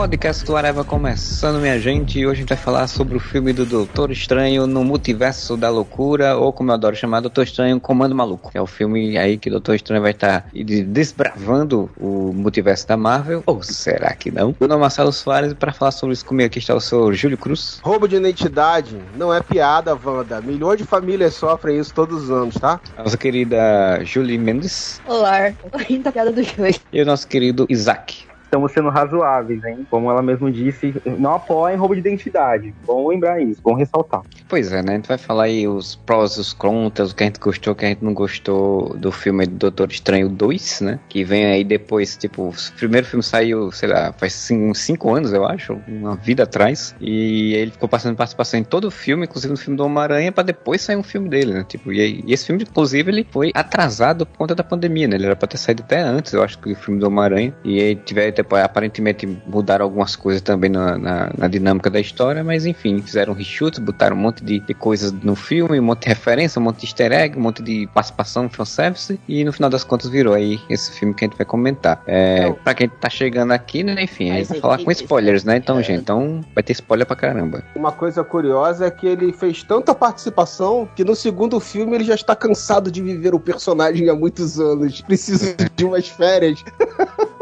Podcast 0.00 0.46
do 0.46 0.56
Areva 0.56 0.82
começando, 0.82 1.60
minha 1.60 1.78
gente. 1.78 2.18
E 2.18 2.26
hoje 2.26 2.38
a 2.38 2.40
gente 2.40 2.48
vai 2.48 2.56
falar 2.56 2.86
sobre 2.86 3.18
o 3.18 3.20
filme 3.20 3.52
do 3.52 3.66
Doutor 3.66 4.10
Estranho 4.10 4.66
no 4.66 4.82
Multiverso 4.82 5.58
da 5.58 5.68
Loucura, 5.68 6.38
ou 6.38 6.54
como 6.54 6.70
eu 6.70 6.74
adoro 6.74 6.96
chamar, 6.96 7.20
Doutor 7.20 7.44
Estranho 7.44 7.78
Comando 7.78 8.14
Maluco. 8.14 8.50
É 8.54 8.62
o 8.62 8.66
filme 8.66 9.18
aí 9.18 9.36
que 9.36 9.50
o 9.50 9.52
Doutor 9.52 9.74
Estranho 9.74 10.00
vai 10.00 10.12
estar 10.12 10.46
desbravando 10.86 11.90
o 12.00 12.32
multiverso 12.32 12.88
da 12.88 12.96
Marvel. 12.96 13.42
Ou 13.44 13.62
será 13.62 14.14
que 14.14 14.30
não? 14.30 14.56
Meu 14.58 14.66
nome 14.70 14.80
é 14.80 14.84
Marcelo 14.84 15.12
Soares 15.12 15.52
e 15.52 15.54
para 15.54 15.70
falar 15.70 15.90
sobre 15.90 16.14
isso 16.14 16.24
comigo 16.24 16.46
aqui 16.46 16.60
está 16.60 16.74
o 16.74 16.80
senhor 16.80 17.12
Júlio 17.12 17.36
Cruz. 17.36 17.78
Roubo 17.82 18.08
de 18.08 18.16
identidade 18.16 18.96
não 19.18 19.34
é 19.34 19.42
piada, 19.42 19.94
Wanda. 20.02 20.40
Milhões 20.40 20.78
de 20.78 20.84
famílias 20.84 21.34
sofrem 21.34 21.78
isso 21.78 21.92
todos 21.92 22.24
os 22.24 22.30
anos, 22.30 22.54
tá? 22.54 22.80
A 22.96 23.02
nossa 23.02 23.18
querida 23.18 24.02
Julie 24.02 24.38
Mendes. 24.38 24.98
Olá, 25.06 25.52
rindo 25.86 26.04
da 26.04 26.12
piada 26.12 26.32
do 26.32 26.42
Júlio. 26.42 26.74
E 26.90 27.02
o 27.02 27.04
nosso 27.04 27.28
querido 27.28 27.66
Isaac 27.68 28.29
estamos 28.50 28.72
sendo 28.72 28.88
razoáveis, 28.88 29.64
hein? 29.64 29.86
Como 29.88 30.10
ela 30.10 30.20
mesmo 30.20 30.50
disse, 30.50 30.92
não 31.06 31.34
apoiem 31.34 31.76
roubo 31.76 31.94
de 31.94 32.00
identidade. 32.00 32.74
Bom 32.84 33.08
lembrar 33.08 33.40
isso, 33.40 33.62
bom 33.62 33.74
ressaltar. 33.74 34.22
Pois 34.48 34.72
é, 34.72 34.82
né? 34.82 34.92
A 34.92 34.96
gente 34.96 35.06
vai 35.06 35.16
falar 35.16 35.44
aí 35.44 35.68
os 35.68 35.94
prós 35.94 36.32
e 36.36 36.40
os 36.40 36.52
contras, 36.52 37.12
o 37.12 37.14
que 37.14 37.22
a 37.22 37.26
gente 37.26 37.38
gostou, 37.38 37.72
o 37.72 37.76
que 37.76 37.84
a 37.84 37.88
gente 37.88 38.04
não 38.04 38.12
gostou 38.12 38.96
do 38.96 39.12
filme 39.12 39.46
do 39.46 39.56
Doutor 39.56 39.90
Estranho 39.90 40.28
2, 40.28 40.80
né? 40.80 40.98
Que 41.08 41.22
vem 41.22 41.46
aí 41.46 41.62
depois, 41.62 42.16
tipo, 42.16 42.48
o 42.48 42.54
primeiro 42.76 43.06
filme 43.06 43.22
saiu, 43.22 43.70
sei 43.70 43.88
lá, 43.88 44.12
faz 44.12 44.32
cinco, 44.32 44.74
cinco 44.74 45.14
anos, 45.14 45.32
eu 45.32 45.46
acho, 45.46 45.78
uma 45.86 46.16
vida 46.16 46.42
atrás. 46.42 46.96
E 47.00 47.54
ele 47.54 47.70
ficou 47.70 47.88
passando 47.88 48.16
participação 48.16 48.58
em 48.58 48.64
todo 48.64 48.86
o 48.86 48.90
filme, 48.90 49.26
inclusive 49.26 49.52
no 49.52 49.58
filme 49.58 49.76
do 49.76 49.84
Homem-Aranha, 49.84 50.32
pra 50.32 50.42
depois 50.42 50.82
sair 50.82 50.96
um 50.96 51.04
filme 51.04 51.28
dele, 51.28 51.54
né? 51.54 51.64
Tipo, 51.68 51.92
e, 51.92 52.24
e, 52.26 52.32
esse 52.32 52.46
filme, 52.46 52.64
inclusive, 52.68 53.12
ele 53.12 53.26
foi 53.30 53.52
atrasado 53.54 54.26
por 54.26 54.38
conta 54.38 54.56
da 54.56 54.64
pandemia, 54.64 55.06
né? 55.06 55.14
Ele 55.14 55.26
era 55.26 55.36
pra 55.36 55.46
ter 55.46 55.56
saído 55.56 55.84
até 55.84 56.00
antes, 56.00 56.32
eu 56.32 56.42
acho, 56.42 56.58
que 56.58 56.72
o 56.72 56.76
filme 56.76 56.98
do 56.98 57.06
Homem-Aranha. 57.06 57.54
E 57.64 57.80
aí 57.80 57.94
tiver 57.94 58.39
aparentemente 58.62 59.26
mudaram 59.46 59.84
algumas 59.84 60.16
coisas 60.16 60.42
também 60.42 60.70
na, 60.70 60.98
na, 60.98 61.30
na, 61.36 61.48
dinâmica 61.48 61.90
da 61.90 62.00
história, 62.00 62.42
mas 62.42 62.66
enfim, 62.66 63.00
fizeram 63.00 63.32
reshoots, 63.32 63.78
botaram 63.78 64.16
um 64.16 64.20
monte 64.20 64.44
de, 64.44 64.60
de, 64.60 64.74
coisas 64.74 65.12
no 65.12 65.34
filme, 65.34 65.78
um 65.78 65.82
monte 65.82 66.02
de 66.02 66.08
referência, 66.08 66.60
um 66.60 66.64
monte 66.64 66.80
de 66.80 66.86
easter 66.86 67.12
egg, 67.12 67.38
um 67.38 67.42
monte 67.42 67.62
de 67.62 67.88
participação, 67.94 68.48
fanservice, 68.48 69.18
e 69.28 69.44
no 69.44 69.52
final 69.52 69.70
das 69.70 69.84
contas 69.84 70.08
virou 70.10 70.34
aí 70.34 70.60
esse 70.68 70.92
filme 70.92 71.14
que 71.14 71.24
a 71.24 71.28
gente 71.28 71.36
vai 71.36 71.46
comentar. 71.46 72.02
É, 72.06 72.38
então, 72.40 72.58
pra 72.64 72.74
quem 72.74 72.88
tá 72.88 73.08
chegando 73.08 73.52
aqui, 73.52 73.82
né, 73.82 74.02
enfim, 74.02 74.30
a 74.30 74.34
gente 74.34 74.48
vai 74.48 74.60
falar 74.60 74.78
com 74.78 74.90
spoilers, 74.90 75.44
né, 75.44 75.56
então, 75.56 75.78
é. 75.78 75.82
gente, 75.82 76.00
então 76.00 76.40
vai 76.54 76.62
ter 76.62 76.72
spoiler 76.72 77.06
pra 77.06 77.16
caramba. 77.16 77.62
Uma 77.74 77.92
coisa 77.92 78.22
curiosa 78.24 78.86
é 78.86 78.90
que 78.90 79.06
ele 79.06 79.32
fez 79.32 79.62
tanta 79.62 79.94
participação 79.94 80.88
que 80.94 81.04
no 81.04 81.14
segundo 81.14 81.58
filme 81.60 81.94
ele 81.96 82.04
já 82.04 82.14
está 82.14 82.34
cansado 82.34 82.90
de 82.90 83.02
viver 83.02 83.34
o 83.34 83.40
personagem 83.40 84.08
há 84.08 84.14
muitos 84.14 84.58
anos, 84.58 85.00
precisa 85.00 85.54
de 85.74 85.84
umas 85.84 86.08
férias. 86.08 86.62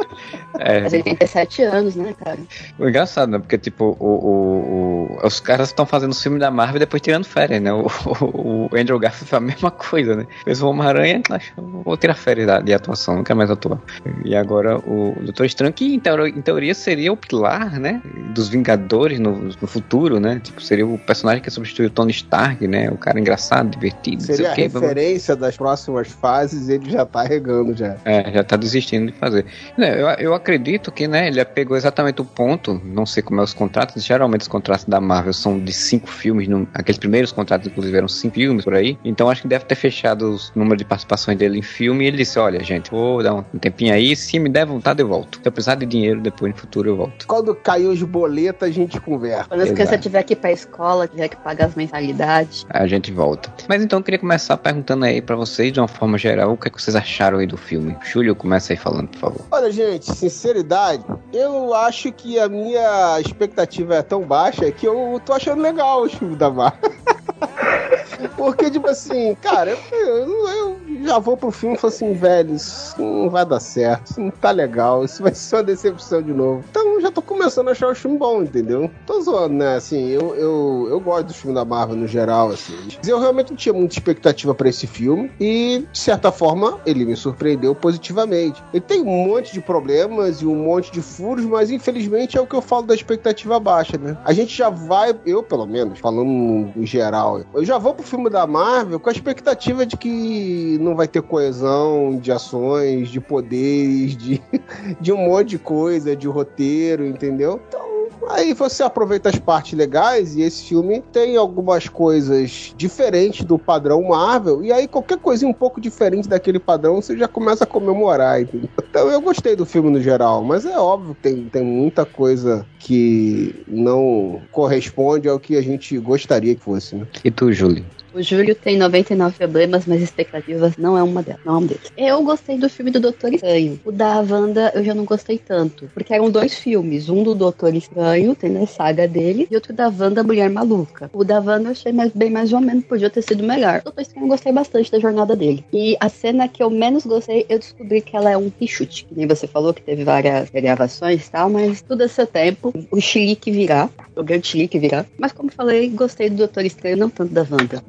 É. 0.58 0.80
Mas 0.80 0.92
ele 0.92 1.02
tem 1.02 1.14
17 1.14 1.62
anos, 1.62 1.96
né, 1.96 2.14
cara? 2.18 2.38
O 2.78 2.88
engraçado, 2.88 3.30
né? 3.30 3.38
Porque, 3.38 3.58
tipo, 3.58 3.96
o, 3.98 4.06
o, 4.06 5.16
o 5.16 5.26
os 5.26 5.40
caras 5.40 5.68
estão 5.68 5.86
fazendo 5.86 6.12
o 6.12 6.14
filme 6.14 6.38
da 6.38 6.50
Marvel 6.50 6.76
e 6.76 6.80
depois 6.80 7.02
tirando 7.02 7.24
férias, 7.24 7.60
né? 7.60 7.72
O, 7.72 7.86
o, 8.06 8.68
o 8.72 8.76
Andrew 8.76 8.98
Garfield 8.98 9.28
foi 9.28 9.38
a 9.38 9.40
mesma 9.40 9.70
coisa, 9.70 10.16
né? 10.16 10.26
Fez 10.44 10.62
o 10.62 10.68
Homem-Aranha, 10.68 11.22
vou 11.56 11.96
tirar 11.96 12.14
férias 12.14 12.64
de 12.64 12.72
atuação, 12.72 13.16
não 13.16 13.24
quero 13.24 13.36
mais 13.36 13.50
atuar. 13.50 13.80
E 14.24 14.34
agora 14.34 14.78
o 14.78 15.14
Doutor 15.20 15.46
Estranho, 15.46 15.72
que 15.72 15.94
em 15.94 16.00
teoria, 16.00 16.28
em 16.28 16.42
teoria 16.42 16.74
seria 16.74 17.12
o 17.12 17.16
pilar, 17.16 17.78
né? 17.78 18.00
Dos 18.34 18.48
Vingadores 18.48 19.18
no, 19.18 19.36
no, 19.36 19.66
futuro, 19.66 20.20
né? 20.20 20.40
Tipo, 20.42 20.60
seria 20.62 20.86
o 20.86 20.98
personagem 20.98 21.42
que 21.42 21.50
substitui 21.50 21.86
o 21.86 21.90
Tony 21.90 22.12
Stark, 22.12 22.66
né? 22.66 22.90
O 22.90 22.96
cara 22.96 23.18
engraçado, 23.18 23.70
divertido. 23.70 24.22
Seria 24.22 24.52
a 24.52 24.54
quê, 24.54 24.62
referência 24.62 25.36
das 25.36 25.56
próximas 25.56 26.08
fases, 26.08 26.68
ele 26.68 26.90
já 26.90 27.04
tá 27.04 27.22
regando 27.22 27.74
já. 27.74 27.96
É, 28.04 28.32
já 28.32 28.44
tá 28.44 28.56
desistindo 28.56 29.10
de 29.10 29.18
fazer. 29.18 29.44
Eu, 29.76 30.07
eu 30.14 30.34
acredito 30.34 30.90
que, 30.90 31.06
né, 31.08 31.28
ele 31.28 31.44
pegou 31.44 31.76
exatamente 31.76 32.20
o 32.20 32.24
ponto, 32.24 32.80
não 32.84 33.06
sei 33.06 33.22
como 33.22 33.40
é 33.40 33.44
os 33.44 33.54
contratos, 33.54 34.04
geralmente 34.04 34.42
os 34.42 34.48
contratos 34.48 34.84
da 34.84 35.00
Marvel 35.00 35.32
são 35.32 35.58
de 35.58 35.72
cinco 35.72 36.08
filmes, 36.08 36.48
no, 36.48 36.68
aqueles 36.74 36.98
primeiros 36.98 37.32
contratos, 37.32 37.66
inclusive, 37.66 37.96
eram 37.96 38.08
cinco 38.08 38.36
filmes 38.36 38.64
por 38.64 38.74
aí, 38.74 38.98
então 39.04 39.28
acho 39.28 39.42
que 39.42 39.48
deve 39.48 39.64
ter 39.64 39.74
fechado 39.74 40.30
os 40.30 40.52
números 40.54 40.78
de 40.78 40.84
participações 40.84 41.38
dele 41.38 41.58
em 41.58 41.62
filme 41.62 42.04
e 42.04 42.08
ele 42.08 42.16
disse, 42.16 42.38
olha, 42.38 42.62
gente, 42.62 42.90
vou 42.90 43.22
dar 43.22 43.34
um 43.34 43.42
tempinho 43.42 43.94
aí, 43.94 44.14
se 44.16 44.38
me 44.38 44.48
der 44.48 44.66
vontade 44.66 45.00
eu 45.00 45.08
volto. 45.08 45.38
Se 45.42 45.48
eu 45.48 45.52
precisar 45.52 45.74
de 45.76 45.86
dinheiro, 45.86 46.20
depois 46.20 46.52
no 46.52 46.58
futuro 46.58 46.88
eu 46.90 46.96
volto. 46.96 47.26
Quando 47.26 47.54
caiu 47.54 47.90
os 47.90 48.02
boletos, 48.02 48.68
a 48.68 48.70
gente 48.70 49.00
conversa. 49.00 49.46
Quando 49.48 49.62
a 49.62 49.66
criança 49.66 49.98
tiver 49.98 50.22
que 50.22 50.32
ir 50.32 50.36
pra 50.36 50.52
escola, 50.52 51.06
tiver 51.06 51.28
que 51.28 51.36
pagar 51.36 51.66
as 51.66 51.74
mensalidades. 51.74 52.66
A 52.70 52.86
gente 52.86 53.12
volta. 53.12 53.52
Mas 53.68 53.82
então 53.82 53.98
eu 53.98 54.02
queria 54.02 54.18
começar 54.18 54.56
perguntando 54.56 55.04
aí 55.04 55.20
para 55.20 55.36
vocês, 55.36 55.72
de 55.72 55.80
uma 55.80 55.88
forma 55.88 56.18
geral, 56.18 56.52
o 56.52 56.56
que, 56.56 56.68
é 56.68 56.70
que 56.70 56.80
vocês 56.80 56.96
acharam 56.96 57.38
aí 57.38 57.46
do 57.46 57.56
filme. 57.56 57.96
Júlio, 58.04 58.34
começa 58.34 58.72
aí 58.72 58.76
falando, 58.76 59.08
por 59.08 59.18
favor. 59.18 59.46
Olha, 59.50 59.70
gente, 59.70 59.97
sinceridade, 60.06 61.04
eu 61.32 61.74
acho 61.74 62.12
que 62.12 62.38
a 62.38 62.48
minha 62.48 63.20
expectativa 63.20 63.96
é 63.96 64.02
tão 64.02 64.22
baixa 64.22 64.70
que 64.70 64.86
eu 64.86 65.20
tô 65.24 65.32
achando 65.32 65.62
legal 65.62 66.04
o 66.04 66.08
filme 66.08 66.36
da 66.36 66.50
Marvel. 66.50 66.92
Porque, 68.36 68.70
tipo 68.70 68.88
assim, 68.88 69.34
cara, 69.36 69.76
eu, 69.92 70.48
eu, 70.48 70.80
já 71.04 71.18
vou 71.18 71.36
pro 71.36 71.50
filme 71.50 71.76
e 71.76 71.78
falo 71.78 71.92
assim, 71.92 72.12
velho, 72.12 72.54
isso 72.54 73.00
não 73.00 73.30
vai 73.30 73.44
dar 73.44 73.60
certo, 73.60 74.10
isso 74.10 74.20
não 74.20 74.30
tá 74.30 74.50
legal, 74.50 75.04
isso 75.04 75.22
vai 75.22 75.34
ser 75.34 75.56
uma 75.56 75.62
decepção 75.62 76.22
de 76.22 76.32
novo. 76.32 76.64
Então 76.70 77.00
já 77.00 77.10
tô 77.10 77.22
começando 77.22 77.68
a 77.68 77.72
achar 77.72 77.88
o 77.88 77.94
filme 77.94 78.18
bom, 78.18 78.42
entendeu? 78.42 78.90
Tô 79.06 79.20
zoando, 79.20 79.54
né? 79.54 79.76
Assim, 79.76 80.08
eu, 80.08 80.34
eu, 80.34 80.86
eu 80.90 81.00
gosto 81.00 81.28
do 81.28 81.34
filme 81.34 81.54
da 81.54 81.64
Marvel 81.64 81.96
no 81.96 82.06
geral, 82.06 82.50
assim. 82.50 82.74
Eu 83.06 83.20
realmente 83.20 83.50
não 83.50 83.56
tinha 83.56 83.72
muita 83.72 83.94
expectativa 83.94 84.54
para 84.54 84.68
esse 84.68 84.86
filme 84.86 85.30
e, 85.40 85.86
de 85.92 85.98
certa 85.98 86.32
forma, 86.32 86.78
ele 86.84 87.04
me 87.04 87.16
surpreendeu 87.16 87.74
positivamente. 87.74 88.62
Ele 88.72 88.80
tem 88.80 89.02
um 89.02 89.26
monte 89.26 89.52
de 89.52 89.60
problemas 89.60 90.40
e 90.42 90.46
um 90.46 90.56
monte 90.56 90.90
de 90.90 91.00
furos, 91.00 91.44
mas 91.44 91.70
infelizmente 91.70 92.36
é 92.36 92.40
o 92.40 92.46
que 92.46 92.54
eu 92.54 92.62
falo 92.62 92.86
da 92.86 92.94
expectativa 92.94 93.58
baixa, 93.60 93.96
né? 93.96 94.16
A 94.24 94.32
gente 94.32 94.56
já 94.56 94.68
vai, 94.68 95.14
eu 95.24 95.42
pelo 95.42 95.66
menos, 95.66 95.98
falando 95.98 96.70
em 96.76 96.86
geral, 96.86 97.42
eu 97.54 97.64
já 97.64 97.78
vou 97.78 97.94
pro 97.94 98.04
filme 98.04 98.28
da 98.28 98.46
Marvel 98.46 99.00
com 99.00 99.08
a 99.08 99.12
expectativa 99.12 99.86
de 99.86 99.96
que 99.96 100.78
não 100.80 100.94
vai 100.98 101.08
ter 101.08 101.22
coesão 101.22 102.18
de 102.20 102.32
ações, 102.32 103.08
de 103.08 103.20
poderes, 103.20 104.16
de, 104.16 104.42
de 105.00 105.12
um 105.12 105.16
monte 105.16 105.50
de 105.50 105.58
coisa, 105.58 106.14
de 106.14 106.26
roteiro, 106.26 107.06
entendeu? 107.06 107.60
Então, 107.68 107.88
Aí 108.28 108.52
você 108.52 108.82
aproveita 108.82 109.30
as 109.30 109.38
partes 109.38 109.72
legais 109.72 110.36
e 110.36 110.42
esse 110.42 110.64
filme 110.64 111.02
tem 111.12 111.36
algumas 111.36 111.88
coisas 111.88 112.74
diferentes 112.76 113.44
do 113.44 113.58
padrão 113.58 114.02
Marvel, 114.02 114.62
e 114.62 114.70
aí 114.70 114.86
qualquer 114.86 115.18
coisinha 115.18 115.50
um 115.50 115.54
pouco 115.54 115.80
diferente 115.80 116.28
daquele 116.28 116.58
padrão 116.58 116.96
você 116.96 117.16
já 117.16 117.26
começa 117.26 117.64
a 117.64 117.66
comemorar, 117.66 118.42
entendeu? 118.42 118.68
Então 118.90 119.10
eu 119.10 119.20
gostei 119.20 119.56
do 119.56 119.64
filme 119.64 119.90
no 119.90 120.00
geral, 120.00 120.44
mas 120.44 120.66
é 120.66 120.78
óbvio 120.78 121.14
que 121.14 121.22
tem, 121.22 121.44
tem 121.44 121.62
muita 121.62 122.04
coisa 122.04 122.66
que 122.78 123.64
não 123.66 124.42
corresponde 124.52 125.26
ao 125.28 125.38
que 125.38 125.56
a 125.56 125.62
gente 125.62 125.96
gostaria 125.98 126.54
que 126.54 126.62
fosse, 126.62 126.96
né? 126.96 127.06
E 127.24 127.30
tu, 127.30 127.50
Júlio? 127.50 127.84
O 128.14 128.22
Júlio 128.22 128.54
tem 128.54 128.78
99 128.78 129.36
problemas, 129.36 129.84
mas 129.86 130.00
expectativas 130.00 130.76
não 130.78 130.96
é 130.96 131.02
uma 131.02 131.22
delas, 131.22 131.40
não 131.44 131.56
é 131.56 131.58
um 131.58 131.66
deles. 131.66 131.92
Eu 131.96 132.22
gostei 132.22 132.56
do 132.56 132.68
filme 132.68 132.90
do 132.90 132.98
Doutor 132.98 133.34
Estranho. 133.34 133.78
O 133.84 133.92
da 133.92 134.20
Wanda 134.20 134.72
eu 134.74 134.82
já 134.82 134.94
não 134.94 135.04
gostei 135.04 135.38
tanto, 135.38 135.90
porque 135.92 136.14
eram 136.14 136.30
dois 136.30 136.54
filmes, 136.54 137.08
um 137.10 137.22
do 137.22 137.34
Doutor 137.34 137.74
Estranho, 137.74 138.34
tem 138.34 138.56
a 138.56 138.66
saga 138.66 139.06
dele, 139.06 139.46
e 139.50 139.54
outro 139.54 139.74
da 139.74 139.88
Wanda 139.88 140.22
Mulher 140.22 140.48
Maluca. 140.48 141.10
O 141.12 141.22
da 141.22 141.38
Wanda 141.38 141.68
eu 141.68 141.72
achei 141.72 141.92
mais, 141.92 142.10
bem 142.12 142.30
mais 142.30 142.52
ou 142.52 142.60
menos, 142.60 142.84
podia 142.84 143.10
ter 143.10 143.22
sido 143.22 143.42
melhor. 143.42 143.80
O 143.80 143.84
Doutor 143.84 144.00
Estranho 144.00 144.24
eu 144.24 144.30
gostei 144.30 144.52
bastante 144.52 144.90
da 144.90 144.98
jornada 144.98 145.36
dele. 145.36 145.64
E 145.72 145.96
a 146.00 146.08
cena 146.08 146.48
que 146.48 146.62
eu 146.62 146.70
menos 146.70 147.04
gostei, 147.04 147.44
eu 147.48 147.58
descobri 147.58 148.00
que 148.00 148.16
ela 148.16 148.30
é 148.30 148.38
um 148.38 148.50
reshoot, 148.58 149.04
que 149.04 149.14
nem 149.14 149.26
você 149.26 149.46
falou, 149.46 149.74
que 149.74 149.82
teve 149.82 150.02
várias 150.02 150.48
gravações 150.48 151.26
e 151.26 151.30
tal, 151.30 151.50
mas 151.50 151.82
tudo 151.82 152.02
a 152.02 152.08
seu 152.08 152.26
tempo, 152.26 152.72
o 152.90 153.00
chilique 153.00 153.50
virá, 153.50 153.90
o 154.16 154.24
grande 154.24 154.46
chilique 154.46 154.78
virá. 154.78 155.04
Mas 155.18 155.32
como 155.32 155.52
falei, 155.52 155.88
gostei 155.90 156.30
do 156.30 156.36
Doutor 156.36 156.64
Estranho, 156.64 156.96
não 156.96 157.10
tanto 157.10 157.32
da 157.32 157.42
Wanda. 157.42 157.82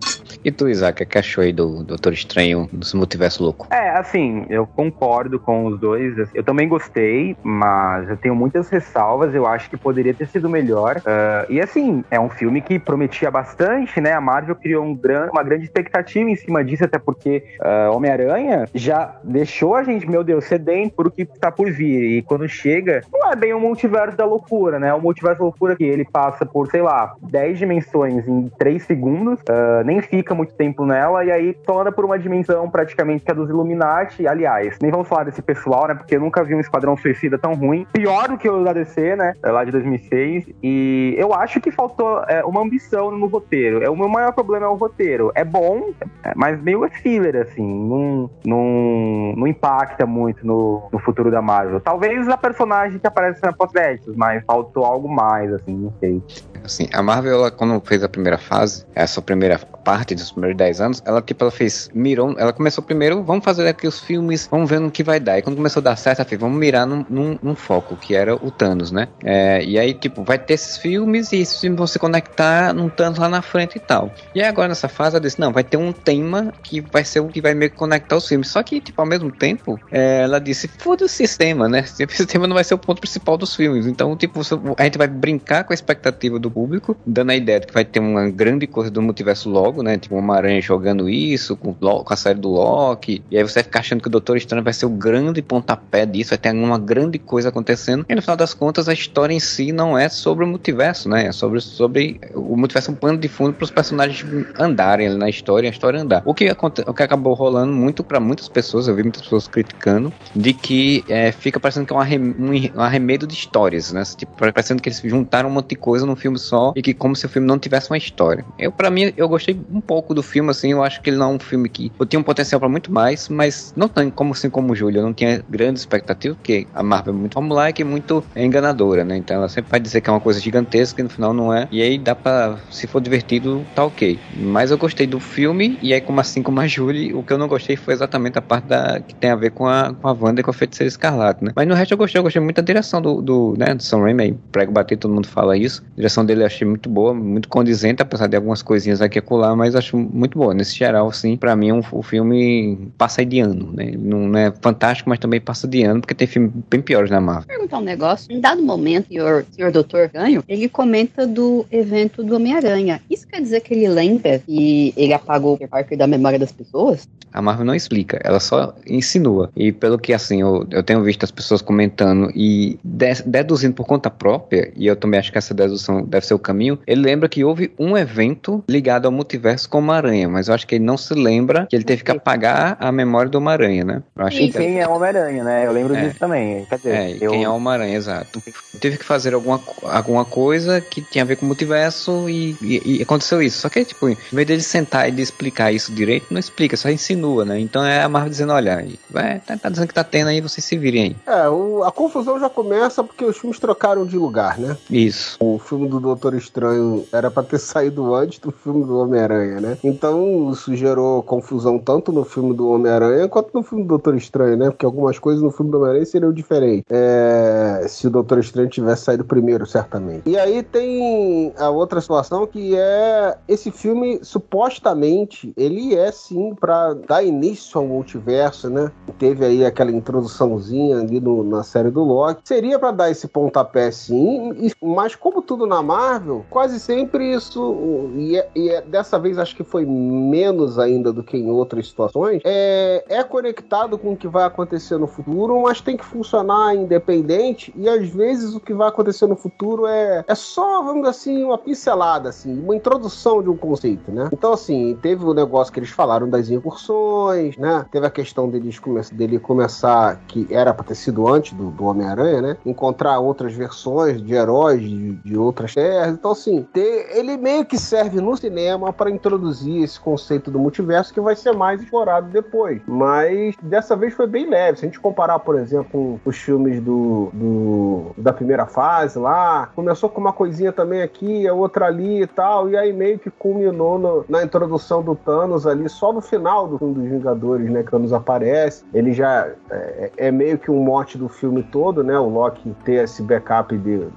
E 0.43 0.51
tu, 0.51 0.69
Isaac, 0.69 1.03
o 1.03 1.05
que 1.05 1.17
achou 1.17 1.43
aí 1.43 1.51
do 1.51 1.83
Doutor 1.83 2.13
Estranho 2.13 2.69
dos 2.71 2.93
Multiverso 2.93 3.43
Louco? 3.43 3.67
É, 3.69 3.89
assim, 3.89 4.45
eu 4.49 4.65
concordo 4.65 5.39
com 5.39 5.65
os 5.65 5.79
dois. 5.79 6.15
Eu 6.33 6.43
também 6.43 6.67
gostei, 6.67 7.35
mas 7.43 8.09
eu 8.09 8.17
tenho 8.17 8.35
muitas 8.35 8.69
ressalvas. 8.69 9.35
Eu 9.35 9.45
acho 9.45 9.69
que 9.69 9.77
poderia 9.77 10.13
ter 10.13 10.27
sido 10.27 10.49
melhor. 10.49 10.97
Uh, 10.97 11.51
e 11.51 11.59
assim, 11.59 12.03
é 12.09 12.19
um 12.19 12.29
filme 12.29 12.61
que 12.61 12.79
prometia 12.79 13.29
bastante, 13.29 13.99
né? 13.99 14.13
A 14.13 14.21
Marvel 14.21 14.55
criou 14.55 14.83
um 14.83 14.95
gran, 14.95 15.29
uma 15.31 15.43
grande 15.43 15.65
expectativa 15.65 16.29
em 16.29 16.35
cima 16.35 16.63
disso, 16.63 16.85
até 16.85 16.97
porque 16.97 17.43
uh, 17.59 17.95
Homem-Aranha 17.95 18.67
já 18.73 19.15
deixou 19.23 19.75
a 19.75 19.83
gente, 19.83 20.09
meu 20.09 20.23
Deus, 20.23 20.45
sedento 20.45 20.95
por 20.95 21.07
o 21.07 21.11
que 21.11 21.25
tá 21.25 21.51
por 21.51 21.69
vir. 21.71 22.17
E 22.17 22.21
quando 22.21 22.47
chega, 22.47 23.01
não 23.11 23.31
é 23.31 23.35
bem 23.35 23.53
o 23.53 23.59
multiverso 23.59 24.15
da 24.15 24.25
loucura, 24.25 24.79
né? 24.79 24.93
O 24.93 25.01
multiverso 25.01 25.39
da 25.39 25.45
loucura 25.45 25.75
que 25.75 25.83
ele 25.83 26.05
passa 26.05 26.45
por, 26.45 26.69
sei 26.69 26.81
lá, 26.81 27.13
10 27.21 27.59
dimensões 27.59 28.27
em 28.27 28.49
3 28.57 28.83
segundos, 28.83 29.39
uh, 29.41 29.83
nem 29.85 29.98
fica 30.01 30.33
muito 30.35 30.53
tempo 30.53 30.85
nela, 30.85 31.23
e 31.23 31.31
aí 31.31 31.53
tu 31.65 31.79
anda 31.79 31.91
por 31.91 32.05
uma 32.05 32.17
dimensão 32.17 32.69
praticamente 32.69 33.23
que 33.23 33.31
é 33.31 33.33
dos 33.33 33.49
Illuminati. 33.49 34.27
Aliás, 34.27 34.77
nem 34.81 34.91
vamos 34.91 35.07
falar 35.07 35.23
desse 35.23 35.41
pessoal, 35.41 35.87
né? 35.87 35.95
Porque 35.95 36.15
eu 36.15 36.19
nunca 36.19 36.43
vi 36.43 36.55
um 36.55 36.59
Esquadrão 36.59 36.97
Suicida 36.97 37.37
tão 37.37 37.53
ruim. 37.53 37.85
Pior 37.93 38.27
do 38.29 38.37
que 38.37 38.49
o 38.49 38.63
da 38.63 38.73
DC, 38.73 39.15
né? 39.15 39.33
É 39.43 39.51
lá 39.51 39.63
de 39.63 39.71
2006. 39.71 40.45
E 40.61 41.15
eu 41.17 41.33
acho 41.33 41.59
que 41.61 41.71
faltou 41.71 42.23
é, 42.27 42.43
uma 42.43 42.61
ambição 42.61 43.11
no 43.11 43.27
roteiro. 43.27 43.83
É, 43.83 43.89
o 43.89 43.95
meu 43.95 44.09
maior 44.09 44.31
problema 44.33 44.65
é 44.65 44.69
o 44.69 44.75
roteiro. 44.75 45.31
É 45.35 45.43
bom, 45.43 45.91
é, 46.23 46.33
mas 46.35 46.61
meio 46.61 46.87
filler, 46.89 47.35
assim. 47.35 47.65
Não, 47.65 48.29
não, 48.45 49.33
não 49.35 49.47
impacta 49.47 50.05
muito 50.05 50.45
no, 50.45 50.89
no 50.91 50.99
futuro 50.99 51.29
da 51.31 51.41
Marvel. 51.41 51.79
Talvez 51.79 52.27
a 52.27 52.37
personagem 52.37 52.99
que 52.99 53.07
aparece 53.07 53.41
na 53.43 53.53
pós-créditos, 53.53 54.15
mas 54.15 54.43
faltou 54.45 54.85
algo 54.85 55.07
mais, 55.07 55.53
assim, 55.53 55.75
não 55.75 55.93
sei. 55.99 56.21
Assim, 56.63 56.87
a 56.93 57.01
Marvel, 57.01 57.33
ela, 57.33 57.51
quando 57.51 57.79
fez 57.85 58.03
a 58.03 58.09
primeira 58.09 58.37
fase, 58.37 58.85
essa 58.93 59.21
primeira 59.21 59.59
parte 59.89 60.13
dos 60.13 60.29
primeiros 60.29 60.55
10 60.55 60.81
anos, 60.81 61.03
ela, 61.03 61.19
tipo, 61.19 61.43
ela 61.43 61.49
fez, 61.49 61.89
mirou, 61.95 62.35
ela 62.37 62.53
começou 62.53 62.83
primeiro, 62.83 63.23
vamos 63.23 63.43
fazer 63.43 63.67
aqui 63.67 63.87
os 63.87 63.99
filmes, 63.99 64.47
vamos 64.51 64.69
ver 64.69 64.79
no 64.79 64.91
que 64.91 65.01
vai 65.01 65.19
dar. 65.19 65.39
E 65.39 65.41
quando 65.41 65.55
começou 65.55 65.81
a 65.81 65.83
dar 65.83 65.95
certo, 65.95 66.19
ela 66.19 66.29
fez, 66.29 66.39
vamos 66.39 66.59
mirar 66.59 66.85
num, 66.85 67.03
num, 67.09 67.39
num 67.41 67.55
foco, 67.55 67.95
que 67.95 68.13
era 68.13 68.35
o 68.35 68.51
Thanos, 68.51 68.91
né? 68.91 69.07
É, 69.23 69.63
e 69.63 69.79
aí, 69.79 69.95
tipo, 69.95 70.23
vai 70.23 70.37
ter 70.37 70.53
esses 70.53 70.77
filmes 70.77 71.31
e 71.31 71.37
esses 71.37 71.59
filmes 71.59 71.75
vão 71.75 71.87
se 71.87 71.97
conectar 71.97 72.71
num 72.71 72.87
Thanos 72.87 73.17
lá 73.17 73.27
na 73.27 73.41
frente 73.41 73.77
e 73.77 73.79
tal. 73.79 74.13
E 74.35 74.39
aí 74.39 74.47
agora 74.47 74.67
nessa 74.67 74.87
fase, 74.87 75.15
ela 75.15 75.21
disse, 75.21 75.39
não, 75.39 75.51
vai 75.51 75.63
ter 75.63 75.77
um 75.77 75.91
tema 75.91 76.53
que 76.61 76.81
vai 76.81 77.03
ser 77.03 77.21
o 77.21 77.27
que 77.27 77.41
vai 77.41 77.55
meio 77.55 77.71
que 77.71 77.77
conectar 77.77 78.15
os 78.15 78.27
filmes. 78.27 78.47
Só 78.47 78.61
que, 78.61 78.79
tipo, 78.79 79.01
ao 79.01 79.07
mesmo 79.07 79.31
tempo, 79.31 79.79
é, 79.91 80.21
ela 80.21 80.39
disse, 80.39 80.67
foda 80.67 81.05
o 81.05 81.09
sistema, 81.09 81.67
né? 81.67 81.79
Esse 81.97 82.05
sistema 82.15 82.45
não 82.45 82.53
vai 82.53 82.63
ser 82.63 82.75
o 82.75 82.77
ponto 82.77 83.01
principal 83.01 83.37
dos 83.39 83.55
filmes. 83.55 83.87
Então, 83.87 84.15
tipo, 84.15 84.39
a 84.77 84.83
gente 84.83 84.99
vai 84.99 85.07
brincar 85.07 85.63
com 85.63 85.73
a 85.73 85.75
expectativa 85.75 86.37
do 86.37 86.51
público, 86.51 86.95
dando 87.03 87.31
a 87.31 87.35
ideia 87.35 87.59
de 87.59 87.65
que 87.65 87.73
vai 87.73 87.83
ter 87.83 87.99
uma 87.99 88.29
grande 88.29 88.67
coisa 88.67 88.91
do 88.91 89.01
multiverso 89.01 89.49
logo, 89.49 89.78
né? 89.83 89.97
Tipo, 89.97 90.15
uma 90.15 90.35
aranha 90.35 90.61
jogando 90.61 91.09
isso, 91.09 91.55
com, 91.55 91.73
com 91.73 92.13
a 92.13 92.15
série 92.15 92.39
do 92.39 92.49
Loki. 92.49 93.21
E 93.29 93.37
aí 93.37 93.43
você 93.43 93.55
vai 93.55 93.63
ficar 93.63 93.79
achando 93.79 94.01
que 94.01 94.07
o 94.07 94.11
Doutor 94.11 94.37
Estranho 94.37 94.63
vai 94.63 94.73
ser 94.73 94.85
o 94.85 94.89
grande 94.89 95.41
pontapé 95.41 96.05
disso, 96.05 96.31
vai 96.31 96.37
ter 96.37 96.51
uma 96.51 96.77
grande 96.77 97.17
coisa 97.19 97.49
acontecendo. 97.49 98.05
E 98.07 98.15
no 98.15 98.21
final 98.21 98.37
das 98.37 98.53
contas, 98.53 98.87
a 98.89 98.93
história 98.93 99.33
em 99.33 99.39
si 99.39 99.71
não 99.71 99.97
é 99.97 100.09
sobre 100.09 100.43
o 100.43 100.47
multiverso, 100.47 101.09
né? 101.09 101.27
É 101.27 101.31
sobre, 101.31 101.61
sobre 101.61 102.19
o 102.33 102.55
multiverso 102.55 102.91
é 102.91 102.93
um 102.93 102.95
pano 102.95 103.17
de 103.17 103.27
fundo 103.27 103.53
para 103.53 103.63
os 103.63 103.71
personagens 103.71 104.25
andarem 104.57 105.09
na 105.15 105.29
história, 105.29 105.69
a 105.69 105.71
história 105.71 106.01
andar. 106.01 106.21
O 106.25 106.33
que, 106.33 106.49
o 106.51 106.93
que 106.93 107.03
acabou 107.03 107.33
rolando 107.33 107.73
muito 107.73 108.03
para 108.03 108.19
muitas 108.19 108.47
pessoas, 108.47 108.87
eu 108.87 108.95
vi 108.95 109.03
muitas 109.03 109.21
pessoas 109.21 109.47
criticando, 109.47 110.11
de 110.35 110.53
que 110.53 111.03
é, 111.07 111.31
fica 111.31 111.59
parecendo 111.59 111.85
que 111.85 111.93
é 111.93 111.95
um, 111.95 111.99
arrem, 111.99 112.35
um 112.75 112.81
arremedo 112.81 113.25
de 113.27 113.33
histórias, 113.33 113.91
né? 113.91 114.03
Tipo, 114.03 114.33
parecendo 114.33 114.81
que 114.81 114.89
eles 114.89 115.01
juntaram 115.03 115.49
um 115.49 115.51
monte 115.51 115.69
de 115.69 115.75
coisa 115.75 116.05
num 116.05 116.15
filme 116.15 116.37
só 116.37 116.73
e 116.75 116.81
que 116.81 116.93
como 116.93 117.15
se 117.15 117.25
o 117.25 117.29
filme 117.29 117.47
não 117.47 117.59
tivesse 117.59 117.89
uma 117.89 117.97
história. 117.97 118.45
Eu, 118.57 118.71
para 118.71 118.89
mim, 118.89 119.13
eu 119.15 119.27
gostei 119.27 119.59
um 119.71 119.81
pouco 119.81 120.13
do 120.13 120.23
filme, 120.23 120.49
assim, 120.49 120.71
eu 120.71 120.83
acho 120.83 121.01
que 121.01 121.09
ele 121.09 121.17
não 121.17 121.31
é 121.31 121.35
um 121.35 121.39
filme 121.39 121.69
que 121.69 121.91
eu 121.99 122.05
tinha 122.05 122.19
um 122.19 122.23
potencial 122.23 122.59
para 122.59 122.69
muito 122.69 122.91
mais, 122.91 123.29
mas 123.29 123.73
não 123.75 123.87
tem 123.87 124.09
como 124.09 124.33
assim 124.33 124.49
como 124.49 124.73
o 124.73 124.75
Júlio, 124.75 124.99
eu 124.99 125.03
não 125.03 125.13
tinha 125.13 125.43
grande 125.49 125.79
expectativa, 125.79 126.35
porque 126.35 126.67
a 126.73 126.83
Marvel 126.83 127.13
é 127.13 127.17
muito 127.17 127.33
formulaica 127.33 127.81
e 127.81 127.85
muito 127.85 128.23
enganadora, 128.35 129.03
né? 129.03 129.17
Então 129.17 129.37
ela 129.37 129.49
sempre 129.49 129.71
vai 129.71 129.79
dizer 129.79 130.01
que 130.01 130.09
é 130.09 130.13
uma 130.13 130.19
coisa 130.19 130.39
gigantesca 130.39 131.01
e 131.01 131.03
no 131.03 131.09
final 131.09 131.33
não 131.33 131.53
é. 131.53 131.67
E 131.71 131.81
aí 131.81 131.97
dá 131.97 132.15
pra, 132.15 132.59
se 132.69 132.87
for 132.87 133.01
divertido, 133.01 133.65
tá 133.75 133.85
ok. 133.85 134.19
Mas 134.35 134.71
eu 134.71 134.77
gostei 134.77 135.07
do 135.07 135.19
filme, 135.19 135.77
e 135.81 135.93
aí, 135.93 136.01
como 136.01 136.19
assim 136.19 136.41
como 136.41 136.59
a 136.59 136.67
Julie, 136.67 137.13
o 137.13 137.23
que 137.23 137.33
eu 137.33 137.37
não 137.37 137.47
gostei 137.47 137.75
foi 137.75 137.93
exatamente 137.93 138.37
a 138.37 138.41
parte 138.41 138.67
da, 138.67 138.99
que 138.99 139.13
tem 139.15 139.29
a 139.29 139.35
ver 139.35 139.51
com 139.51 139.67
a, 139.67 139.93
com 139.93 140.07
a 140.07 140.13
Wanda 140.13 140.41
e 140.41 140.43
com 140.43 140.51
a 140.51 140.53
Feiticeira 140.53 140.87
Escarlate, 140.87 141.43
né? 141.43 141.51
Mas 141.55 141.67
no 141.67 141.73
resto 141.73 141.93
eu 141.93 141.97
gostei, 141.97 142.19
eu 142.19 142.23
gostei 142.23 142.41
muito 142.41 142.57
da 142.57 142.61
direção 142.61 143.01
do, 143.01 143.21
do, 143.21 143.55
né, 143.57 143.73
do 143.73 143.83
Sam 143.83 144.01
Raimi, 144.01 144.37
prego 144.51 144.71
bater, 144.71 144.97
todo 144.97 145.13
mundo 145.13 145.27
fala 145.27 145.57
isso. 145.57 145.83
A 145.93 145.95
direção 145.95 146.25
dele 146.25 146.41
eu 146.41 146.45
achei 146.45 146.67
muito 146.67 146.89
boa, 146.89 147.13
muito 147.13 147.47
condizente, 147.49 148.01
apesar 148.01 148.27
de 148.27 148.35
algumas 148.35 148.61
coisinhas 148.61 149.01
aqui 149.01 149.17
e 149.17 149.19
acolá, 149.19 149.55
mas 149.59 149.75
acho 149.75 149.97
muito 149.97 150.39
boa. 150.39 150.53
Nesse 150.53 150.73
geral, 150.75 151.09
assim, 151.09 151.35
pra 151.35 151.53
mim 151.53 151.73
um, 151.73 151.81
o 151.91 152.01
filme 152.01 152.77
passa 152.97 153.25
de 153.25 153.41
ano, 153.41 153.73
né? 153.73 153.91
Não 153.97 154.35
é 154.37 154.53
fantástico, 154.61 155.09
mas 155.09 155.19
também 155.19 155.41
passa 155.41 155.67
de 155.67 155.83
ano, 155.83 155.99
porque 155.99 156.15
tem 156.15 156.25
filmes 156.25 156.51
bem 156.69 156.81
piores 156.81 157.11
na 157.11 157.19
Marvel. 157.19 157.43
Vou 157.45 157.57
perguntar 157.57 157.77
um 157.79 157.81
negócio. 157.81 158.31
Em 158.31 158.39
dado 158.39 158.63
momento, 158.63 159.07
o 159.07 159.09
senhor, 159.09 159.45
senhor 159.51 159.71
Doutor 159.71 160.07
Ganho, 160.07 160.41
ele 160.47 160.69
comenta 160.69 161.27
do 161.27 161.65
evento 161.69 162.23
do 162.23 162.35
Homem-Aranha. 162.35 163.01
Isso 163.09 163.27
quer 163.27 163.41
dizer 163.41 163.59
que 163.59 163.73
ele 163.73 163.89
lembra 163.89 164.41
e 164.47 164.93
ele 164.95 165.13
apagou 165.13 165.59
o 165.59 165.67
Parker 165.67 165.97
da 165.97 166.07
memória 166.07 166.39
das 166.39 166.53
pessoas? 166.53 167.07
A 167.31 167.41
Marvel 167.41 167.65
não 167.65 167.75
explica, 167.75 168.19
ela 168.23 168.39
só 168.39 168.73
insinua. 168.87 169.51
E 169.55 169.71
pelo 169.71 169.99
que, 169.99 170.13
assim, 170.13 170.41
eu, 170.41 170.65
eu 170.71 170.81
tenho 170.81 171.03
visto 171.03 171.23
as 171.23 171.31
pessoas 171.31 171.61
comentando 171.61 172.31
e 172.33 172.79
de, 172.83 173.21
deduzindo 173.25 173.75
por 173.75 173.85
conta 173.85 174.09
própria, 174.09 174.71
e 174.75 174.87
eu 174.87 174.95
também 174.95 175.19
acho 175.19 175.31
que 175.31 175.37
essa 175.37 175.53
dedução 175.53 176.03
deve 176.03 176.25
ser 176.25 176.33
o 176.33 176.39
caminho, 176.39 176.79
ele 176.87 177.01
lembra 177.01 177.29
que 177.29 177.43
houve 177.43 177.71
um 177.77 177.97
evento 177.97 178.63
ligado 178.67 179.05
ao 179.05 179.11
multiverso 179.11 179.48
com 179.67 179.79
uma 179.79 179.95
aranha, 179.95 180.27
mas 180.29 180.47
eu 180.47 180.53
acho 180.55 180.65
que 180.67 180.75
ele 180.75 180.83
não 180.83 180.97
se 180.97 181.13
lembra 181.13 181.65
que 181.69 181.75
ele 181.75 181.83
teve 181.83 182.03
que 182.03 182.11
apagar 182.11 182.77
a 182.79 182.91
memória 182.91 183.29
do 183.29 183.37
Homem-Aranha, 183.37 183.83
né? 183.83 184.03
Eu 184.15 184.25
acho 184.25 184.37
e 184.41 184.51
que 184.51 184.57
quem 184.57 184.79
é 184.79 184.87
o 184.87 184.91
Homem-Aranha, 184.93 185.43
né? 185.43 185.65
Eu 185.65 185.71
lembro 185.71 185.95
É. 185.95 186.01
disso 186.07 186.19
também. 186.19 186.65
Quer 186.65 186.77
dizer, 186.77 186.93
É, 186.95 187.11
e 187.11 187.17
eu... 187.23 187.31
quem 187.31 187.43
é 187.43 187.49
o 187.49 187.55
Homem-Aranha, 187.55 187.95
exato. 187.95 188.41
Teve 188.79 188.97
que 188.97 189.05
fazer 189.05 189.33
alguma, 189.33 189.61
alguma 189.83 190.25
coisa 190.25 190.79
que 190.81 191.01
tinha 191.01 191.23
a 191.23 191.27
ver 191.27 191.35
com 191.37 191.45
o 191.45 191.47
multiverso 191.47 192.29
e, 192.29 192.57
e- 192.61 192.97
e 192.99 193.01
aconteceu 193.01 193.41
isso. 193.41 193.59
Só 193.59 193.69
que, 193.69 193.83
tipo, 193.85 194.09
em 194.09 194.17
vez 194.31 194.47
dele 194.47 194.61
sentar 194.61 195.07
e 195.07 195.11
de 195.11 195.21
explicar 195.21 195.71
isso 195.71 195.91
direito, 195.93 196.27
não 196.31 196.39
explica, 196.39 196.75
só 196.77 196.89
insinua, 196.89 197.45
né? 197.45 197.59
Então 197.59 197.83
é 197.85 198.01
a 198.01 198.09
Marvel 198.09 198.29
dizendo, 198.29 198.53
olha, 198.53 198.85
vai, 199.09 199.39
tá, 199.39 199.57
tá 199.57 199.69
dizendo 199.69 199.87
que 199.87 199.93
tá 199.93 200.03
tendo 200.03 200.27
aí, 200.29 200.41
vocês 200.41 200.63
se 200.63 200.77
virem 200.77 201.03
aí. 201.03 201.15
É, 201.35 201.49
o- 201.49 201.83
a 201.83 201.91
confusão 201.91 202.39
já 202.39 202.49
começa 202.49 203.03
porque 203.03 203.23
os 203.25 203.37
filmes 203.37 203.59
trocaram 203.59 204.05
de 204.05 204.17
lugar, 204.17 204.57
né? 204.57 204.77
Isso. 204.89 205.37
O 205.39 205.59
filme 205.59 205.87
do 205.87 205.99
Doutor 205.99 206.33
Estranho 206.35 207.05
era 207.11 207.29
pra 207.31 207.43
ter 207.43 207.59
saído 207.59 208.13
antes 208.15 208.39
do 208.39 208.51
filme 208.51 208.85
do 208.85 208.97
Homem-Aranha, 208.99 209.38
né? 209.47 209.77
Então 209.83 210.49
isso 210.51 210.75
gerou 210.75 211.21
confusão 211.23 211.77
tanto 211.79 212.11
no 212.11 212.23
filme 212.23 212.53
do 212.53 212.69
Homem-Aranha 212.69 213.27
quanto 213.27 213.49
no 213.53 213.63
filme 213.63 213.83
do 213.83 213.89
Doutor 213.89 214.15
Estranho, 214.15 214.57
né? 214.57 214.69
Porque 214.69 214.85
algumas 214.85 215.17
coisas 215.19 215.41
no 215.41 215.51
filme 215.51 215.71
do 215.71 215.77
Homem-Aranha 215.77 216.05
seriam 216.05 216.31
diferentes. 216.33 216.85
É, 216.89 217.85
se 217.87 218.07
o 218.07 218.09
Doutor 218.09 218.39
Estranho 218.39 218.69
tivesse 218.69 219.03
saído 219.03 219.23
primeiro, 219.25 219.65
certamente. 219.65 220.23
E 220.29 220.37
aí 220.37 220.63
tem 220.63 221.53
a 221.57 221.69
outra 221.69 221.99
situação 222.01 222.45
que 222.47 222.75
é 222.75 223.37
esse 223.47 223.71
filme, 223.71 224.19
supostamente, 224.23 225.53
ele 225.57 225.95
é 225.95 226.11
sim 226.11 226.53
pra 226.59 226.93
dar 226.93 227.23
início 227.23 227.79
ao 227.79 227.85
multiverso, 227.87 228.69
né? 228.69 228.91
Teve 229.17 229.45
aí 229.45 229.65
aquela 229.65 229.91
introduçãozinha 229.91 230.99
ali 230.99 231.19
no- 231.19 231.43
na 231.43 231.63
série 231.63 231.89
do 231.91 232.03
Loki. 232.03 232.41
Seria 232.43 232.79
pra 232.79 232.91
dar 232.91 233.09
esse 233.11 233.27
pontapé 233.27 233.91
sim, 233.91 234.71
mas 234.81 235.15
como 235.15 235.41
tudo 235.41 235.65
na 235.65 235.81
Marvel, 235.81 236.45
quase 236.49 236.79
sempre 236.79 237.33
isso, 237.33 238.09
e, 238.15 238.37
é- 238.37 238.49
e 238.55 238.69
é- 238.69 238.81
dessa 238.81 239.18
vez 239.19 239.37
acho 239.37 239.55
que 239.55 239.63
foi 239.63 239.85
menos 239.85 240.79
ainda 240.79 241.11
do 241.11 241.23
que 241.23 241.37
em 241.37 241.49
outras 241.49 241.87
situações, 241.87 242.41
é, 242.45 243.03
é 243.07 243.23
conectado 243.23 243.97
com 243.97 244.13
o 244.13 244.17
que 244.17 244.27
vai 244.27 244.43
acontecer 244.43 244.97
no 244.97 245.07
futuro, 245.07 245.61
mas 245.61 245.81
tem 245.81 245.97
que 245.97 246.05
funcionar 246.05 246.75
independente, 246.75 247.73
e 247.75 247.87
às 247.87 248.09
vezes 248.09 248.55
o 248.55 248.59
que 248.59 248.73
vai 248.73 248.87
acontecer 248.89 249.27
no 249.27 249.35
futuro 249.35 249.85
é, 249.85 250.23
é 250.27 250.35
só, 250.35 250.81
vamos 250.81 251.01
dizer 251.01 251.09
assim, 251.09 251.43
uma 251.43 251.57
pincelada, 251.57 252.29
assim, 252.29 252.59
uma 252.59 252.75
introdução 252.75 253.41
de 253.41 253.49
um 253.49 253.57
conceito, 253.57 254.11
né? 254.11 254.29
Então, 254.31 254.53
assim, 254.53 254.97
teve 255.01 255.23
o 255.23 255.33
negócio 255.33 255.71
que 255.71 255.79
eles 255.79 255.89
falaram 255.89 256.29
das 256.29 256.49
incursões, 256.49 257.57
né? 257.57 257.85
Teve 257.91 258.05
a 258.05 258.09
questão 258.09 258.49
deles 258.49 258.79
come 258.79 259.01
dele 259.11 259.39
começar, 259.39 260.19
que 260.27 260.47
era 260.49 260.73
pra 260.73 260.83
ter 260.83 260.95
sido 260.95 261.27
antes 261.27 261.53
do, 261.53 261.71
do 261.71 261.85
Homem-Aranha, 261.85 262.41
né? 262.41 262.57
Encontrar 262.65 263.19
outras 263.19 263.53
versões 263.53 264.21
de 264.21 264.33
heróis 264.33 264.81
de, 264.81 265.13
de 265.13 265.37
outras 265.37 265.73
terras. 265.73 266.13
Então, 266.13 266.31
assim, 266.31 266.67
ter- 266.73 267.17
ele 267.17 267.37
meio 267.37 267.65
que 267.65 267.77
serve 267.77 268.19
no 268.21 268.35
cinema 268.35 268.91
para 268.91 269.08
introduzir 269.09 269.83
esse 269.83 269.99
conceito 269.99 270.49
do 270.51 270.59
multiverso 270.59 271.13
que 271.13 271.19
vai 271.21 271.35
ser 271.35 271.53
mais 271.53 271.81
explorado 271.81 272.27
depois. 272.29 272.81
Mas 272.87 273.55
dessa 273.61 273.95
vez 273.95 274.13
foi 274.13 274.27
bem 274.27 274.49
leve. 274.49 274.79
Se 274.79 274.85
a 274.85 274.87
gente 274.87 274.99
comparar, 274.99 275.39
por 275.39 275.57
exemplo, 275.57 276.19
com 276.23 276.29
os 276.29 276.37
filmes 276.37 276.81
do, 276.81 277.29
do- 277.33 278.05
da 278.17 278.31
primeira 278.33 278.65
fase 278.65 279.17
lá, 279.19 279.69
começou 279.75 280.09
com 280.09 280.19
uma 280.21 280.33
coisinha 280.33 280.71
também 280.71 281.01
aqui, 281.01 281.47
a 281.47 281.53
outra 281.53 281.87
ali 281.87 282.23
e 282.23 282.27
tal, 282.27 282.69
e 282.69 282.77
aí 282.77 282.91
meio 282.93 283.19
que 283.19 283.29
culminou 283.29 283.97
no- 283.97 284.25
na 284.29 284.43
introdução 284.43 285.01
do 285.01 285.15
Thanos 285.15 285.65
ali, 285.65 285.87
só 285.89 286.11
no 286.13 286.21
final 286.21 286.67
do 286.67 286.77
filme 286.77 286.93
dos 286.95 287.03
Vingadores, 287.09 287.69
né? 287.69 287.83
Que 287.83 287.91
Thanos 287.91 288.13
aparece. 288.13 288.83
Ele 288.93 289.13
já 289.13 289.49
é, 289.69 290.11
é 290.17 290.31
meio 290.31 290.57
que 290.57 290.69
um 290.71 290.83
mote 290.83 291.17
do 291.17 291.27
filme 291.29 291.63
todo, 291.63 292.03
né? 292.03 292.17
O 292.19 292.29
Loki 292.29 292.75
ter 292.83 293.03
esse 293.03 293.21
backup 293.23 293.75
de, 293.77 293.97
do, 293.97 294.07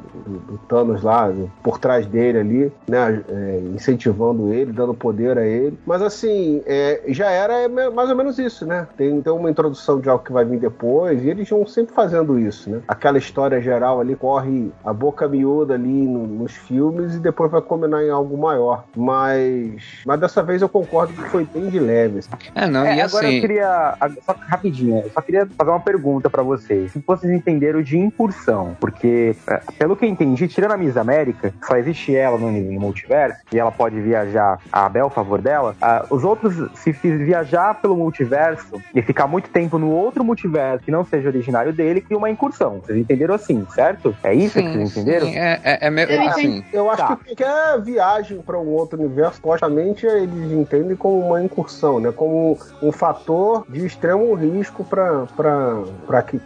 do 0.53 0.59
Thanos 0.69 1.03
lá 1.03 1.31
por 1.63 1.79
trás 1.79 2.07
dele 2.07 2.39
ali, 2.39 2.73
né? 2.89 3.23
é, 3.29 3.61
incentivando 3.75 4.53
ele, 4.53 4.73
dando 4.83 4.95
poder 4.95 5.39
a 5.39 5.47
ele. 5.47 5.79
Mas 5.87 6.03
assim, 6.03 6.63
é, 6.67 7.03
já 7.09 7.31
era 7.31 7.69
me- 7.69 7.91
mais 7.91 8.11
ou 8.11 8.17
menos 8.17 8.39
isso, 8.39 8.67
né? 8.67 8.87
Tem, 8.97 9.21
tem 9.21 9.33
uma 9.33 9.51
introdução 9.51 10.01
de 10.01 10.09
algo 10.09 10.25
que 10.25 10.33
vai 10.33 10.45
vir 10.45 10.59
depois, 10.59 11.23
e 11.23 11.29
eles 11.31 11.49
vão 11.49 11.67
sempre 11.67 11.95
fazendo 11.95 12.39
isso, 12.39 12.71
né? 12.71 12.81
Aquela 12.89 13.19
história 13.19 13.61
geral 13.61 14.01
ali 14.01 14.17
corre 14.17 14.71
a 14.85 14.93
boca 14.93 15.29
miúda 15.29 15.75
ali 15.75 16.07
no- 16.07 16.27
nos 16.27 16.53
filmes 16.53 17.15
e 17.15 17.19
depois 17.21 17.51
vai 17.51 17.61
combinar 17.63 18.03
em 18.03 18.11
algo 18.11 18.37
maior. 18.37 18.85
Mas, 18.97 20.03
mas 20.07 20.21
dessa 20.21 20.43
vez 20.43 20.61
eu 20.63 20.69
concordo 20.69 21.13
que 21.13 21.29
foi 21.31 21.45
bem 21.45 21.69
de 21.69 21.79
leve. 21.79 22.19
assim. 22.19 22.31
É, 22.55 22.67
não, 22.67 22.85
É, 22.85 22.97
e 22.97 23.01
agora 23.01 23.27
assim. 23.27 23.37
eu 23.37 23.41
queria, 23.41 23.97
só 24.25 24.35
rapidinho, 24.49 25.03
eu 25.05 25.11
só 25.11 25.21
queria 25.21 25.47
fazer 25.57 25.71
uma 25.71 25.81
pergunta 25.81 26.29
pra 26.29 26.43
vocês. 26.43 26.93
Se 26.93 27.03
vocês 27.07 27.33
entenderam 27.33 27.83
de 27.83 27.97
incursão, 27.99 28.77
porque, 28.81 29.35
é, 29.49 29.61
pelo 29.79 29.97
que 29.97 30.05
eu 30.05 30.09
entendi, 30.09 30.49
tirando 30.49 30.73
a 30.73 30.77
Miss 30.77 30.97
América, 30.97 31.53
só 31.65 31.77
existe 31.77 32.15
ela 32.15 32.37
no, 32.39 32.51
no 32.51 32.81
multiverso, 32.81 33.39
e 33.53 33.59
ela 33.59 33.71
pode 33.71 34.01
viajar 34.01 34.59
a 34.73 34.89
Marvel 34.93 35.07
a 35.07 35.11
favor 35.11 35.41
dela, 35.41 35.75
ah, 35.81 36.05
os 36.11 36.23
outros, 36.23 36.71
se 36.75 36.93
viajar 36.93 37.81
pelo 37.81 37.97
multiverso 37.97 38.81
e 38.95 39.03
ficar 39.03 39.27
muito 39.27 39.49
tempo 39.49 39.79
no 39.79 39.91
outro 39.91 40.23
multiverso 40.23 40.85
que 40.85 40.91
não 40.91 41.05
seja 41.05 41.29
originário 41.29 41.73
dele, 41.73 42.01
cria 42.01 42.19
uma 42.19 42.31
incursão. 42.31 42.81
Vocês 42.81 42.99
entenderam 42.99 43.35
assim, 43.35 43.67
certo? 43.75 44.15
É 44.23 44.35
isso 44.35 44.55
sim, 44.55 44.65
que 44.65 44.73
vocês 44.73 44.91
entenderam? 44.97 45.27
Sim, 45.27 45.39
é, 45.39 45.61
é, 45.65 45.87
é 45.87 45.91
meio 45.91 46.29
assim. 46.29 46.65
Eu 46.73 46.91
acho 46.91 46.99
tá. 46.99 47.17
que 47.17 47.35
qualquer 47.35 47.81
viagem 47.81 48.41
para 48.43 48.59
um 48.59 48.69
outro 48.69 48.99
universo, 48.99 49.37
supostamente 49.37 50.07
eles 50.07 50.53
entendem 50.53 50.97
como 50.97 51.27
uma 51.27 51.43
incursão, 51.43 51.99
né? 51.99 52.13
Como 52.13 52.59
um 52.83 52.93
fator 52.93 53.65
de 53.69 53.85
extremo 53.87 54.35
risco 54.35 54.85
para 54.85 55.27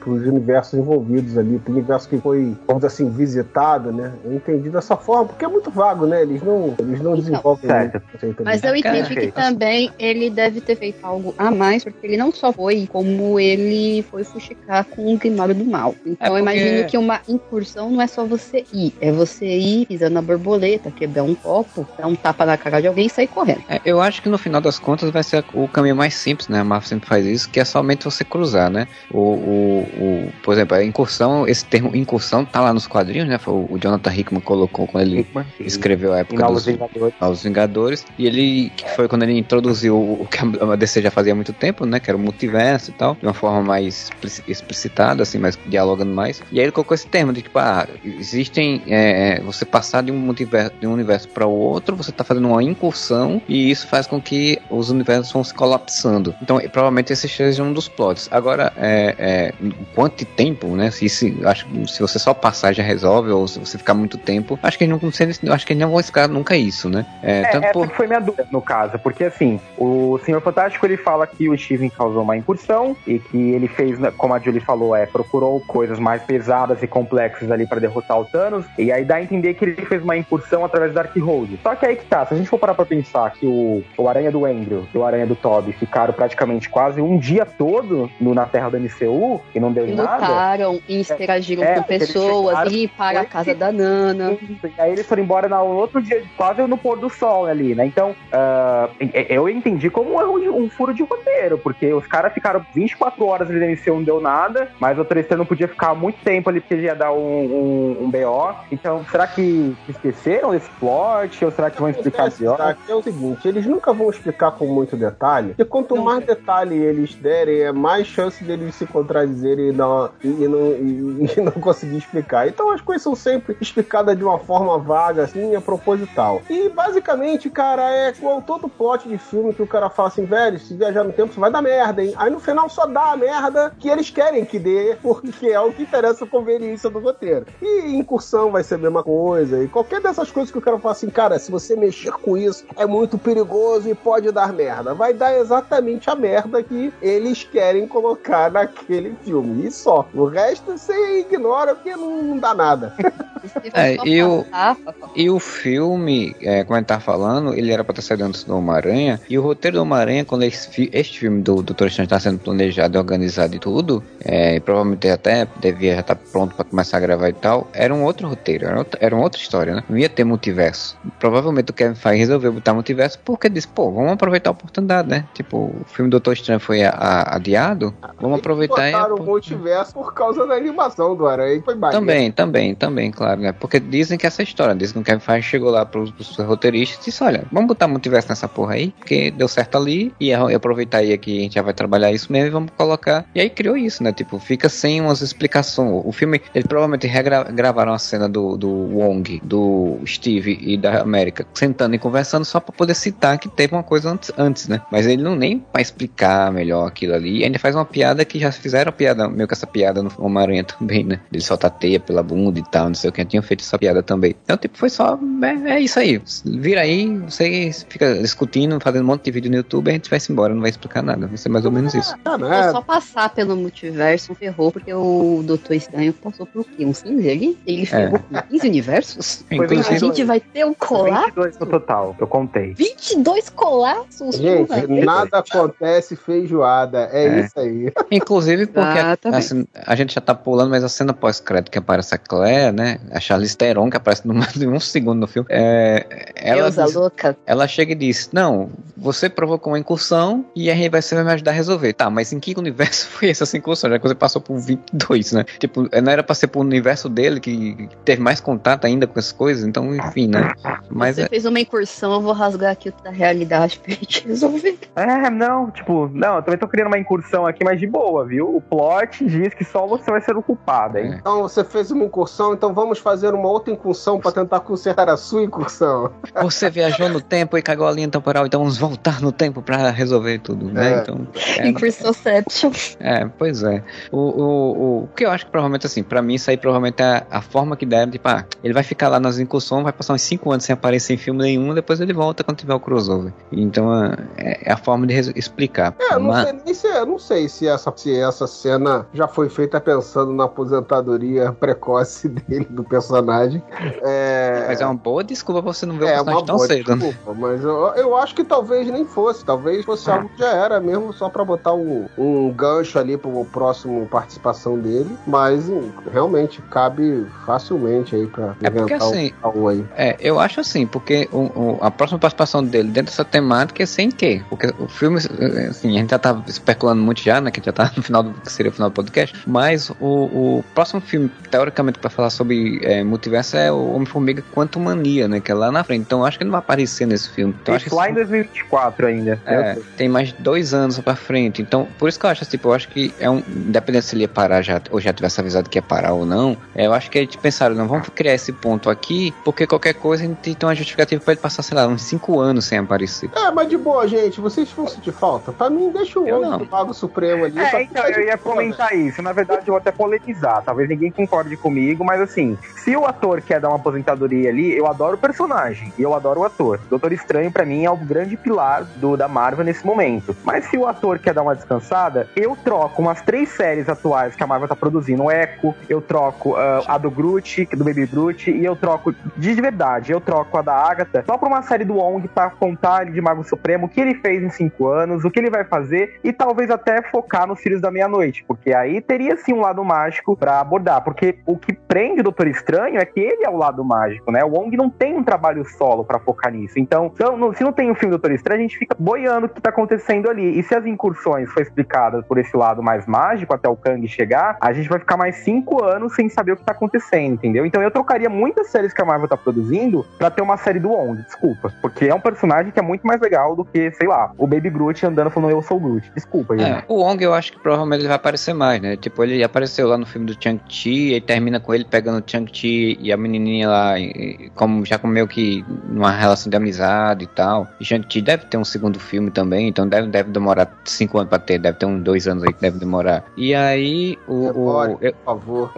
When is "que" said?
2.09-2.18, 9.14-9.32, 16.88-16.99, 24.23-24.28, 27.49-27.61, 38.76-38.88, 40.30-40.38, 42.00-42.10, 54.20-54.58, 64.78-64.86, 65.66-65.75, 71.26-71.49, 73.19-73.53, 79.55-79.65, 81.75-81.87, 81.97-82.05, 83.33-83.47, 109.26-109.76, 111.71-111.81, 129.52-129.62, 133.78-133.88, 134.44-134.58, 135.73-135.82, 140.50-140.58, 146.62-146.92, 184.18-184.26, 184.94-185.00, 191.19-191.38, 203.38-203.49, 208.25-208.38, 209.47-209.55, 213.12-213.25, 241.71-241.78, 243.90-243.97, 252.40-252.54, 253.99-254.06, 257.40-257.88, 269.54-269.64, 285.14-285.25, 285.44-285.50, 287.76-287.85, 308.34-308.44, 310.28-310.38, 327.50-327.60, 328.40-328.50, 335.40-335.50, 336.38-336.44, 337.87-337.95, 342.19-342.26, 342.88-343.15, 345.69-345.79, 347.11-347.19, 374.35-374.43, 383.88-384.00, 385.31-385.38, 391.57-391.73, 393.05-393.19, 399.49-399.61, 406.56-406.64, 408.92-409.02, 412.73-412.78, 413.64-413.91, 417.52-417.58, 425.28-425.64, 432.52-432.60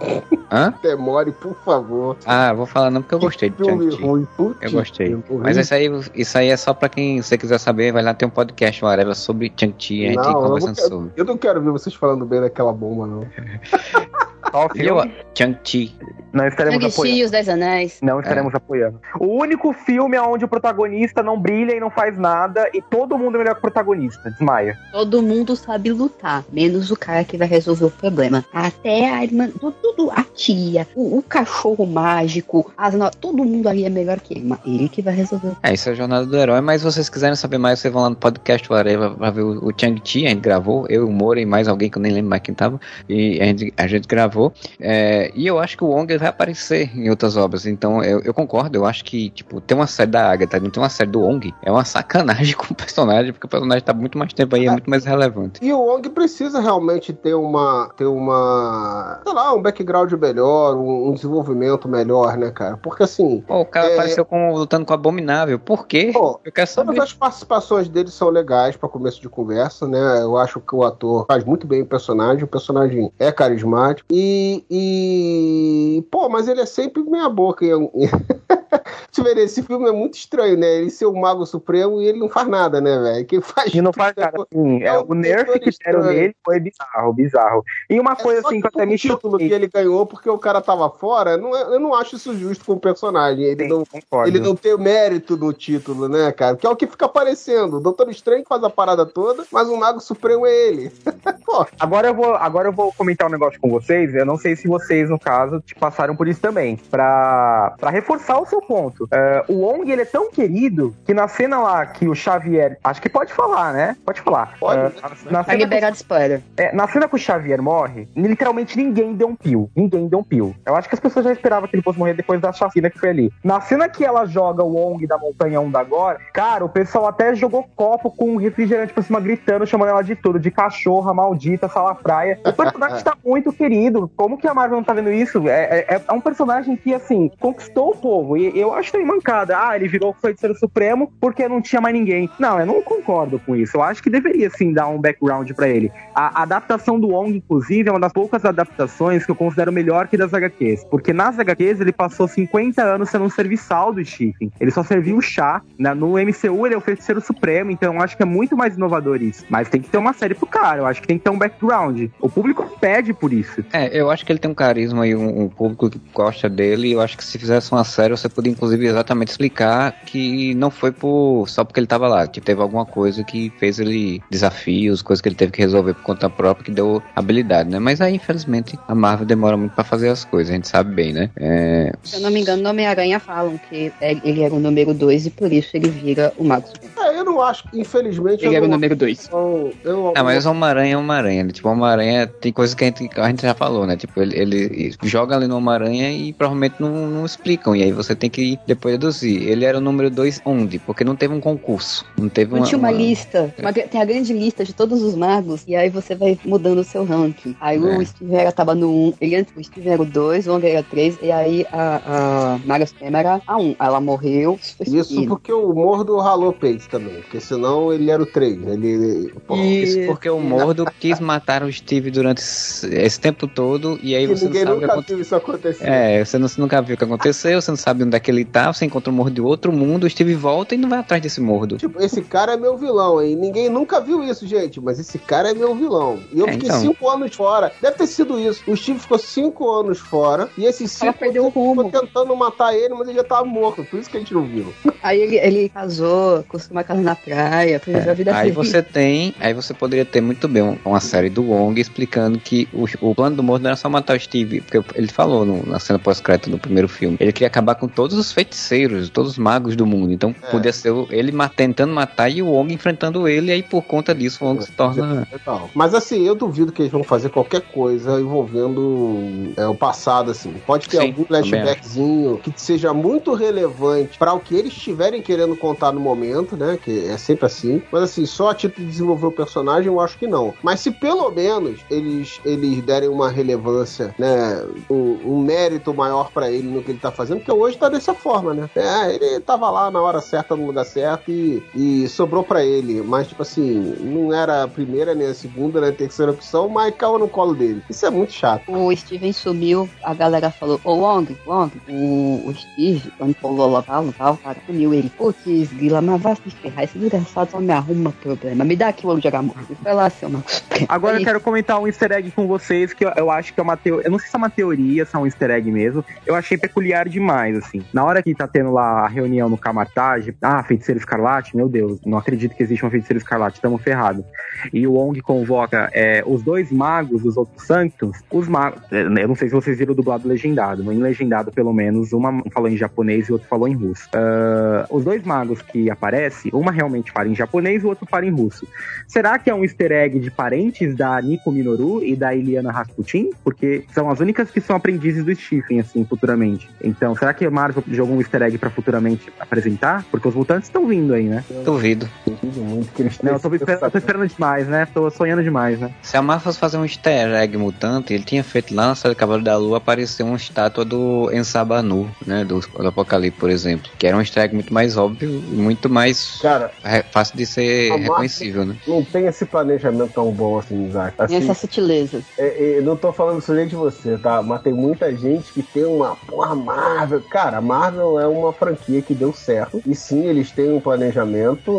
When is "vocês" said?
11.70-11.94, 36.84-37.08, 37.80-37.92, 103.70-104.07, 104.68-105.10, 312.46-312.92, 329.54-329.78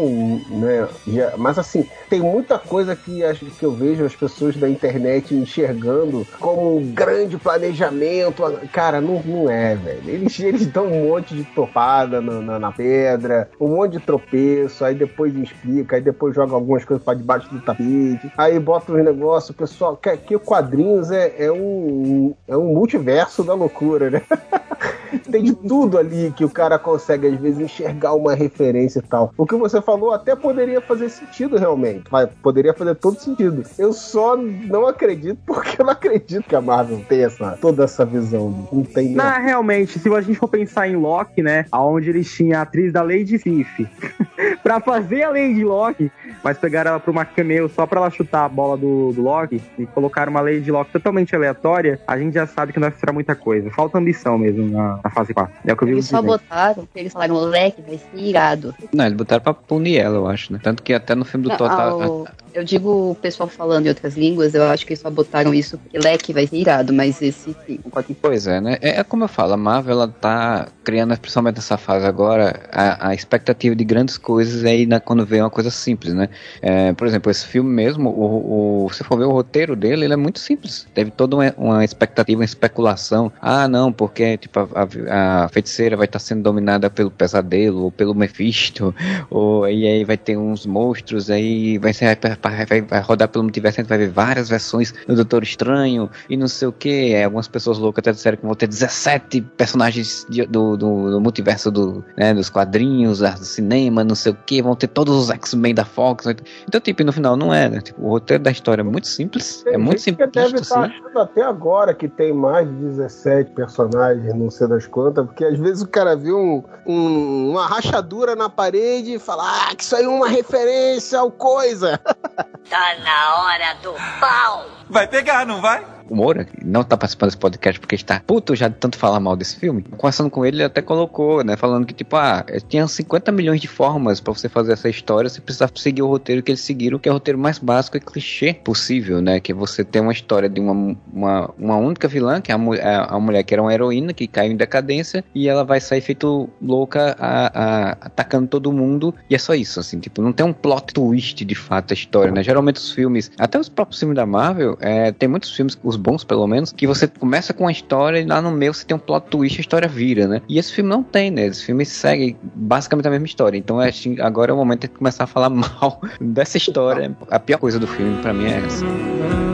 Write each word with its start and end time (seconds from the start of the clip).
né? 0.49 0.87
Já, 1.07 1.33
mas 1.37 1.57
assim, 1.57 1.85
tem 2.09 2.21
muita 2.21 2.57
coisa 2.57 2.95
que, 2.95 3.21
que 3.57 3.65
eu 3.65 3.71
vejo 3.71 4.05
as 4.05 4.15
pessoas 4.15 4.55
da 4.55 4.69
internet 4.69 5.33
enxergando 5.33 6.27
como 6.39 6.77
um 6.77 6.91
grande 6.91 7.37
planejamento. 7.37 8.43
Cara, 8.71 8.99
não, 8.99 9.21
não 9.23 9.49
é, 9.49 9.75
velho. 9.75 10.01
Eles, 10.05 10.39
eles 10.39 10.65
dão 10.65 10.87
um 10.87 11.09
monte 11.09 11.35
de 11.35 11.43
topada 11.43 12.21
na, 12.21 12.41
na, 12.41 12.59
na 12.59 12.71
pedra, 12.71 13.49
um 13.59 13.67
monte 13.69 13.93
de 13.93 13.99
tropeço, 13.99 14.48
aí 14.81 14.95
depois 14.95 15.35
explica, 15.35 15.95
aí 15.95 16.01
depois 16.01 16.35
joga 16.35 16.53
algumas 16.53 16.85
coisas 16.85 17.03
para 17.03 17.17
debaixo 17.17 17.49
do 17.49 17.61
tapete, 17.61 18.31
aí 18.37 18.59
bota 18.59 18.91
os 18.91 19.03
negócios, 19.03 19.55
pessoal, 19.55 19.97
que, 19.97 20.35
o 20.35 20.39
quadrinhos 20.39 21.11
é, 21.11 21.33
é, 21.37 21.51
um, 21.51 22.33
é 22.47 22.55
um 22.55 22.73
multiverso 22.73 23.43
da 23.43 23.53
loucura, 23.53 24.09
né? 24.09 24.21
Tem 25.31 25.43
de 25.43 25.53
tudo 25.53 25.97
ali 25.97 26.31
que 26.35 26.45
o 26.45 26.49
cara 26.49 26.77
consegue, 26.77 27.27
às 27.27 27.39
vezes, 27.39 27.59
enxergar 27.59 28.13
uma 28.13 28.35
referência 28.35 28.99
e 28.99 29.01
tal. 29.01 29.33
O 29.37 29.45
que 29.45 29.55
você 29.55 29.81
falou 29.81 30.13
até 30.13 30.35
poderia 30.35 30.81
fazer 30.81 31.09
sentido 31.09 31.57
realmente. 31.57 32.03
Poderia 32.41 32.73
fazer 32.73 32.95
todo 32.95 33.19
sentido. 33.19 33.63
Eu 33.77 33.91
só 33.93 34.35
não 34.37 34.87
acredito 34.87 35.39
porque 35.45 35.81
eu 35.81 35.85
não 35.85 35.93
acredito 35.93 36.43
que 36.47 36.55
a 36.55 36.61
Marvel 36.61 37.03
tenha 37.07 37.25
essa, 37.25 37.57
toda 37.59 37.83
essa 37.83 38.05
visão. 38.05 38.67
Não 38.71 38.83
tem. 38.83 39.09
Não, 39.09 39.41
realmente, 39.41 39.97
se 39.97 40.09
a 40.09 40.21
gente 40.21 40.37
for 40.37 40.47
pensar 40.47 40.87
em 40.87 40.95
Loki, 40.95 41.41
né? 41.41 41.65
Onde 41.73 42.09
eles 42.09 42.31
tinham 42.31 42.59
a 42.59 42.63
atriz 42.63 42.93
da 42.93 43.01
Lady 43.01 43.37
Sif. 43.39 43.87
pra 44.69 44.79
fazer 44.79 45.23
a 45.23 45.31
Lady 45.31 45.63
Loki, 45.63 46.11
mas 46.43 46.57
pegaram 46.57 46.91
ela 46.91 46.99
pra 46.99 47.11
uma 47.11 47.25
cameo 47.25 47.69
só 47.69 47.85
pra 47.85 47.99
ela 47.99 48.09
chutar 48.09 48.45
a 48.45 48.49
bola 48.49 48.77
do, 48.77 49.11
do 49.13 49.21
Loki 49.21 49.61
e 49.77 49.85
colocaram 49.85 50.31
uma 50.31 50.41
Lady 50.41 50.71
Loki 50.71 50.91
totalmente 50.91 51.35
aleatória, 51.35 51.99
a 52.07 52.17
gente 52.17 52.33
já 52.33 52.45
sabe 52.47 52.73
que 52.73 52.79
não 52.79 52.87
vai 52.87 52.95
esperar 52.95 53.13
muita 53.13 53.35
coisa. 53.35 53.69
Falta 53.71 53.97
ambição 53.97 54.37
mesmo 54.37 54.69
na, 54.69 54.99
na 55.03 55.09
fase 55.09 55.33
4. 55.33 55.53
É 55.65 55.73
o 55.73 55.77
que 55.77 55.83
eu 55.83 55.87
vi 55.87 55.93
Eles 55.93 56.05
só 56.07 56.21
botaram, 56.21 56.87
eles 56.95 57.13
falaram, 57.13 57.35
moleque, 57.35 57.81
vai 57.81 57.97
ser 57.97 58.17
irado. 58.17 58.73
Não, 58.93 59.05
eles 59.05 59.17
botaram 59.17 59.41
pra 59.43 59.53
punir 59.53 59.97
ela, 59.97 60.15
eu 60.17 60.27
acho, 60.27 60.53
né? 60.53 60.59
Tanto 60.61 60.81
que 60.83 60.93
até 60.93 61.15
no 61.15 61.25
filme 61.25 61.43
do 61.43 61.49
Não, 61.49 61.57
Thor 61.57 61.67
tá- 61.69 61.83
ao- 61.89 62.27
Eu 62.53 62.63
digo 62.63 63.11
o 63.11 63.15
pessoal 63.15 63.47
falando 63.47 63.85
em 63.85 63.89
outras 63.89 64.17
línguas, 64.17 64.55
eu 64.55 64.63
acho 64.63 64.85
que 64.85 64.93
eles 64.93 65.01
só 65.01 65.09
botaram 65.09 65.53
isso 65.53 65.77
porque 65.77 65.99
leque 65.99 66.33
vai 66.33 66.47
ser 66.47 66.55
irado, 66.57 66.91
mas 66.91 67.21
esse 67.21 67.55
sim. 67.65 67.79
Pois 68.21 68.47
é, 68.47 68.59
né? 68.59 68.77
É, 68.81 68.99
é 68.99 69.03
como 69.03 69.23
eu 69.23 69.27
falo, 69.27 69.53
a 69.53 69.57
Marvel 69.57 69.93
ela 69.93 70.07
tá 70.07 70.67
criando, 70.83 71.17
principalmente 71.19 71.55
nessa 71.57 71.77
fase 71.77 72.05
agora, 72.05 72.59
a, 72.71 73.09
a 73.09 73.13
expectativa 73.13 73.75
de 73.75 73.83
grandes 73.83 74.17
coisas 74.17 74.63
aí 74.65 74.85
na, 74.85 74.99
quando 74.99 75.25
vê 75.25 75.39
uma 75.41 75.49
coisa 75.49 75.69
simples, 75.69 76.13
né? 76.13 76.28
É, 76.61 76.93
por 76.93 77.07
exemplo, 77.07 77.29
esse 77.31 77.45
filme 77.45 77.69
mesmo, 77.69 78.09
o, 78.09 78.85
o, 78.85 78.89
se 78.93 79.03
for 79.03 79.17
ver 79.17 79.25
o 79.25 79.31
roteiro 79.31 79.75
dele, 79.75 80.05
ele 80.05 80.13
é 80.13 80.17
muito 80.17 80.39
simples. 80.39 80.87
Teve 80.93 81.11
toda 81.11 81.35
uma, 81.35 81.53
uma 81.57 81.85
expectativa, 81.85 82.39
uma 82.39 82.45
especulação. 82.45 83.31
Ah, 83.41 83.67
não, 83.67 83.91
porque 83.91 84.37
tipo, 84.37 84.59
a, 84.59 85.45
a- 85.45 85.49
feiticeira 85.49 85.95
vai 85.97 86.05
estar 86.05 86.19
sendo 86.19 86.43
dominada 86.43 86.89
pelo 86.89 87.11
pesadelo, 87.11 87.83
ou 87.83 87.91
pelo 87.91 88.13
Mephisto, 88.15 88.93
ou 89.29 89.67
e 89.67 89.85
aí 89.87 90.03
vai 90.03 90.17
ter 90.17 90.37
uns 90.37 90.65
monstros, 90.65 91.29
aí 91.29 91.77
vai, 91.77 91.93
ser, 91.93 92.17
vai, 92.41 92.65
vai, 92.65 92.81
vai 92.81 93.01
rodar 93.01 93.27
pelo 93.27 93.43
multiverso, 93.43 93.79
a 93.79 93.83
gente 93.83 93.89
vai 93.89 93.97
ver 93.97 94.09
várias 94.09 94.49
versões 94.49 94.93
do 95.07 95.15
Doutor 95.15 95.43
Estranho 95.43 96.09
e 96.29 96.35
não 96.37 96.47
sei 96.47 96.67
o 96.67 96.71
que. 96.71 97.15
Algumas 97.15 97.47
pessoas 97.47 97.77
loucas 97.77 98.01
até 98.01 98.11
disseram 98.11 98.37
que 98.37 98.45
vão 98.45 98.55
ter 98.55 98.67
17 98.67 99.41
personagens 99.55 100.25
de- 100.29 100.45
do, 100.45 100.75
do, 100.77 101.11
do 101.11 101.21
multiverso 101.21 101.69
do, 101.71 102.03
né, 102.17 102.33
dos 102.33 102.49
quadrinhos, 102.49 103.19
do 103.19 103.45
cinema, 103.45 104.03
não 104.03 104.15
sei 104.15 104.31
o 104.31 104.35
que, 104.45 104.61
vão 104.61 104.75
ter 104.75 104.87
todos 104.87 105.15
os 105.15 105.29
X-Men 105.29 105.73
da 105.73 105.85
Fox. 105.85 106.18
Então, 106.67 106.81
tipo, 106.81 107.03
no 107.03 107.11
final 107.13 107.35
não 107.37 107.53
é, 107.53 107.69
né? 107.69 107.81
Tipo, 107.81 108.01
o 108.05 108.09
roteiro 108.09 108.43
da 108.43 108.51
história 108.51 108.81
é 108.81 108.83
muito 108.83 109.07
simples, 109.07 109.63
é 109.67 109.77
muito 109.77 109.99
gente 110.01 110.17
que 110.17 110.25
deve 110.27 110.47
simplista, 110.47 110.61
estar 110.61 110.83
assim. 110.85 110.93
achando 110.95 111.19
até 111.19 111.41
agora 111.43 111.93
que 111.93 112.07
tem 112.07 112.33
mais 112.33 112.67
de 112.67 112.73
17 112.75 113.51
personagens, 113.51 114.33
não 114.35 114.49
sei 114.49 114.67
das 114.67 114.85
quantas, 114.87 115.25
porque 115.25 115.45
às 115.45 115.57
vezes 115.57 115.81
o 115.81 115.87
cara 115.87 116.15
vê 116.15 116.31
um, 116.31 116.63
um- 116.85 117.51
uma 117.51 117.67
rachadura 117.67 118.35
na 118.35 118.49
parede 118.49 119.13
e 119.15 119.19
fala, 119.19 119.43
ah, 119.69 119.75
que 119.75 119.83
isso 119.83 119.95
aí 119.95 120.03
é 120.03 120.07
uma 120.07 120.27
referência 120.27 121.19
ao 121.19 121.31
coisa. 121.31 121.99
Tá 122.69 122.95
na 123.03 123.43
hora 123.45 123.73
do 123.81 123.93
pau! 124.19 124.65
Vai 124.87 125.07
pegar, 125.07 125.43
não 125.45 125.59
vai? 125.59 125.83
Moura, 126.15 126.45
que 126.45 126.65
não 126.65 126.83
tá 126.83 126.97
participando 126.97 127.29
desse 127.29 127.37
podcast 127.37 127.79
porque 127.79 127.95
está 127.95 128.21
puto 128.25 128.55
já 128.55 128.67
de 128.67 128.75
tanto 128.75 128.97
falar 128.97 129.19
mal 129.19 129.35
desse 129.35 129.55
filme. 129.57 129.83
Conversando 129.97 130.29
com 130.29 130.45
ele, 130.45 130.57
ele 130.57 130.63
até 130.63 130.81
colocou, 130.81 131.43
né? 131.43 131.55
Falando 131.57 131.85
que, 131.85 131.93
tipo, 131.93 132.15
ah, 132.15 132.45
tinha 132.67 132.87
50 132.87 133.31
milhões 133.31 133.61
de 133.61 133.67
formas 133.67 134.19
pra 134.19 134.33
você 134.33 134.49
fazer 134.49 134.73
essa 134.73 134.89
história, 134.89 135.29
você 135.29 135.41
precisava 135.41 135.71
seguir 135.75 136.01
o 136.01 136.07
roteiro 136.07 136.41
que 136.43 136.51
eles 136.51 136.61
seguiram, 136.61 136.99
que 136.99 137.07
é 137.07 137.11
o 137.11 137.15
roteiro 137.15 137.37
mais 137.39 137.59
básico 137.59 137.97
e 137.97 137.99
clichê 137.99 138.53
possível, 138.53 139.21
né? 139.21 139.39
Que 139.39 139.53
você 139.53 139.83
tem 139.83 140.01
uma 140.01 140.11
história 140.11 140.49
de 140.49 140.59
uma, 140.59 140.95
uma, 141.13 141.53
uma 141.57 141.75
única 141.77 142.07
vilã, 142.07 142.41
que 142.41 142.51
é 142.51 142.55
a, 142.55 142.57
a, 142.57 143.15
a 143.15 143.19
mulher 143.19 143.43
que 143.43 143.53
era 143.53 143.61
uma 143.61 143.73
heroína, 143.73 144.13
que 144.13 144.27
caiu 144.27 144.51
em 144.51 144.57
decadência, 144.57 145.23
e 145.33 145.47
ela 145.47 145.63
vai 145.63 145.79
sair 145.79 146.01
feito 146.01 146.49
louca 146.61 147.15
a, 147.19 147.47
a- 147.47 147.91
atacando 148.01 148.47
todo 148.47 148.71
mundo, 148.71 149.13
e 149.29 149.35
é 149.35 149.37
só 149.37 149.53
isso, 149.53 149.79
assim, 149.79 149.99
tipo, 149.99 150.21
não 150.21 150.31
tem 150.33 150.45
um 150.45 150.53
plot 150.53 150.93
twist 150.93 151.43
de 151.45 151.55
fato 151.55 151.91
a 151.91 151.93
história, 151.93 152.31
né? 152.31 152.43
Geralmente 152.43 152.77
os 152.77 152.91
filmes, 152.91 153.31
até 153.37 153.59
os 153.59 153.69
próprios 153.69 153.99
filmes 153.99 154.15
da 154.15 154.25
Marvel, 154.25 154.77
é, 154.79 155.11
tem 155.11 155.27
muitos 155.29 155.51
filmes, 155.55 155.77
os 155.83 155.95
bons 155.99 156.23
pelo 156.23 156.47
menos, 156.47 156.71
que 156.71 156.87
você 156.87 157.07
começa 157.07 157.53
com 157.53 157.65
uma 157.65 157.71
história 157.71 158.19
e 158.19 158.25
lá 158.25 158.41
no 158.41 158.51
meio 158.51 158.73
você 158.73 158.85
tem 158.85 158.95
um 158.95 158.99
plot 158.99 159.27
twist 159.27 159.59
a 159.59 159.61
história 159.61 159.87
vira, 159.87 160.27
né? 160.27 160.41
E 160.47 160.57
esse 160.57 160.73
filme 160.73 160.89
não 160.89 161.03
tem, 161.03 161.29
né? 161.29 161.47
Esse 161.47 161.65
filme 161.65 161.85
segue 161.85 162.37
basicamente 162.55 163.07
a 163.07 163.11
mesma 163.11 163.25
história. 163.25 163.57
Então 163.57 163.79
que 163.91 164.21
agora 164.21 164.51
é 164.51 164.53
o 164.53 164.57
momento 164.57 164.81
de 164.81 164.89
começar 164.89 165.25
a 165.25 165.27
falar 165.27 165.49
mal 165.51 166.01
dessa 166.19 166.57
história. 166.57 167.15
A 167.29 167.39
pior 167.39 167.57
coisa 167.57 167.79
do 167.79 167.87
filme 167.87 168.21
pra 168.21 168.33
mim 168.33 168.45
é 168.45 168.57
essa. 168.65 169.48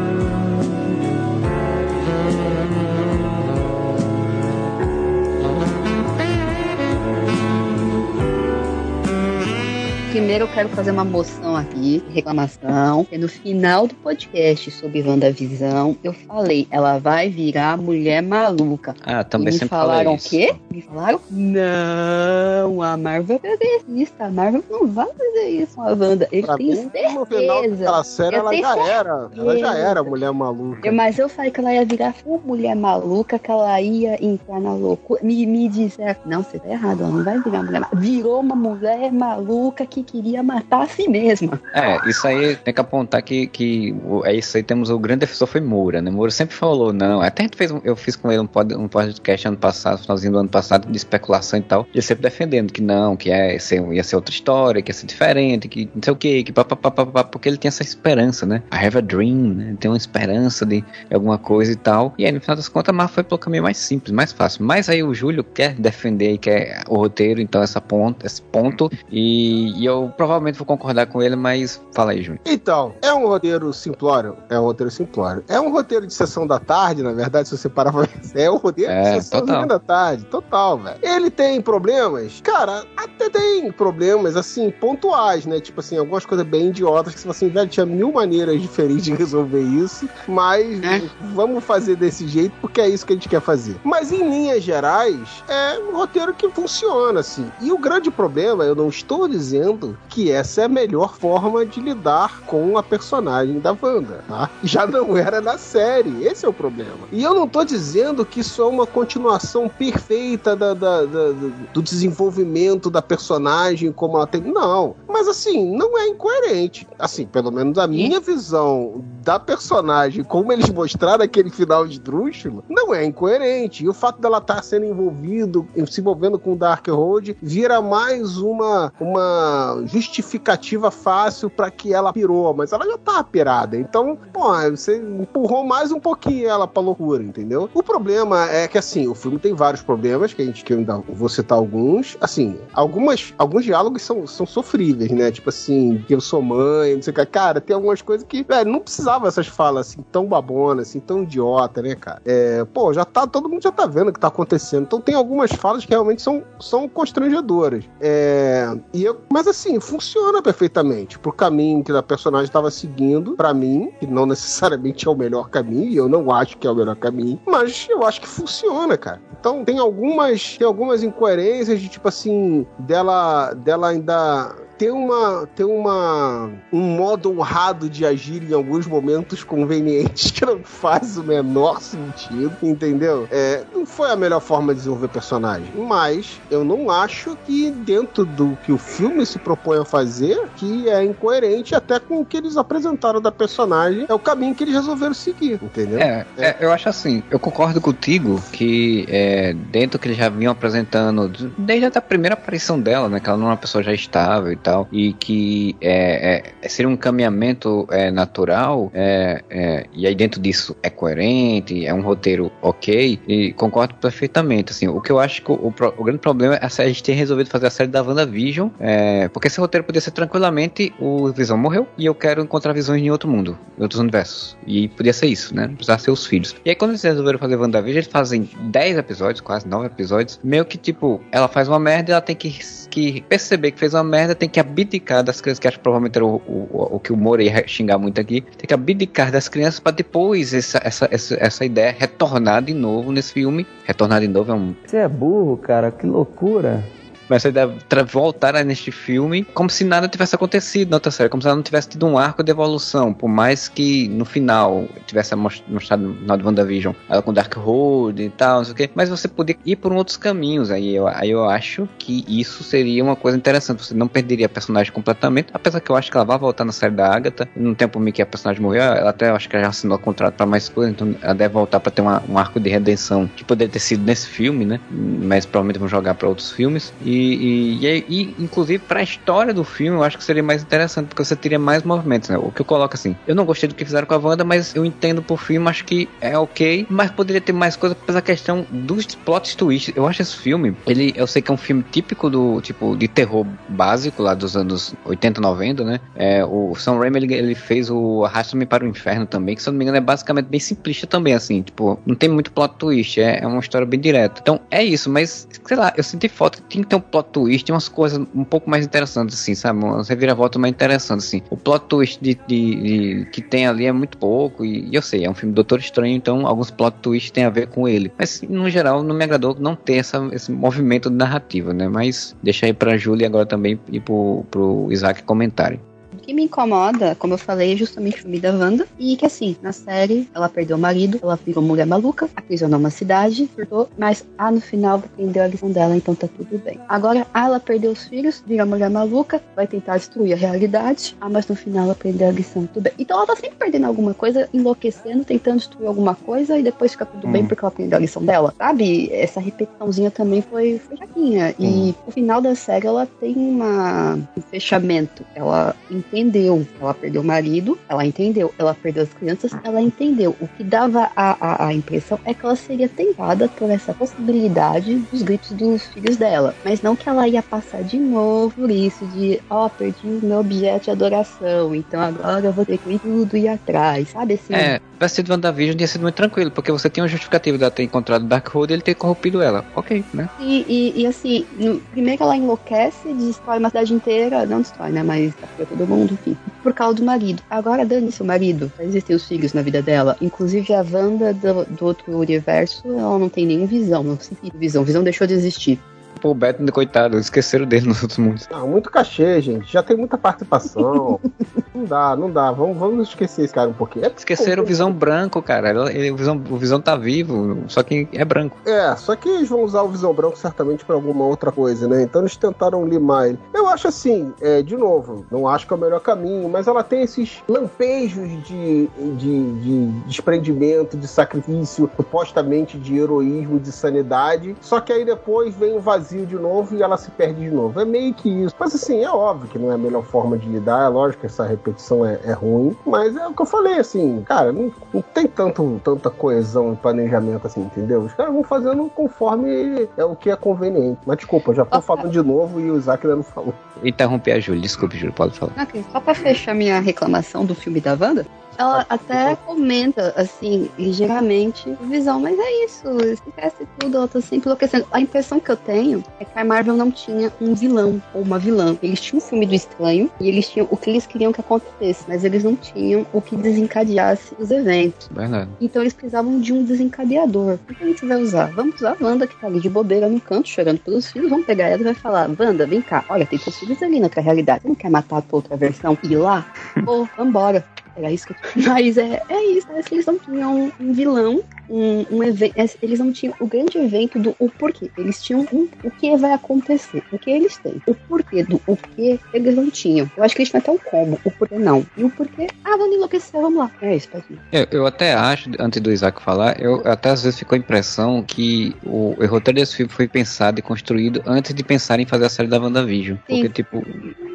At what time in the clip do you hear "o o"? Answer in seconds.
215.51-216.03, 236.25-236.95, 236.47-236.99, 498.83-499.25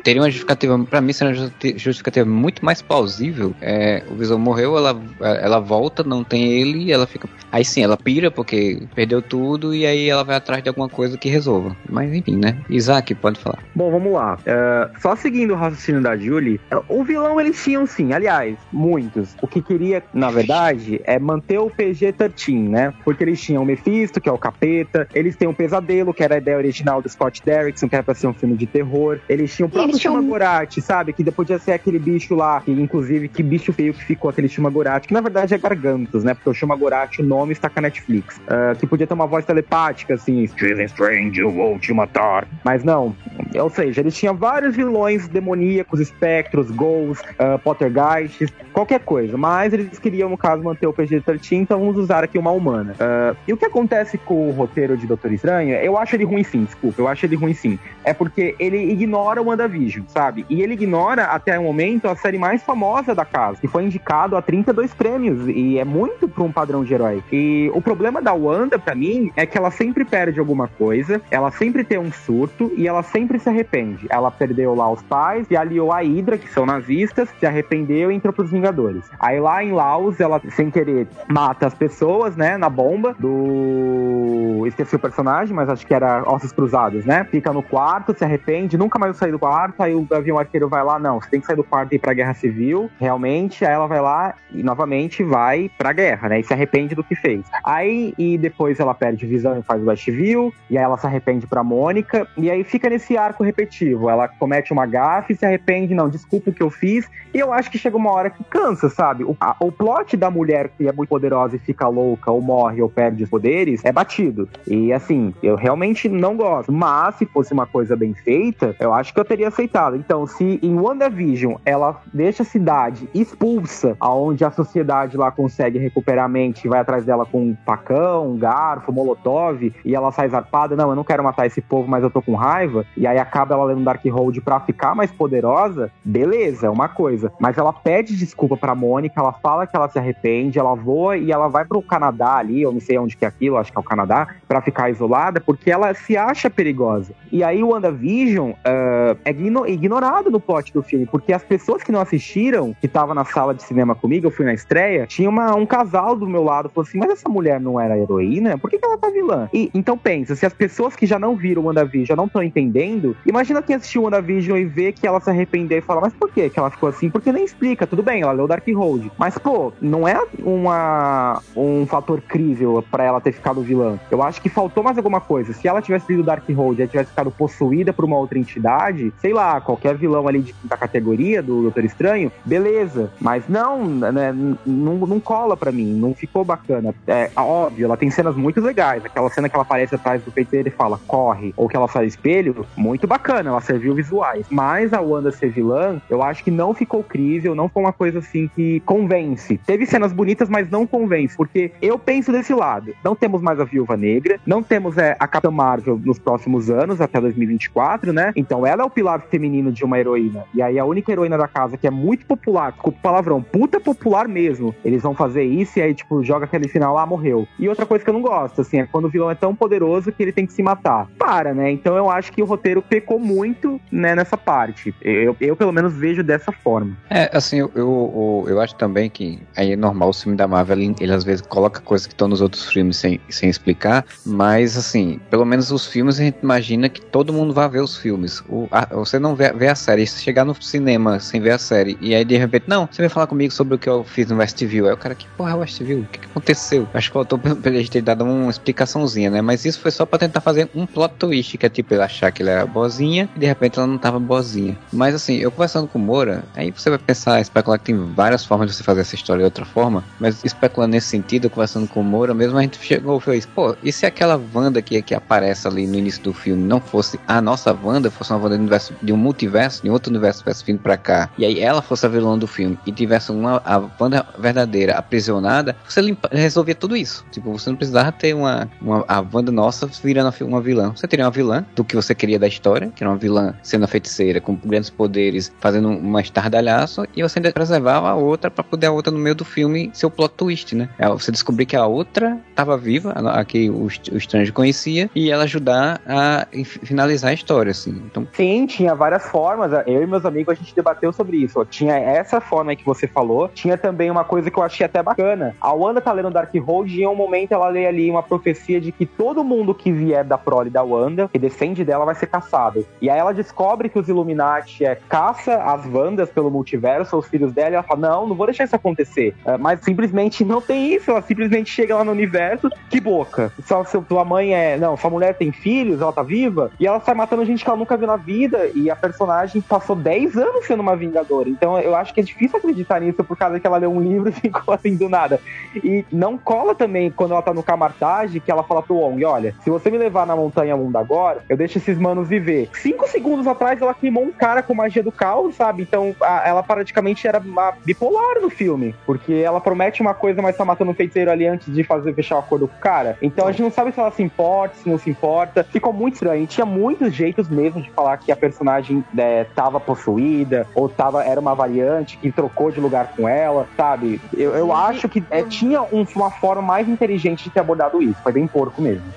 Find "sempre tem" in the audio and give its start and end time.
71.50-71.98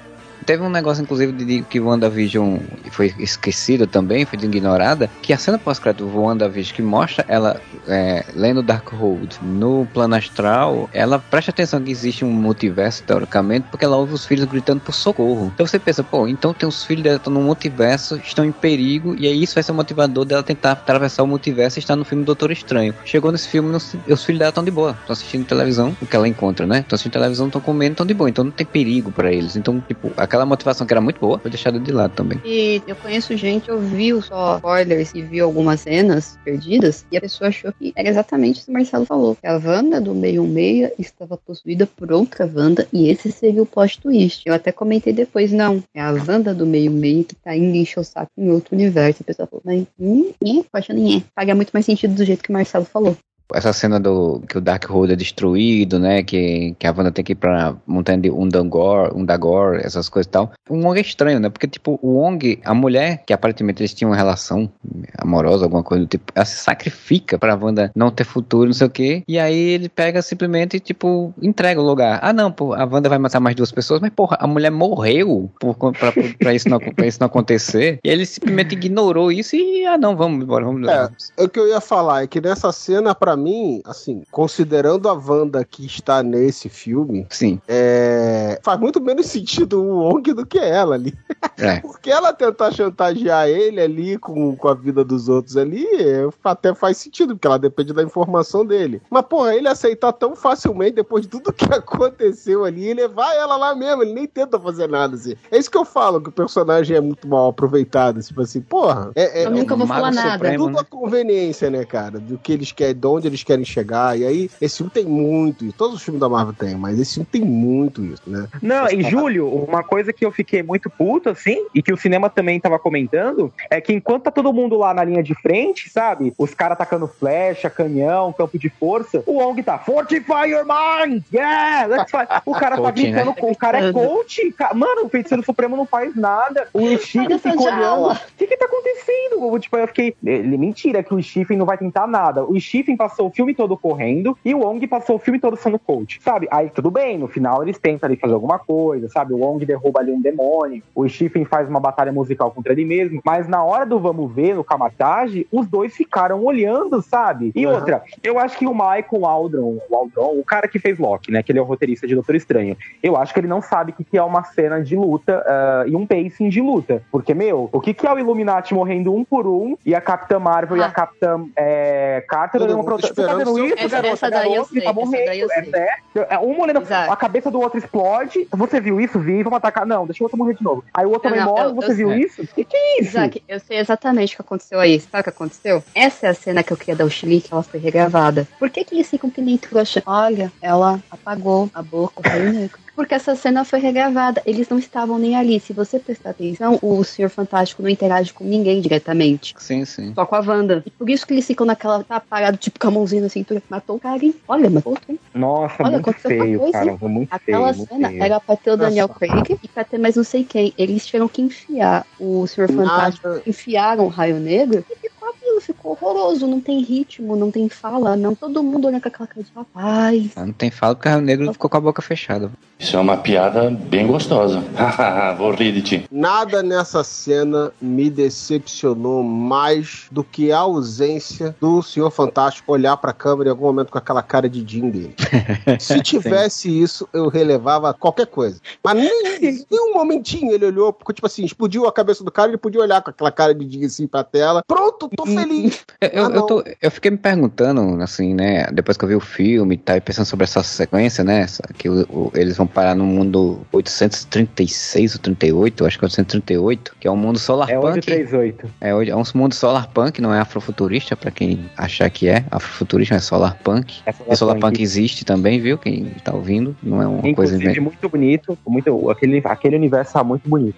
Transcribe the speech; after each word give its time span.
Teve 0.46 0.64
um 0.64 0.70
negócio, 0.70 1.02
inclusive, 1.02 1.32
de 1.32 1.62
que 1.64 1.80
WandaVision 1.80 2.58
foi 2.92 3.14
esquecido 3.18 3.88
também, 3.88 4.26
foi 4.26 4.40
ignorada, 4.40 5.10
que 5.22 5.34
a 5.34 5.38
cena 5.38 5.58
pós-crédito 5.58 6.06
do 6.06 6.22
WandaVision 6.22 6.76
que 6.76 6.82
mostra 6.82 7.26
ela 7.28 7.62
é, 7.88 8.26
lendo 8.36 8.62
Darkhold 8.62 9.40
no 9.42 9.88
plano 9.94 10.16
astral, 10.16 10.90
ela 10.94 11.20
presta 11.20 11.52
atenção 11.52 11.82
que 11.82 11.92
existe 11.92 12.26
um 12.26 12.32
multiverso, 12.32 13.04
teoricamente, 13.04 13.68
porque 13.70 13.86
ela 13.86 13.98
ouve 13.98 14.14
os 14.14 14.26
filhos 14.26 14.46
gritando 14.46 14.82
por 14.82 14.94
socorro. 14.94 15.52
Então 15.54 15.66
você 15.66 15.80
pensa, 15.80 16.04
pô, 16.04 16.28
então 16.28 16.54
tem 16.54 16.68
os 16.68 16.84
filhos 16.84 17.04
dela 17.04 17.18
estão 17.18 17.34
no 17.34 17.42
multiverso, 17.42 18.16
estão 18.18 18.46
em 18.46 18.52
perigo, 18.52 19.16
e 19.18 19.28
aí 19.28 19.44
isso 19.44 19.54
vai 19.54 19.64
ser 19.64 19.72
o 19.72 19.76
motivador 19.76 20.26
dela 20.26 20.44
tentar 20.44 20.74
atravessar 20.74 21.24
o 21.24 21.28
multiverso 21.28 21.78
e 21.78 21.82
estar 21.82 21.96
no 21.96 22.06
filme 22.06 22.24
Doutor 22.24 22.52
Estranho. 22.52 22.94
Chegou 23.06 23.32
nesse 23.32 23.48
filme, 23.48 23.76
os 23.76 24.24
filhos 24.24 24.40
dela 24.40 24.50
estão 24.50 24.64
de 24.64 24.72
boa, 24.72 24.92
estão 24.92 25.14
assistindo 25.14 25.46
televisão, 25.46 25.96
o 26.02 26.06
que 26.06 26.16
ela 26.16 26.28
encontra, 26.28 26.66
né? 26.66 26.80
Estão 26.80 26.96
assistindo 26.96 27.14
televisão, 27.14 27.48
estão 27.48 27.62
comendo, 27.62 27.94
estão 27.94 28.06
de 28.06 28.14
boa, 28.14 28.30
então 28.30 28.44
não 28.44 28.52
tem 28.52 28.66
perigo 28.66 29.12
para 29.12 29.32
eles. 29.32 29.56
Então, 29.56 29.82
tipo, 29.88 30.12
a 30.18 30.28
aquela 30.34 30.48
motivação 30.48 30.88
que 30.88 30.92
era 30.92 31.00
muito 31.00 31.20
boa 31.20 31.38
foi 31.38 31.52
deixada 31.52 31.80
de 31.80 31.92
lado 31.92 32.16
também. 32.16 32.42
E 32.44 32.82
eu 32.88 32.96
conheço 32.96 33.38
gente, 33.38 33.70
eu 33.70 33.80
vi 33.80 34.20
só 34.20 34.56
spoilers 34.56 35.14
e 35.14 35.22
vi 35.22 35.40
algumas 35.40 35.82
cenas 35.82 36.40
perdidas 36.44 37.06
e 37.12 37.18
a 37.18 37.22
pessoa 37.22 37.50
achou 37.50 37.72
que 37.72 37.94
era 37.96 38.10
exatamente 38.10 38.62
o 38.62 38.66
que 38.66 38.72
o 38.72 38.74
Marcelo 38.74 39.06
falou. 39.06 39.36
Que 39.36 39.46
a 39.46 39.62
Wanda 39.64 40.02
do 40.02 40.16
meio 40.16 40.44
meia 40.44 40.92
estava 40.98 41.38
possuída 41.38 41.86
por 41.86 42.12
outra 42.12 42.52
Wanda 42.52 42.88
e 42.92 43.10
esse 43.10 43.32
seria 43.32 43.62
o 43.62 43.66
plot 43.66 44.02
twist. 44.02 44.42
Eu 44.44 44.56
até 44.56 44.72
comentei 44.72 45.14
depois, 45.14 45.52
não, 45.52 45.84
é 45.94 46.02
a 46.02 46.12
Wanda 46.12 46.52
do 46.52 46.66
meio 46.66 46.90
meio 46.90 47.24
que 47.24 47.36
tá 47.36 47.56
indo 47.56 47.78
encher 47.78 48.00
o 48.00 48.04
saco 48.04 48.32
em 48.36 48.50
outro 48.50 48.74
universo. 48.74 49.22
A 49.22 49.26
pessoa 49.26 49.48
falou, 49.48 49.62
mas, 49.64 49.86
hum, 50.00 50.32
é, 50.44 50.66
achando, 50.74 51.00
é. 51.00 51.22
Faria 51.36 51.54
muito 51.54 51.70
mais 51.72 51.86
sentido 51.86 52.16
do 52.16 52.26
jeito 52.26 52.42
que 52.42 52.50
o 52.50 52.54
Marcelo 52.54 52.86
falou 52.86 53.16
essa 53.54 53.74
cena 53.74 54.00
do 54.00 54.42
que 54.48 54.58
o 54.58 54.62
Darkhold 54.62 55.14
é 55.14 55.16
destruído, 55.16 56.00
né? 56.00 56.24
Que, 56.24 56.76
que 56.78 56.88
a 56.88 56.94
Wanda 56.96 57.12
tem 57.12 57.24
que 57.24 57.34
ir 57.34 57.36
pra 57.36 57.76
montanha 57.86 58.18
de 58.18 58.30
Undangor, 58.30 59.16
Undagor, 59.16 59.80
essas 59.82 60.10
coisas 60.10 60.28
e 60.28 60.32
tal. 60.32 60.52
O 60.70 60.76
Wong 60.76 60.98
é 60.98 61.02
estranho, 61.02 61.40
né? 61.40 61.50
Porque, 61.50 61.68
tipo, 61.68 62.00
o 62.02 62.20
Wong, 62.20 62.60
a 62.64 62.74
mulher, 62.74 63.24
que 63.26 63.34
aparentemente 63.34 63.82
eles 63.82 63.94
tinham 63.94 64.12
uma 64.12 64.18
relação 64.18 64.70
amorosa, 65.18 65.66
alguma 65.66 65.84
coisa 65.84 66.06
do 66.06 66.08
tipo, 66.08 66.32
ela 66.36 66.46
se 66.46 66.58
sacrifica 66.58 67.38
pra 67.38 67.56
Wanda 67.56 67.92
não 67.96 68.12
ter 68.12 68.24
futuro, 68.24 68.66
não 68.66 68.74
sei 68.74 68.88
o 68.88 68.90
quê. 68.90 69.24
E 69.28 69.38
aí 69.38 69.58
ele 69.58 69.90
pega 69.90 70.22
simplesmente, 70.22 70.80
tipo, 70.80 71.34
entrega 71.42 71.82
o 71.82 71.86
lugar. 71.86 72.20
Ah, 72.22 72.34
não, 72.34 72.54
a 72.76 72.86
Wanda 72.86 73.10
vai 73.10 73.20
matar 73.20 73.40
mais 73.40 73.56
duas 73.56 73.72
pessoas, 73.72 74.00
mas, 74.02 74.12
porra, 74.12 74.38
a 74.40 74.48
mulher 74.48 74.72
morreu 74.72 75.52
por, 75.60 75.76
pra, 75.76 76.14
pra, 76.40 76.54
isso, 76.54 76.70
não, 76.70 76.80
pra 76.80 77.06
isso 77.06 77.20
não 77.20 77.28
acontecer. 77.28 78.00
E 78.04 78.10
ele 78.10 78.26
simplesmente 78.26 78.74
ignorou 78.74 79.32
isso 79.32 79.56
e, 79.56 79.86
ah, 79.86 79.98
não, 79.98 80.16
vamos 80.16 80.44
embora, 80.44 80.66
vamos. 80.66 80.88
É, 80.88 81.10
o 81.38 81.50
que 81.50 81.60
eu 81.60 81.68
ia 81.68 81.82
falar 81.82 82.24
é 82.24 82.28
que 82.28 82.42
nessa 82.42 82.72
cena, 82.72 83.14
pra 83.14 83.33
mim, 83.36 83.82
assim, 83.86 84.24
considerando 84.32 85.10
a 85.10 85.14
Wanda 85.14 85.64
que 85.64 85.86
está 85.86 86.22
nesse 86.24 86.70
filme, 86.70 87.26
sim, 87.30 87.60
é, 87.68 88.60
faz 88.64 88.80
muito 88.80 89.02
menos 89.02 89.28
sentido 89.28 89.82
o 89.82 90.00
Wong 90.00 90.34
do 90.34 90.46
que 90.46 90.60
ela 90.60 90.96
ali. 90.96 91.14
É. 91.58 91.80
Porque 91.82 92.10
ela 92.10 92.34
tentar 92.34 92.72
chantagear 92.72 93.48
ele 93.48 93.82
ali 93.82 94.18
com, 94.18 94.56
com 94.56 94.68
a 94.68 94.74
vida 94.74 95.04
dos 95.04 95.30
outros 95.30 95.58
ali, 95.58 95.86
é, 95.96 96.28
até 96.44 96.74
faz 96.74 96.98
sentido, 96.98 97.36
porque 97.36 97.48
ela 97.48 97.60
depende 97.60 97.94
da 97.94 98.04
informação 98.04 98.66
dele. 98.66 99.02
Mas, 99.10 99.26
porra, 99.26 99.56
ele 99.56 99.68
aceitar 99.68 100.12
tão 100.14 100.36
facilmente 100.36 100.96
depois 100.96 101.24
de 101.24 101.30
tudo 101.30 101.54
que 101.54 101.66
aconteceu 101.74 102.66
ali 102.66 102.90
e 102.90 102.94
levar 102.94 103.34
ela 103.36 103.56
lá 103.56 103.76
mesmo, 103.76 104.04
ele 104.04 104.14
nem 104.14 104.28
tenta 104.28 104.60
fazer 104.60 104.88
nada, 104.88 105.16
assim. 105.16 105.36
É 105.52 105.58
isso 105.58 105.72
que 105.72 105.78
eu 105.78 105.86
falo, 105.86 106.22
que 106.22 106.30
o 106.30 106.32
personagem 106.32 106.98
é 106.98 107.02
muito 107.02 107.28
mal 107.28 107.50
aproveitado, 107.50 108.22
tipo 108.22 108.42
assim, 108.42 108.62
porra. 108.62 109.12
É, 109.16 109.42
é, 109.42 109.46
eu 109.46 109.52
nunca 109.52 109.76
vou 109.76 109.88
falar 109.88 110.12
nada. 110.12 110.48
É 110.48 110.56
tudo 110.56 110.80
a 110.80 110.84
conveniência, 110.84 111.70
né, 111.70 111.86
cara, 111.86 112.20
do 112.20 112.38
que 112.38 112.54
eles 112.54 112.72
querem, 112.72 112.96
de 112.96 113.08
onde 113.08 113.23
eles 113.28 113.44
querem 113.44 113.66
chegar. 113.66 114.18
E 114.18 114.26
aí, 114.26 114.50
esse 114.62 114.78
filme 114.78 114.92
tem 114.92 115.06
muito 115.06 115.66
isso. 115.66 115.76
Todos 115.78 115.96
os 115.96 116.04
filmes 116.04 116.20
da 116.20 116.30
Marvel 116.30 116.54
tem, 116.54 116.76
mas 116.76 117.00
esse 117.00 117.16
filme 117.16 117.28
tem 117.32 117.42
muito 117.42 118.04
isso, 118.04 118.24
né? 118.28 118.48
Não, 118.62 118.88
e 118.88 119.02
Júlio, 119.04 119.48
uma 119.48 119.84
coisa 119.84 120.14
que 120.14 120.26
eu 120.26 120.32
fiquei 120.32 120.64
muito 120.64 120.90
puto, 120.90 121.30
assim, 121.30 121.66
e 121.74 121.82
que 121.82 121.94
o 121.94 121.98
cinema 121.98 122.30
também 122.30 122.60
tava 122.60 122.80
comentando, 122.80 123.54
é 123.70 123.80
que 123.80 123.94
enquanto 123.94 124.24
tá 124.24 124.32
todo 124.32 124.54
mundo 124.54 124.78
lá 124.78 124.94
na 124.94 125.04
linha 125.04 125.24
de 125.24 125.34
frente, 125.36 125.90
sabe? 125.90 126.34
Os 126.38 126.54
caras 126.54 126.74
atacando 126.74 127.08
flecha, 127.08 127.70
canhão, 127.70 128.34
campo 128.34 128.58
de 128.58 128.70
força, 128.70 129.24
o 129.26 129.34
Wong 129.34 129.62
tá 129.64 129.78
Fortify 129.78 130.48
your 130.48 130.66
mind! 130.66 131.24
Yeah! 131.34 131.88
Let's 131.88 132.12
fight! 132.12 132.28
O 132.46 132.54
cara 132.54 132.80
tá 132.80 132.92
gritando, 132.92 133.32
né? 133.32 133.36
o 133.42 133.56
cara 133.56 133.80
é 133.80 133.92
coach. 133.92 134.56
Mano, 134.76 135.06
o 135.06 135.10
feiticeiro 135.10 135.44
supremo 135.44 135.76
não 135.76 135.86
faz 135.86 136.16
nada. 136.16 136.68
O 136.74 136.98
Stephen 136.98 137.40
fica 137.40 137.62
olhando. 137.62 138.12
O 138.12 138.18
que 138.38 138.48
que 138.48 138.58
tá 138.58 138.66
acontecendo? 138.66 139.60
Tipo, 139.60 139.78
eu 139.78 139.88
fiquei. 139.88 140.16
Mentira 140.22 141.02
que 141.04 141.14
o 141.14 141.22
Stephen 141.22 141.58
não 141.58 141.66
vai 141.66 141.78
tentar 141.78 142.08
nada. 142.08 142.44
O 142.44 142.60
Stephen 142.60 142.96
passou 143.14 143.28
o 143.28 143.32
filme 143.32 143.54
todo 143.54 143.78
correndo 143.78 144.36
e 144.44 144.56
o 144.56 144.60
Wong 144.60 144.86
passou 144.88 145.18
o 145.18 145.20
filme 145.20 145.40
todo 145.40 145.56
sendo 145.56 145.78
coach, 145.78 146.20
sabe? 146.22 146.48
Aí 146.52 146.70
tudo 146.70 146.90
bem, 146.90 147.18
no 147.18 147.28
final 147.28 147.62
eles 147.62 147.78
tentam 147.78 148.08
ali 148.08 148.18
fazer 148.18 148.34
alguma 148.34 148.58
coisa, 148.58 149.08
sabe? 149.10 149.34
O 149.34 149.38
Wong 149.38 149.64
derruba 149.66 150.00
ali 150.00 150.12
um 150.12 150.20
demônio, 150.22 150.82
o 150.96 151.08
Stephen 151.08 151.46
faz 151.46 151.70
uma 151.70 151.80
batalha 151.80 152.12
musical 152.12 152.50
contra 152.52 152.74
ele 152.74 152.84
mesmo, 152.86 153.22
mas 153.24 153.48
na 153.48 153.64
hora 153.64 153.86
do 153.86 154.00
vamos 154.00 154.34
ver, 154.34 154.56
no 154.56 154.64
Kamatage, 154.64 155.46
os 155.52 155.68
dois 155.68 155.94
ficaram 155.96 156.44
olhando, 156.44 157.02
sabe? 157.02 157.52
E 157.56 157.66
Uhum. 157.68 157.74
outra, 157.76 158.04
eu 158.24 158.40
acho 158.40 158.58
que 158.58 158.66
o 158.66 158.74
Michael 158.74 159.26
Aldron, 159.26 159.78
o 159.90 159.96
Aldron, 159.96 160.40
o 160.40 160.44
cara 160.44 160.68
que 160.68 160.80
fez 160.80 160.98
Loki, 160.98 161.32
né, 161.32 161.44
que 161.44 161.52
ele 161.52 161.60
é 161.60 161.62
o 161.62 161.66
roteirista 161.66 162.08
de 162.08 162.16
Doutor 162.16 162.36
Estranho, 162.36 162.76
eu 163.02 163.16
acho 163.16 163.34
que 163.34 163.40
ele 163.40 163.48
não 163.48 163.62
sabe 163.62 163.92
o 163.92 163.96
que 163.96 164.04
que 164.04 164.18
é 164.18 164.24
uma 164.24 164.44
cena 164.44 164.82
de 164.82 164.96
luta 164.96 165.44
ah, 165.48 165.84
e 165.88 165.96
um 165.96 166.06
pacing 166.06 166.50
de 166.50 166.62
luta. 166.62 167.04
Porque, 167.12 167.34
meu, 167.34 167.70
o 167.72 167.80
que, 167.80 167.94
que 167.94 168.08
é 168.08 168.12
o 168.14 168.18
Illuminati 168.20 168.74
morrendo 168.74 169.14
um 169.14 169.24
por 169.24 169.46
um 169.48 169.78
e 169.86 169.94
a 169.96 170.02
Capitã 170.02 170.40
Marvel 170.40 170.78
e 170.78 170.82
a 170.82 170.88
Ah. 170.88 170.92
Capitã 170.92 171.46
é, 171.56 172.24
Carter 172.28 172.60
Todo 172.62 172.70
olhando 172.70 172.86
tá 173.08 173.22
esperando 173.22 173.38
vendo 173.40 173.56
seu- 173.56 173.66
isso, 173.66 173.76
Essa- 173.78 173.88
garota? 173.90 174.14
essa 174.14 174.30
daí 174.32 174.46
eu 174.48 174.52
Garoto, 174.54 174.70
ele 174.74 174.80
sei, 174.82 174.88
tá 174.88 174.94
morrendo. 174.94 175.26
daí 175.26 175.40
eu 175.40 175.48
É, 175.52 175.64
sei. 175.64 175.74
é, 176.30 176.40
um 176.40 176.82
Exato. 176.82 177.12
a 177.12 177.16
cabeça 177.16 177.52
do 177.52 177.60
outro 177.60 177.78
explode. 177.80 178.48
Você 178.52 178.80
viu 178.82 179.00
isso? 179.02 179.20
Vi, 179.20 179.44
vamos 179.44 179.58
atacar. 179.58 179.86
Não, 179.86 180.06
deixa 180.06 180.24
o 180.24 180.26
outro 180.26 180.38
morrer 180.38 180.54
de 180.56 180.64
novo. 180.64 180.84
Aí 180.94 181.06
o 181.06 181.10
outro 181.10 181.30
Não, 181.30 181.38
também 181.38 181.46
não, 181.46 181.54
morre. 181.54 181.66
eu- 181.72 181.76
você 181.76 181.92
eu 181.92 181.96
viu 181.96 182.10
sei. 182.10 182.20
isso? 182.20 182.48
Que 182.54 182.64
que 182.64 182.76
é 182.78 183.00
isso? 183.02 183.10
Isaac, 183.10 183.44
eu 183.48 183.60
sei 183.60 183.78
exatamente 183.80 184.34
o 184.34 184.36
que 184.38 184.42
aconteceu 184.42 184.80
aí. 184.80 185.00
Sabe 185.00 185.22
o 185.22 185.24
que 185.24 185.30
aconteceu? 185.30 185.84
Essa 185.94 186.28
é 186.28 186.30
a 186.30 186.34
cena 186.34 186.64
que 186.64 186.72
eu 186.72 186.78
queria 186.78 186.96
dar 186.96 187.06
o 187.06 187.10
chilique, 187.10 187.50
ela 187.52 187.64
foi 187.64 187.80
regravada. 187.80 188.48
Por 188.60 188.70
que, 188.70 188.84
que 188.84 188.96
eles 188.96 189.10
ficam 189.10 189.30
que 189.30 189.42
nem 189.42 189.58
trouxa? 189.58 190.02
Olha, 190.06 190.52
ela 190.62 191.00
apagou 191.12 191.70
a 191.74 191.82
boca 191.82 192.14
Raio 192.28 192.54
Negro. 192.54 192.78
Porque 192.96 193.16
essa 193.16 193.36
cena 193.36 193.66
foi 193.66 193.80
regravada. 193.80 194.42
Eles 194.46 194.70
não 194.70 194.78
estavam 194.78 195.18
nem 195.18 195.36
ali. 195.36 195.60
Se 195.60 195.74
você 195.74 195.98
prestar 196.00 196.30
atenção, 196.30 196.78
o 196.82 197.04
Senhor 197.04 197.30
Fantástico 197.30 197.82
não 197.82 197.90
interage 197.90 198.32
com 198.34 198.44
ninguém 198.44 198.80
diretamente. 198.82 199.56
Sim, 199.58 199.84
sim. 199.84 200.14
Só 200.14 200.26
com 200.26 200.36
a 200.36 200.40
Wanda. 200.42 200.84
E 200.86 200.92
por 200.92 201.10
isso 201.10 201.26
que 201.26 201.34
eles 201.34 201.46
ficam 201.48 201.66
naquela. 201.66 202.04
Tá 202.04 202.20
parado, 202.20 202.58
tipo, 202.58 202.80
com 202.80 202.88
a 202.88 202.92
mãozinha 202.92 203.24
na 203.24 203.30
cintura. 203.30 203.62
Matou 203.70 203.96
o 203.96 204.00
cara, 204.00 204.24
hein? 204.24 204.36
Olha, 204.48 204.70
matou 204.70 204.92
outro, 204.94 205.12
hein? 205.12 205.20
Nossa, 205.34 205.76
Olha, 205.80 205.92
muito 205.94 206.10
aconteceu 206.10 206.32
uma 206.38 206.44
feio, 206.46 206.60
coisa, 206.60 206.72
cara. 206.74 206.92
hein? 206.92 206.98
Muito 207.02 207.34
Aquela 207.34 207.74
feio. 207.74 207.88
cena 207.88 208.10
feio. 208.10 208.24
era 208.24 208.40
pra 208.40 208.56
ter 208.56 208.72
o 208.72 208.78
Daniel 208.78 209.08
Nossa. 209.08 209.20
Craig 209.20 209.60
e 209.64 209.68
pra 209.68 209.84
ter 209.84 209.98
mais 209.98 210.16
não 210.16 210.24
sei 210.24 210.44
quem. 210.44 210.74
Eles 210.78 211.06
tiveram 211.06 211.28
que 211.28 211.42
enfiar 211.42 212.06
o 212.20 212.46
Senhor 212.46 212.72
Fantástico 212.72 213.28
Nada. 213.28 213.42
enfiaram 213.48 214.06
o 214.06 214.08
Raio 214.10 214.40
Negro 214.40 214.86
e 215.04 215.10
aquilo, 215.30 215.62
ficou 215.62 215.92
horroroso, 215.92 216.48
não 216.48 216.60
tem 216.60 216.82
ritmo, 216.82 217.36
não 217.36 217.52
tem 217.52 217.70
fala, 217.70 218.16
não. 218.16 218.36
Todo 218.36 218.64
mundo 218.64 218.88
olha 218.88 219.00
com 219.02 219.08
aquela 219.08 219.28
cara 219.28 219.44
de 219.44 219.52
rapaz. 219.56 220.32
Ah, 220.36 220.46
Não 220.46 220.54
tem 220.54 220.72
fala 220.72 220.96
porque 220.96 221.10
o 221.10 221.22
negro 221.22 221.52
ficou 221.54 221.70
com 221.70 221.78
a 221.78 221.82
boca 221.82 222.02
fechada. 222.02 222.52
Isso 222.80 222.98
é 222.98 223.00
uma 223.00 223.16
piada 223.18 223.70
bem 223.70 224.06
gostosa. 224.08 224.62
Vou 225.38 225.52
rir 225.52 225.72
de 225.72 225.82
ti. 225.82 226.06
Nada 226.12 226.62
nessa 226.62 227.04
cena 227.04 227.72
me 227.82 228.10
decepcionou 228.10 229.24
mais 229.24 230.08
do 230.12 230.24
que 230.24 230.52
a 230.52 230.60
ausência 230.60 231.56
do 231.62 231.82
Senhor 231.82 232.12
Fantástico 232.12 232.72
olhar 232.72 232.98
pra 232.98 233.14
câmera 233.14 233.50
em 233.50 233.52
algum 233.52 233.66
momento 233.66 233.92
com 233.92 233.98
aquela 233.98 234.22
cara 234.22 234.50
de 234.50 234.66
Jim 234.68 234.90
dele. 234.90 235.16
Se 235.80 236.02
tivesse 236.02 236.70
isso, 236.82 237.08
eu 237.14 237.30
relevava 237.30 237.94
qualquer 237.94 238.28
coisa. 238.28 238.60
Mas 238.84 238.96
nem, 238.96 239.42
nem 239.42 239.80
um 239.80 239.94
momentinho 239.94 240.52
ele 240.52 240.66
olhou, 240.66 240.92
porque, 240.92 241.14
tipo 241.14 241.26
assim, 241.28 241.46
explodiu 241.46 241.86
a 241.88 241.92
cabeça 241.92 242.24
do 242.24 242.32
cara, 242.32 242.50
ele 242.50 242.58
podia 242.58 242.82
olhar 242.82 243.02
com 243.02 243.10
aquela 243.10 243.32
cara 243.32 243.54
de 243.56 243.70
Jim 243.70 243.86
assim 243.86 244.08
pra 244.08 244.24
tela. 244.24 244.62
Pronto, 244.68 245.10
tô 245.16 245.26
feliz. 245.26 245.84
Eu, 246.02 246.10
eu, 246.10 246.26
Ah, 246.26 246.30
eu 246.36 246.42
tô- 246.44 246.64
eu 246.82 246.92
fiquei 246.92 247.12
me 247.12 247.18
perguntando, 247.18 248.02
assim, 248.02 248.34
né, 248.34 248.66
depois 248.74 248.98
que 248.98 249.06
eu 249.06 249.10
vi 249.10 249.16
o 249.16 249.20
filme 249.20 249.76
e 249.76 249.78
tal, 249.78 249.96
e 249.98 250.02
pensando 250.02 250.26
sobre 250.26 250.44
essa 250.44 250.62
sequência, 250.64 251.24
né, 251.24 251.46
que 251.78 251.90
o- 251.90 252.02
o- 252.10 252.32
eles 252.36 252.58
vão 252.58 252.68
parar 252.68 252.96
no 252.96 253.06
mundo 253.06 253.66
836 253.72 255.14
ou 255.16 255.22
38, 255.22 255.86
acho 255.86 255.98
que 255.98 256.06
é 256.06 256.08
838, 256.08 256.96
que 257.00 257.08
é 257.08 257.12
um 257.12 257.16
mundo 257.18 257.38
É 257.38 257.40
solarpunk. 257.40 257.86
838. 257.86 258.70
É, 258.82 258.94
hoje- 258.94 259.12
é 259.12 259.16
um 259.16 259.24
mundo 259.36 259.54
solarpunk, 259.54 260.22
não 260.22 260.34
é 260.34 260.40
afrofuturista, 260.40 261.16
pra 261.16 261.32
quem 261.32 261.70
achar 261.78 262.10
que 262.10 262.28
é. 262.28 262.44
Afrofuturista 262.52 263.16
é 263.16 263.20
solarpunk. 263.20 264.02
Essa 264.06 264.24
E 264.30 264.36
solarpunk 264.36 264.82
existe 264.82 265.26
também, 265.26 265.60
viu? 265.60 265.78
Quem 265.78 266.06
tá 266.24 266.34
ouvindo, 266.34 266.76
não 266.84 267.02
é 267.02 267.08
uma 267.08 267.22
coisa 267.34 267.56
Inclusive, 267.56 267.80
muito 267.80 268.10
bonito. 268.10 268.58
Muito, 268.68 269.10
aquele, 269.10 269.42
aquele 269.46 269.76
universo 269.76 270.14
tá 270.14 270.24
muito 270.24 270.50
bonito. 270.50 270.76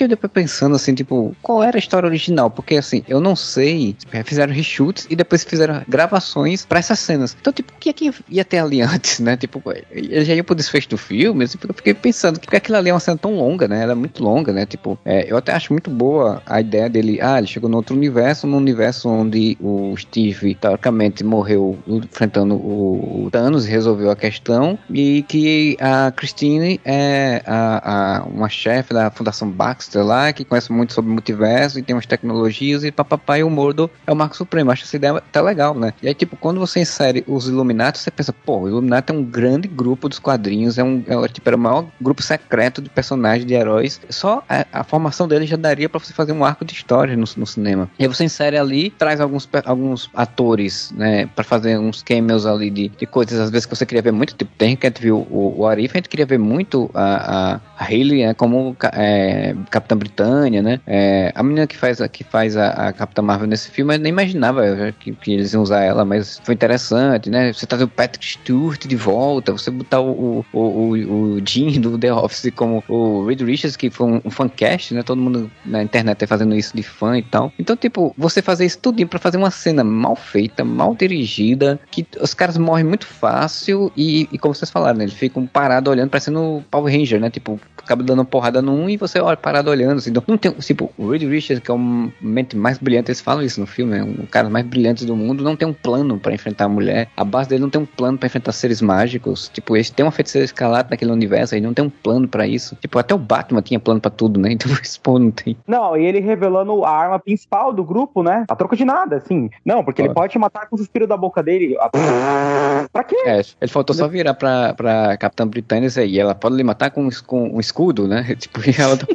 Que 0.00 0.04
eu 0.04 0.08
depois 0.08 0.32
pensando 0.32 0.74
assim, 0.76 0.94
tipo, 0.94 1.36
qual 1.42 1.62
era 1.62 1.76
a 1.76 1.78
história 1.78 2.06
original? 2.06 2.50
Porque 2.50 2.76
assim, 2.76 3.02
eu 3.08 3.20
não 3.20 3.36
sei. 3.36 3.94
Fizeram 4.24 4.52
reshoots 4.52 5.06
e 5.10 5.14
depois 5.16 5.44
fizeram 5.44 5.82
gravações 5.88 6.64
pra 6.64 6.78
essas 6.78 6.98
cenas. 6.98 7.36
Então, 7.38 7.52
tipo, 7.52 7.72
o 7.74 7.76
que 7.78 7.90
é 7.90 7.92
que 7.92 8.10
ia 8.28 8.44
ter 8.44 8.58
ali 8.58 8.80
antes, 8.82 9.20
né? 9.20 9.36
Tipo, 9.36 9.62
ele 9.90 10.24
já 10.24 10.34
ia 10.34 10.42
pro 10.44 10.54
desfecho 10.54 10.88
do 10.88 10.96
filme. 10.98 11.44
assim, 11.44 11.58
Eu 11.68 11.74
fiquei 11.74 11.92
pensando, 11.92 12.40
porque 12.40 12.56
aquilo 12.56 12.78
ali 12.78 12.88
é 12.88 12.94
uma 12.94 13.00
cena 13.00 13.18
tão 13.18 13.34
longa, 13.36 13.68
né? 13.68 13.82
Ela 13.82 13.92
é 13.92 13.94
muito 13.94 14.22
longa, 14.22 14.52
né? 14.52 14.64
Tipo, 14.64 14.98
é, 15.04 15.30
eu 15.30 15.36
até 15.36 15.52
acho 15.52 15.72
muito 15.72 15.90
boa 15.90 16.42
a 16.46 16.60
ideia 16.60 16.88
dele. 16.88 17.18
Ah, 17.20 17.36
ele 17.38 17.46
chegou 17.46 17.68
no 17.68 17.76
outro 17.76 17.94
universo, 17.94 18.46
num 18.46 18.56
universo 18.56 19.08
onde 19.08 19.56
o 19.60 19.94
Steve, 19.98 20.54
teoricamente, 20.54 21.22
morreu 21.22 21.78
enfrentando 21.86 22.54
o 22.54 23.28
Thanos 23.30 23.66
e 23.66 23.70
resolveu 23.70 24.10
a 24.10 24.16
questão. 24.16 24.78
E 24.88 25.22
que 25.28 25.76
a 25.80 26.10
Christine 26.10 26.80
é 26.84 27.42
a, 27.46 28.20
a- 28.20 28.24
uma 28.24 28.48
chefe 28.48 28.94
da 28.94 29.10
Fundação 29.10 29.50
Baxter 29.50 29.89
lá, 29.98 30.32
que 30.32 30.44
conhece 30.44 30.72
muito 30.72 30.92
sobre 30.92 31.10
multiverso 31.10 31.78
e 31.78 31.82
tem 31.82 31.94
umas 31.94 32.06
tecnologias 32.06 32.84
e 32.84 32.92
papapá, 32.92 33.38
e 33.38 33.42
o 33.42 33.50
Mordo 33.50 33.90
é 34.06 34.12
o 34.12 34.16
Marco 34.16 34.36
Supremo. 34.36 34.70
Acho 34.70 34.84
essa 34.84 34.96
ideia 34.96 35.22
tá 35.32 35.40
legal, 35.40 35.74
né? 35.74 35.92
E 36.02 36.08
aí, 36.08 36.14
tipo, 36.14 36.36
quando 36.36 36.60
você 36.60 36.80
insere 36.80 37.24
os 37.26 37.48
Illuminati, 37.48 37.98
você 37.98 38.10
pensa, 38.10 38.32
pô, 38.32 38.60
o 38.60 38.68
Illuminati 38.68 39.12
é 39.12 39.14
um 39.14 39.24
grande 39.24 39.68
grupo 39.68 40.08
dos 40.08 40.18
quadrinhos, 40.18 40.78
é 40.78 40.84
um, 40.84 41.02
é, 41.06 41.28
tipo, 41.28 41.48
era 41.48 41.56
o 41.56 41.60
maior 41.60 41.86
grupo 42.00 42.22
secreto 42.22 42.80
de 42.80 42.88
personagens, 42.88 43.46
de 43.46 43.54
heróis. 43.54 44.00
Só 44.08 44.42
a, 44.48 44.66
a 44.72 44.84
formação 44.84 45.26
dele 45.26 45.46
já 45.46 45.56
daria 45.56 45.88
pra 45.88 45.98
você 45.98 46.12
fazer 46.12 46.32
um 46.32 46.44
arco 46.44 46.64
de 46.64 46.72
história 46.72 47.16
no, 47.16 47.24
no 47.36 47.46
cinema. 47.46 47.90
E 47.98 48.04
aí 48.04 48.08
você 48.08 48.24
insere 48.24 48.56
ali, 48.56 48.90
traz 48.90 49.20
alguns, 49.20 49.48
alguns 49.64 50.10
atores, 50.14 50.92
né, 50.96 51.26
pra 51.34 51.44
fazer 51.44 51.78
uns 51.78 52.02
cameos 52.02 52.46
ali 52.46 52.70
de, 52.70 52.88
de 52.88 53.06
coisas, 53.06 53.38
às 53.38 53.50
vezes 53.50 53.66
que 53.66 53.74
você 53.74 53.86
queria 53.86 54.02
ver 54.02 54.12
muito, 54.12 54.34
tipo, 54.34 54.50
tem 54.56 54.76
que 54.76 54.86
a 54.86 54.90
viu 55.00 55.26
o, 55.30 55.54
o 55.58 55.66
Arif, 55.66 55.94
a 55.94 55.98
gente 55.98 56.08
queria 56.08 56.26
ver 56.26 56.38
muito 56.38 56.90
a, 56.94 57.60
a, 57.78 57.84
Hayley, 57.84 58.26
né, 58.26 58.34
como 58.34 58.76
é, 58.92 59.54
Capitã 59.70 59.96
Britânia, 59.96 60.62
né, 60.62 60.80
é, 60.86 61.32
a 61.34 61.42
menina 61.42 61.66
que 61.66 61.76
faz, 61.76 62.00
a- 62.00 62.08
que 62.08 62.24
faz 62.24 62.56
a, 62.56 62.70
a 62.88 62.92
Capitã 62.92 63.22
Marvel 63.22 63.46
nesse 63.46 63.70
filme, 63.70 63.94
eu 63.94 63.98
nem 63.98 64.10
imaginava 64.10 64.62
que, 64.98 65.12
que 65.12 65.32
eles 65.32 65.52
iam 65.52 65.62
usar 65.62 65.82
ela, 65.82 66.04
mas 66.04 66.40
foi 66.44 66.54
interessante, 66.54 67.30
né, 67.30 67.52
você 67.52 67.66
trazer 67.66 67.84
o 67.84 67.88
Patrick 67.88 68.24
Stewart 68.24 68.86
de 68.86 68.96
volta, 68.96 69.52
você 69.52 69.70
botar 69.70 70.00
o, 70.00 70.44
o, 70.52 70.58
o, 70.58 71.34
o 71.36 71.40
Jim 71.46 71.80
do 71.80 71.96
The 71.98 72.12
Office 72.12 72.50
como 72.54 72.82
o 72.88 73.24
Reed 73.26 73.40
Richards, 73.42 73.76
que 73.76 73.90
foi 73.90 74.06
um, 74.06 74.20
um 74.24 74.30
fancast, 74.30 74.92
né, 74.94 75.02
todo 75.02 75.20
mundo 75.20 75.50
na 75.64 75.82
internet 75.82 76.26
fazendo 76.26 76.54
isso 76.54 76.76
de 76.76 76.82
fã 76.82 77.16
e 77.16 77.22
tal, 77.22 77.52
então, 77.58 77.76
tipo, 77.76 78.14
você 78.18 78.42
fazer 78.42 78.64
isso 78.66 78.78
tudinho 78.78 79.08
pra 79.08 79.18
fazer 79.18 79.36
uma 79.36 79.50
cena 79.50 79.84
mal 79.84 80.16
feita, 80.16 80.64
mal 80.64 80.94
dirigida, 80.94 81.78
que 81.90 82.06
os 82.20 82.34
caras 82.34 82.56
morrem 82.58 82.84
muito 82.84 83.06
fácil 83.06 83.92
e, 83.96 84.28
e 84.32 84.38
como 84.38 84.54
vocês 84.54 84.70
falaram, 84.70 84.98
né, 84.98 85.04
eles 85.04 85.14
ficam 85.14 85.46
parados 85.46 85.90
olhando, 85.90 86.10
parecendo 86.10 86.40
o 86.40 86.64
Power 86.70 86.92
Ranger, 86.92 87.20
né? 87.20 87.30
Tipo, 87.30 87.60
acaba 87.76 88.02
dando 88.02 88.24
porrada 88.24 88.60
num 88.62 88.88
e 88.88 88.96
você 88.96 89.20
olha 89.20 89.36
parado 89.60 89.70
olhando, 89.70 89.98
assim. 89.98 90.10
Então, 90.10 90.22
não 90.26 90.36
tem, 90.36 90.50
tipo, 90.52 90.90
o 90.96 91.10
Reed 91.10 91.22
Richards, 91.22 91.62
que 91.62 91.70
é 91.70 91.74
o 91.74 91.78
mente 92.20 92.56
mais 92.56 92.78
brilhante, 92.78 93.10
eles 93.10 93.20
falam 93.20 93.42
isso 93.42 93.60
no 93.60 93.66
filme, 93.66 93.98
é 93.98 94.02
um 94.02 94.26
cara 94.26 94.48
mais 94.48 94.66
brilhante 94.66 95.04
do 95.04 95.14
mundo, 95.14 95.44
não 95.44 95.54
tem 95.54 95.68
um 95.68 95.72
plano 95.72 96.18
pra 96.18 96.32
enfrentar 96.32 96.64
a 96.64 96.68
mulher. 96.68 97.08
A 97.16 97.24
base 97.24 97.48
dele 97.48 97.62
não 97.62 97.70
tem 97.70 97.80
um 97.80 97.86
plano 97.86 98.18
pra 98.18 98.26
enfrentar 98.26 98.52
seres 98.52 98.80
mágicos. 98.80 99.48
Tipo, 99.48 99.76
esse 99.76 99.92
tem 99.92 100.04
uma 100.04 100.12
feiticeira 100.12 100.44
escalada 100.44 100.88
naquele 100.90 101.12
universo, 101.12 101.54
aí 101.54 101.60
não 101.60 101.74
tem 101.74 101.84
um 101.84 101.90
plano 101.90 102.26
pra 102.26 102.46
isso. 102.46 102.76
Tipo, 102.80 102.98
até 102.98 103.14
o 103.14 103.18
Batman 103.18 103.62
tinha 103.62 103.78
plano 103.78 104.00
pra 104.00 104.10
tudo, 104.10 104.40
né? 104.40 104.50
Então, 104.60 104.72
esse 104.82 105.00
pô, 105.00 105.18
não 105.18 105.30
tem. 105.30 105.56
Não, 105.66 105.96
e 105.96 106.04
ele 106.04 106.20
revelando 106.20 106.84
a 106.84 106.90
arma 106.90 107.18
principal 107.18 107.72
do 107.72 107.82
grupo, 107.82 108.22
né? 108.22 108.44
A 108.46 108.54
troco 108.54 108.76
de 108.76 108.84
nada, 108.84 109.16
assim. 109.16 109.48
Não, 109.64 109.82
porque 109.82 110.02
ele 110.02 110.12
pode 110.12 110.32
te 110.32 110.38
matar 110.38 110.68
com 110.68 110.76
o 110.76 110.78
suspiro 110.78 111.06
da 111.06 111.16
boca 111.16 111.42
dele. 111.42 111.76
Pra 112.92 113.04
quê? 113.04 113.16
É, 113.24 113.40
ele 113.60 113.70
faltou 113.70 113.96
só 113.96 114.06
virar 114.06 114.34
pra, 114.34 114.74
pra 114.74 115.16
Capitã 115.16 115.46
Britânia 115.46 115.88
e 116.04 116.18
ela 116.18 116.34
pode 116.34 116.56
lhe 116.56 116.62
matar 116.62 116.90
com, 116.90 117.08
com 117.26 117.56
um 117.56 117.60
escudo, 117.60 118.06
né? 118.06 118.22
Tipo, 118.36 118.60
e 118.68 118.74
ela 118.78 118.96
tá 118.96 119.06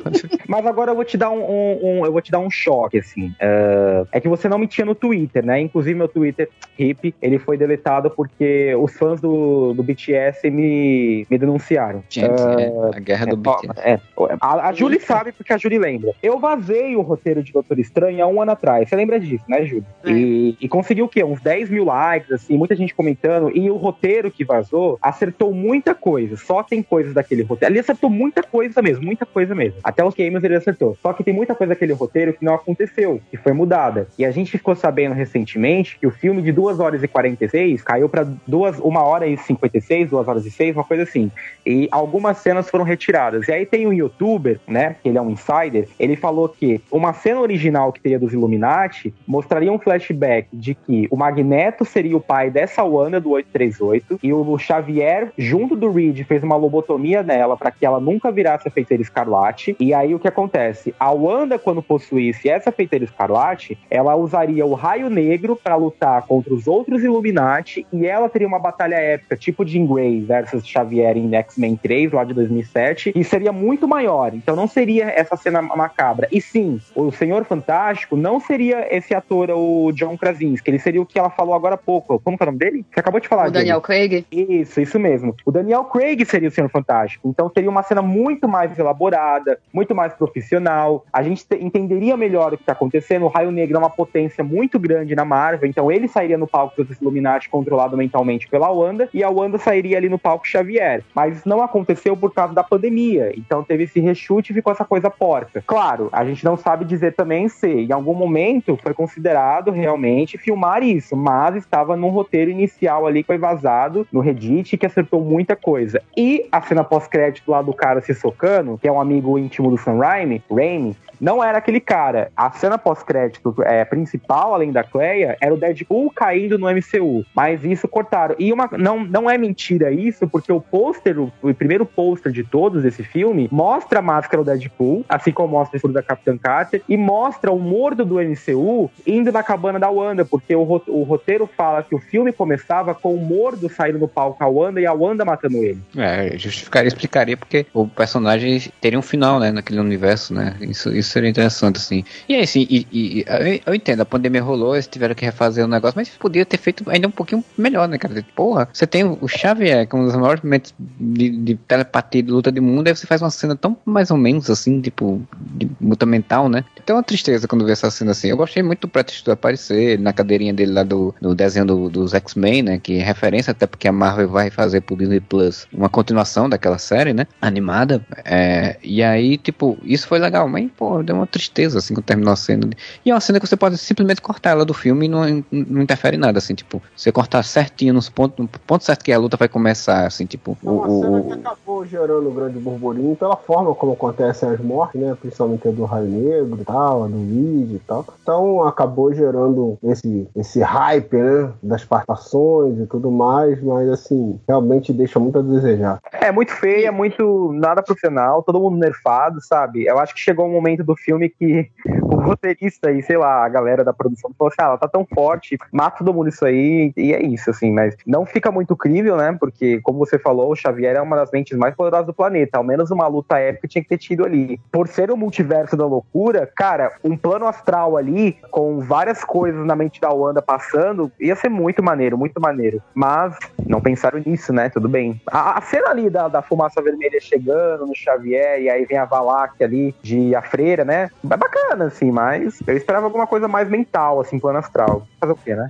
Mas 0.47 0.65
agora 0.65 0.91
eu 0.91 0.95
vou 0.95 1.03
te 1.05 1.17
dar 1.17 1.29
um, 1.31 1.39
um- 1.43 1.79
um- 1.99 2.05
eu 2.05 2.11
vou 2.11 2.21
te 2.21 2.31
dar 2.31 2.39
um 2.39 2.49
choque, 2.49 2.99
assim. 2.99 3.33
É, 3.39 4.05
é 4.13 4.19
que 4.19 4.27
você 4.29 4.47
não 4.49 4.57
me 4.57 4.67
tinha 4.67 4.85
no 4.85 4.95
Twitter, 4.95 5.45
né? 5.45 5.59
Inclusive 5.59 5.95
meu 5.97 6.07
Twitter, 6.07 6.49
hip, 6.77 7.13
ele 7.21 7.37
foi 7.39 7.57
deletado 7.57 8.09
porque 8.09 8.73
os 8.75 8.93
fãs 8.97 9.19
do, 9.21 9.73
do 9.73 9.83
BTS 9.83 10.49
me, 10.49 11.25
me 11.29 11.37
denunciaram. 11.37 12.03
Gente, 12.09 12.27
é, 12.27 12.97
a 12.97 12.99
guerra 12.99 13.25
do 13.27 13.35
É, 13.35 13.49
ó, 13.49 13.57
BTS. 13.57 13.79
é. 13.87 13.99
a, 14.41 14.69
a 14.69 14.73
Julie 14.73 14.99
sabe 14.99 15.31
porque 15.31 15.53
a 15.53 15.57
Julie 15.57 15.79
lembra. 15.79 16.11
Eu 16.21 16.39
vazei 16.39 16.95
o 16.95 17.01
roteiro 17.01 17.41
de 17.43 17.51
Doutor 17.51 17.79
Estranho 17.79 18.23
há 18.23 18.27
um 18.27 18.41
ano 18.41 18.51
atrás. 18.51 18.89
Você 18.89 18.95
lembra 18.95 19.19
disso, 19.19 19.43
né, 19.47 19.65
Julie? 19.65 19.83
É. 20.03 20.11
E, 20.11 20.57
e 20.61 20.67
conseguiu 20.67 21.05
o 21.05 21.09
quê? 21.09 21.23
Uns 21.23 21.41
10 21.41 21.69
mil 21.69 21.85
likes, 21.85 22.31
assim, 22.31 22.57
muita 22.57 22.75
gente 22.75 22.93
comentando. 22.93 23.51
E 23.55 23.69
o 23.69 23.75
roteiro 23.75 24.31
que 24.31 24.43
vazou 24.43 24.97
acertou 25.01 25.53
muita 25.53 25.93
coisa. 25.95 26.35
Só 26.37 26.63
tem 26.63 26.81
coisas 26.81 27.13
daquele 27.13 27.43
roteiro. 27.43 27.71
Ali 27.71 27.79
acertou 27.79 28.09
muita 28.09 28.41
coisa 28.43 28.81
mesmo, 28.81 29.03
muita 29.05 29.25
coisa 29.25 29.53
mesmo. 29.55 29.79
Até 29.83 30.03
os 30.03 30.13
games 30.25 30.43
ele 30.43 30.55
acertou. 30.55 30.97
Só 31.01 31.13
que 31.13 31.23
tem 31.23 31.33
muita 31.33 31.55
coisa 31.55 31.73
daquele 31.73 31.93
roteiro 31.93 32.33
que 32.33 32.43
não 32.43 32.55
aconteceu, 32.55 33.21
que 33.29 33.37
foi 33.37 33.53
mudada. 33.53 34.07
E 34.17 34.25
a 34.25 34.31
gente 34.31 34.51
ficou 34.51 34.75
sabendo 34.75 35.13
recentemente 35.13 35.97
que 35.99 36.07
o 36.07 36.11
filme 36.11 36.41
de 36.41 36.51
2 36.51 36.79
horas 36.79 37.03
e 37.03 37.07
46 37.07 37.81
caiu 37.81 38.09
pra 38.09 38.25
2, 38.47 38.79
1 38.79 38.95
hora 38.97 39.27
e 39.27 39.37
56, 39.37 40.09
2 40.09 40.27
horas 40.27 40.45
e 40.45 40.51
6, 40.51 40.75
uma 40.75 40.83
coisa 40.83 41.03
assim. 41.03 41.31
E 41.65 41.87
algumas 41.91 42.37
cenas 42.37 42.69
foram 42.69 42.83
retiradas. 42.83 43.47
E 43.47 43.51
aí 43.51 43.65
tem 43.65 43.87
um 43.87 43.93
youtuber, 43.93 44.59
né, 44.67 44.95
que 45.01 45.09
ele 45.09 45.17
é 45.17 45.21
um 45.21 45.29
insider, 45.29 45.87
ele 45.99 46.15
falou 46.15 46.49
que 46.49 46.81
uma 46.91 47.13
cena 47.13 47.41
original 47.41 47.91
que 47.91 48.01
teria 48.01 48.19
dos 48.19 48.33
Illuminati 48.33 49.13
mostraria 49.27 49.71
um 49.71 49.79
flashback 49.79 50.47
de 50.51 50.73
que 50.73 51.07
o 51.09 51.17
Magneto 51.17 51.85
seria 51.85 52.17
o 52.17 52.21
pai 52.21 52.49
dessa 52.49 52.83
Wanda 52.83 53.19
do 53.19 53.31
838 53.31 54.19
e 54.21 54.33
o 54.33 54.57
Xavier, 54.57 55.31
junto 55.37 55.75
do 55.75 55.91
Reed, 55.91 56.23
fez 56.23 56.43
uma 56.43 56.55
lobotomia 56.55 57.23
nela 57.23 57.57
para 57.57 57.71
que 57.71 57.85
ela 57.85 57.99
nunca 57.99 58.31
virasse 58.31 58.67
a 58.67 58.71
feiticeira 58.71 59.01
escarlate. 59.01 59.75
E 59.79 59.93
aí 59.93 60.14
o 60.15 60.19
que 60.19 60.27
acontece? 60.27 60.93
A 60.99 61.11
Wanda, 61.11 61.57
quando 61.59 61.81
possuísse 61.81 62.49
essa 62.49 62.71
feiticeira 62.71 63.05
escarlate, 63.05 63.77
ela 63.89 64.15
usaria 64.15 64.65
o 64.65 64.73
raio 64.73 65.09
negro 65.09 65.55
para 65.55 65.75
lutar 65.75 66.23
contra 66.23 66.53
os 66.53 66.67
outros 66.67 67.03
Illuminati 67.03 67.85
e 67.91 68.05
ela 68.05 68.29
teria 68.29 68.47
uma 68.47 68.59
batalha 68.59 68.95
épica, 68.95 69.35
tipo 69.35 69.65
Jean 69.65 69.85
Grey 69.85 70.21
versus 70.21 70.65
Xavier 70.65 71.17
em 71.17 71.35
X-Men 71.35 71.75
3, 71.77 72.11
lá 72.11 72.23
de 72.23 72.33
2007, 72.33 73.13
e 73.15 73.23
seria 73.23 73.51
muito 73.51 73.87
maior. 73.87 74.33
Então 74.33 74.55
não 74.55 74.67
seria 74.67 75.05
essa 75.05 75.35
cena 75.35 75.61
macabra. 75.61 76.27
E 76.31 76.41
sim, 76.41 76.79
o 76.95 77.11
Senhor 77.11 77.43
Fantástico 77.45 78.15
não 78.15 78.39
seria 78.39 78.87
esse 78.95 79.13
ator, 79.13 79.49
o 79.51 79.91
John 79.91 80.17
Krasinski, 80.17 80.69
ele 80.69 80.79
seria 80.79 81.01
o 81.01 81.05
que 81.05 81.19
ela 81.19 81.29
falou 81.29 81.53
agora 81.53 81.75
há 81.75 81.77
pouco. 81.77 82.19
Como 82.19 82.37
que 82.37 82.43
é 82.43 82.45
o 82.45 82.47
nome 82.47 82.59
dele? 82.59 82.85
Você 82.91 82.99
acabou 82.99 83.19
de 83.19 83.27
falar, 83.27 83.47
O 83.47 83.51
Daniel 83.51 83.81
Craig? 83.81 84.25
Isso, 84.31 84.79
isso 84.81 84.99
mesmo. 84.99 85.35
O 85.45 85.51
Daniel 85.51 85.83
Craig 85.85 86.23
seria 86.25 86.49
o 86.49 86.51
Senhor 86.51 86.69
Fantástico. 86.69 87.27
Então 87.27 87.49
seria 87.53 87.69
uma 87.69 87.83
cena 87.83 88.01
muito 88.01 88.47
mais 88.47 88.77
elaborada, 88.77 89.59
muito 89.73 89.93
mais 89.95 90.04
profissional. 90.13 91.05
A 91.11 91.23
gente 91.23 91.45
te- 91.45 91.63
entenderia 91.63 92.15
melhor 92.15 92.53
o 92.53 92.57
que 92.57 92.63
está 92.63 92.73
acontecendo. 92.73 93.25
O 93.25 93.29
Raio 93.29 93.51
Negro 93.51 93.75
é 93.75 93.79
uma 93.79 93.89
potência 93.89 94.43
muito 94.43 94.79
grande 94.79 95.15
na 95.15 95.25
Marvel, 95.25 95.69
então 95.69 95.91
ele 95.91 96.07
sairia 96.07 96.37
no 96.37 96.47
palco 96.47 96.83
dos 96.83 96.99
Illuminati 97.01 97.49
controlado 97.49 97.97
mentalmente 97.97 98.47
pela 98.47 98.69
Wanda 98.69 99.09
e 99.13 99.23
a 99.23 99.29
Wanda 99.29 99.57
sairia 99.57 99.97
ali 99.97 100.09
no 100.09 100.19
palco 100.19 100.47
Xavier. 100.47 101.03
Mas 101.13 101.45
não 101.45 101.61
aconteceu 101.61 102.15
por 102.15 102.33
causa 102.33 102.53
da 102.53 102.63
pandemia. 102.63 103.33
Então 103.37 103.63
teve 103.63 103.83
esse 103.83 103.99
rechute 103.99 104.51
e 104.51 104.55
ficou 104.55 104.71
essa 104.71 104.85
coisa 104.85 105.09
porca. 105.09 105.63
Claro, 105.65 106.09
a 106.11 106.23
gente 106.25 106.43
não 106.43 106.57
sabe 106.57 106.85
dizer 106.85 107.13
também 107.15 107.47
se 107.47 107.67
em 107.67 107.91
algum 107.91 108.13
momento 108.13 108.77
foi 108.81 108.93
considerado 108.93 109.71
realmente 109.71 110.37
filmar 110.37 110.83
isso, 110.83 111.15
mas 111.15 111.55
estava 111.55 111.95
num 111.95 112.09
roteiro 112.09 112.51
inicial 112.51 113.05
ali 113.05 113.23
que 113.23 113.27
foi 113.27 113.37
vazado 113.37 114.07
no 114.11 114.19
Reddit 114.19 114.77
que 114.77 114.85
acertou 114.85 115.21
muita 115.21 115.55
coisa. 115.55 116.01
E 116.15 116.47
a 116.51 116.61
cena 116.61 116.83
pós-crédito 116.83 117.49
lá 117.49 117.61
do 117.61 117.73
cara 117.73 118.01
se 118.01 118.13
socando, 118.13 118.77
que 118.77 118.87
é 118.87 118.91
um 118.91 118.99
amigo 118.99 119.37
íntimo 119.37 119.69
do 119.69 119.77
Sam 119.77 119.94
Raimi, 119.97 120.43
Raimi, 120.49 120.95
não 121.19 121.43
era 121.43 121.57
aquele 121.57 121.79
cara. 121.79 122.31
A 122.35 122.51
cena 122.51 122.77
pós-crédito 122.77 123.55
é, 123.63 123.83
principal, 123.85 124.53
além 124.53 124.71
da 124.71 124.83
Cleia, 124.83 125.37
era 125.39 125.53
o 125.53 125.57
Deadpool 125.57 126.11
caindo 126.11 126.57
no 126.57 126.67
MCU. 126.67 127.25
Mas 127.33 127.63
isso 127.63 127.87
cortaram. 127.87 128.35
E 128.37 128.51
uma, 128.51 128.69
não, 128.77 129.03
não 129.03 129.29
é 129.29 129.37
mentira 129.37 129.91
isso, 129.91 130.27
porque 130.27 130.51
o 130.51 130.61
pôster, 130.61 131.19
o, 131.19 131.31
o 131.41 131.53
primeiro 131.53 131.85
pôster 131.85 132.31
de 132.31 132.43
todos 132.43 132.83
desse 132.83 133.03
filme, 133.03 133.47
mostra 133.51 133.99
a 133.99 134.01
máscara 134.01 134.43
do 134.43 134.51
Deadpool, 134.51 135.05
assim 135.07 135.31
como 135.31 135.49
mostra 135.49 135.75
o 135.75 135.77
escudo 135.77 135.93
da 135.93 136.03
Capitã 136.03 136.37
Carter, 136.37 136.81
e 136.87 136.97
mostra 136.97 137.51
o 137.51 137.59
mordo 137.59 138.05
do 138.05 138.15
MCU 138.15 138.89
indo 139.05 139.31
na 139.31 139.43
cabana 139.43 139.79
da 139.79 139.89
Wanda, 139.89 140.25
porque 140.25 140.55
o, 140.55 140.61
o 140.87 141.03
roteiro 141.03 141.47
fala 141.47 141.83
que 141.83 141.95
o 141.95 141.99
filme 141.99 142.31
começava 142.31 142.93
com 142.93 143.13
o 143.13 143.19
mordo 143.19 143.69
saindo 143.69 143.99
no 143.99 144.07
palco 144.07 144.43
a 144.43 144.47
Wanda 144.47 144.81
e 144.81 144.85
a 144.85 144.93
Wanda 144.93 145.25
matando 145.25 145.57
ele. 145.57 145.79
É, 145.97 146.37
justificaria, 146.37 146.87
explicaria, 146.87 147.37
porque 147.37 147.65
o 147.73 147.87
personagem 147.87 148.61
teria 148.81 148.99
um 148.99 149.01
final, 149.01 149.39
né, 149.39 149.51
naquele 149.51 149.79
universo, 149.85 150.33
né? 150.33 150.55
Isso, 150.61 150.91
isso 150.95 151.09
seria 151.11 151.29
interessante, 151.29 151.77
assim. 151.77 152.03
E 152.27 152.35
assim, 152.35 152.65
e, 152.69 152.87
e- 152.91 153.25
eu, 153.65 153.73
entendo, 153.73 154.01
a 154.01 154.05
pandemia 154.05 154.41
rolou, 154.41 154.75
eles 154.75 154.87
tiveram 154.87 155.15
que 155.15 155.25
refazer 155.25 155.63
o 155.65 155.67
negócio, 155.67 155.95
mas 155.95 156.09
podia 156.09 156.45
ter 156.45 156.57
feito 156.57 156.83
ainda 156.89 157.07
um 157.07 157.11
pouquinho 157.11 157.43
melhor, 157.57 157.87
né, 157.87 157.97
cara? 157.97 158.25
Porra, 158.35 158.67
você 158.73 158.85
tem 158.87 159.03
o 159.03 159.27
Xavier, 159.27 159.87
que 159.87 159.95
é 159.95 159.99
um 159.99 160.05
dos 160.05 160.15
maiores 160.15 160.41
momentos 160.43 160.73
de, 160.77 161.29
de 161.29 161.55
telepatia 161.55 162.21
de 162.23 162.31
luta 162.31 162.51
do 162.51 162.61
mundo, 162.61 162.87
aí 162.87 162.95
você 162.95 163.07
faz 163.07 163.21
uma 163.21 163.29
cena 163.29 163.55
tão 163.55 163.77
mais 163.85 164.11
ou 164.11 164.17
menos 164.17 164.49
assim, 164.49 164.81
tipo, 164.81 165.21
de 165.37 165.69
luta 165.81 166.05
mental, 166.05 166.49
né? 166.49 166.63
Tem 166.85 166.95
uma 166.95 167.03
tristeza 167.03 167.47
quando 167.47 167.65
vê 167.65 167.71
essa 167.71 167.89
cena 167.91 168.11
assim. 168.11 168.29
Eu 168.29 168.37
gostei 168.37 168.61
muito 168.63 168.81
do 168.81 168.87
pretexto 168.87 169.31
aparecer 169.31 169.99
na 169.99 170.13
cadeirinha 170.13 170.53
dele 170.53 170.71
lá 170.71 170.83
do, 170.83 171.13
do 171.21 171.33
desenho 171.35 171.65
do- 171.65 171.89
dos 171.89 172.13
X-Men, 172.13 172.61
né? 172.63 172.79
Que 172.79 172.97
é 172.99 173.03
referência, 173.03 173.51
até 173.51 173.65
porque 173.67 173.87
a 173.87 173.91
Marvel 173.91 174.29
vai 174.29 174.49
fazer 174.49 174.81
pro 174.81 174.95
Disney 174.95 175.19
Plus 175.19 175.67
uma 175.73 175.89
continuação 175.89 176.49
daquela 176.49 176.77
série, 176.77 177.13
né? 177.13 177.25
Animada. 177.41 178.05
É, 178.23 178.77
e 178.83 179.01
aí, 179.03 179.37
tipo, 179.37 179.74
isso 179.83 180.07
foi 180.07 180.19
legal, 180.19 180.47
mas, 180.47 180.69
pô, 180.77 181.01
deu 181.03 181.15
uma 181.15 181.27
tristeza 181.27 181.79
assim 181.79 181.93
quando 181.93 182.05
terminou 182.05 182.33
a 182.33 182.35
cena. 182.35 182.69
E 183.05 183.09
é 183.11 183.13
uma 183.13 183.19
cena 183.19 183.39
que 183.39 183.47
você 183.47 183.55
pode 183.57 183.77
simplesmente 183.77 184.21
cortar 184.21 184.51
ela 184.51 184.65
do 184.65 184.73
filme 184.73 185.05
e 185.05 185.09
não, 185.09 185.43
não 185.51 185.81
interfere 185.81 186.15
em 186.17 186.19
nada, 186.19 186.37
assim, 186.39 186.53
tipo, 186.55 186.81
você 186.95 187.11
cortar 187.11 187.43
certinho 187.43 187.93
nos 187.93 188.09
pontos, 188.09 188.37
no 188.39 188.47
ponto 188.47 188.83
certo 188.83 189.03
que 189.03 189.11
a 189.11 189.17
luta 189.19 189.37
vai 189.37 189.47
começar, 189.47 190.05
assim, 190.05 190.25
tipo, 190.25 190.57
É 190.63 190.69
o, 190.69 190.73
uma 190.73 190.87
o- 190.87 191.01
cena 191.01 191.19
o- 191.19 191.23
que 191.27 191.33
acabou 191.33 191.85
gerando 191.85 192.29
um 192.29 192.33
grande 192.33 192.59
burburinho 192.59 193.15
pela 193.15 193.35
forma 193.37 193.73
como 193.75 193.93
acontecem 193.93 194.49
as 194.49 194.59
mortes, 194.59 194.99
né? 194.99 195.15
Principalmente 195.19 195.67
a 195.67 195.71
do 195.71 195.83
Raio 195.85 196.07
Negro 196.07 196.59
e 196.61 196.65
tal, 196.65 197.03
a 197.03 197.07
do 197.07 197.17
Luigi 197.17 197.75
e 197.75 197.79
tal. 197.87 198.05
Então 198.21 198.63
acabou 198.63 199.13
gerando 199.13 199.77
esse, 199.83 200.27
esse 200.35 200.61
hype, 200.61 201.15
né? 201.15 201.51
Das 201.61 201.83
participações 201.83 202.79
e 202.79 202.85
tudo 202.87 203.11
mais, 203.11 203.61
mas 203.61 203.89
assim, 203.89 204.39
realmente 204.47 204.93
deixa 204.93 205.19
muito 205.19 205.39
a 205.39 205.41
desejar. 205.41 205.99
É 206.13 206.31
muito 206.31 206.51
feia, 206.51 206.91
muito 206.91 207.51
nada 207.53 207.81
profissional, 207.83 208.41
todo 208.43 208.59
mundo 208.59 208.77
nerfado, 208.77 209.39
sabe? 209.41 209.54
Eu 209.75 209.99
acho 209.99 210.13
que 210.13 210.19
chegou 210.19 210.45
um 210.45 210.51
momento 210.51 210.83
do 210.83 210.95
filme 210.95 211.29
que 211.29 211.69
o 212.03 212.15
roteirista 212.15 212.91
e, 212.91 213.01
sei 213.01 213.17
lá, 213.17 213.45
a 213.45 213.49
galera 213.49 213.83
da 213.83 213.93
produção 213.93 214.31
falou 214.37 214.49
assim: 214.49 214.61
ah, 214.61 214.65
ela 214.65 214.77
tá 214.77 214.87
tão 214.87 215.05
forte, 215.13 215.57
mata 215.71 215.99
todo 215.99 216.13
mundo 216.13 216.29
isso 216.29 216.45
aí, 216.45 216.91
e 216.97 217.13
é 217.13 217.21
isso, 217.21 217.49
assim, 217.49 217.71
mas 217.71 217.95
não 218.05 218.25
fica 218.25 218.51
muito 218.51 218.75
crível, 218.75 219.15
né? 219.17 219.35
Porque, 219.39 219.79
como 219.81 219.99
você 219.99 220.19
falou, 220.19 220.51
o 220.51 220.55
Xavier 220.55 220.95
é 220.95 221.01
uma 221.01 221.15
das 221.15 221.31
mentes 221.31 221.57
mais 221.57 221.75
poderosas 221.75 222.05
do 222.05 222.13
planeta. 222.13 222.57
Ao 222.57 222.63
menos 222.63 222.91
uma 222.91 223.07
luta 223.07 223.39
épica 223.39 223.67
tinha 223.67 223.81
que 223.81 223.89
ter 223.89 223.97
tido 223.97 224.25
ali. 224.25 224.59
Por 224.71 224.87
ser 224.87 225.11
o 225.11 225.17
multiverso 225.17 225.75
da 225.77 225.85
loucura, 225.85 226.49
cara, 226.55 226.93
um 227.03 227.15
plano 227.15 227.47
astral 227.47 227.97
ali, 227.97 228.37
com 228.51 228.79
várias 228.79 229.23
coisas 229.23 229.65
na 229.65 229.75
mente 229.75 229.99
da 230.01 230.11
Wanda 230.11 230.41
passando, 230.41 231.11
ia 231.19 231.35
ser 231.35 231.49
muito 231.49 231.83
maneiro, 231.83 232.17
muito 232.17 232.39
maneiro. 232.41 232.81
Mas 232.93 233.37
não 233.65 233.81
pensaram 233.81 234.21
nisso, 234.25 234.53
né? 234.53 234.69
Tudo 234.69 234.87
bem. 234.87 235.21
A, 235.27 235.57
a 235.57 235.61
cena 235.61 235.89
ali 235.89 236.09
da, 236.09 236.27
da 236.27 236.41
fumaça 236.41 236.81
vermelha 236.81 237.19
chegando 237.19 237.85
no 237.85 237.95
Xavier, 237.95 238.61
e 238.61 238.69
aí 238.69 238.85
vem 238.85 238.97
a 238.97 239.05
Valak 239.45 239.63
ali 239.63 239.95
de 240.01 240.35
a 240.35 240.41
freira, 240.41 240.83
né? 240.83 241.09
É 241.29 241.37
bacana, 241.37 241.85
assim, 241.85 242.11
mas 242.11 242.59
eu 242.67 242.75
esperava 242.75 243.05
alguma 243.05 243.27
coisa 243.27 243.47
mais 243.47 243.69
mental, 243.69 244.19
assim, 244.19 244.39
plano 244.39 244.59
astral. 244.59 245.05
Fazer 245.19 245.33
o 245.33 245.35
quê, 245.35 245.55
né? 245.55 245.69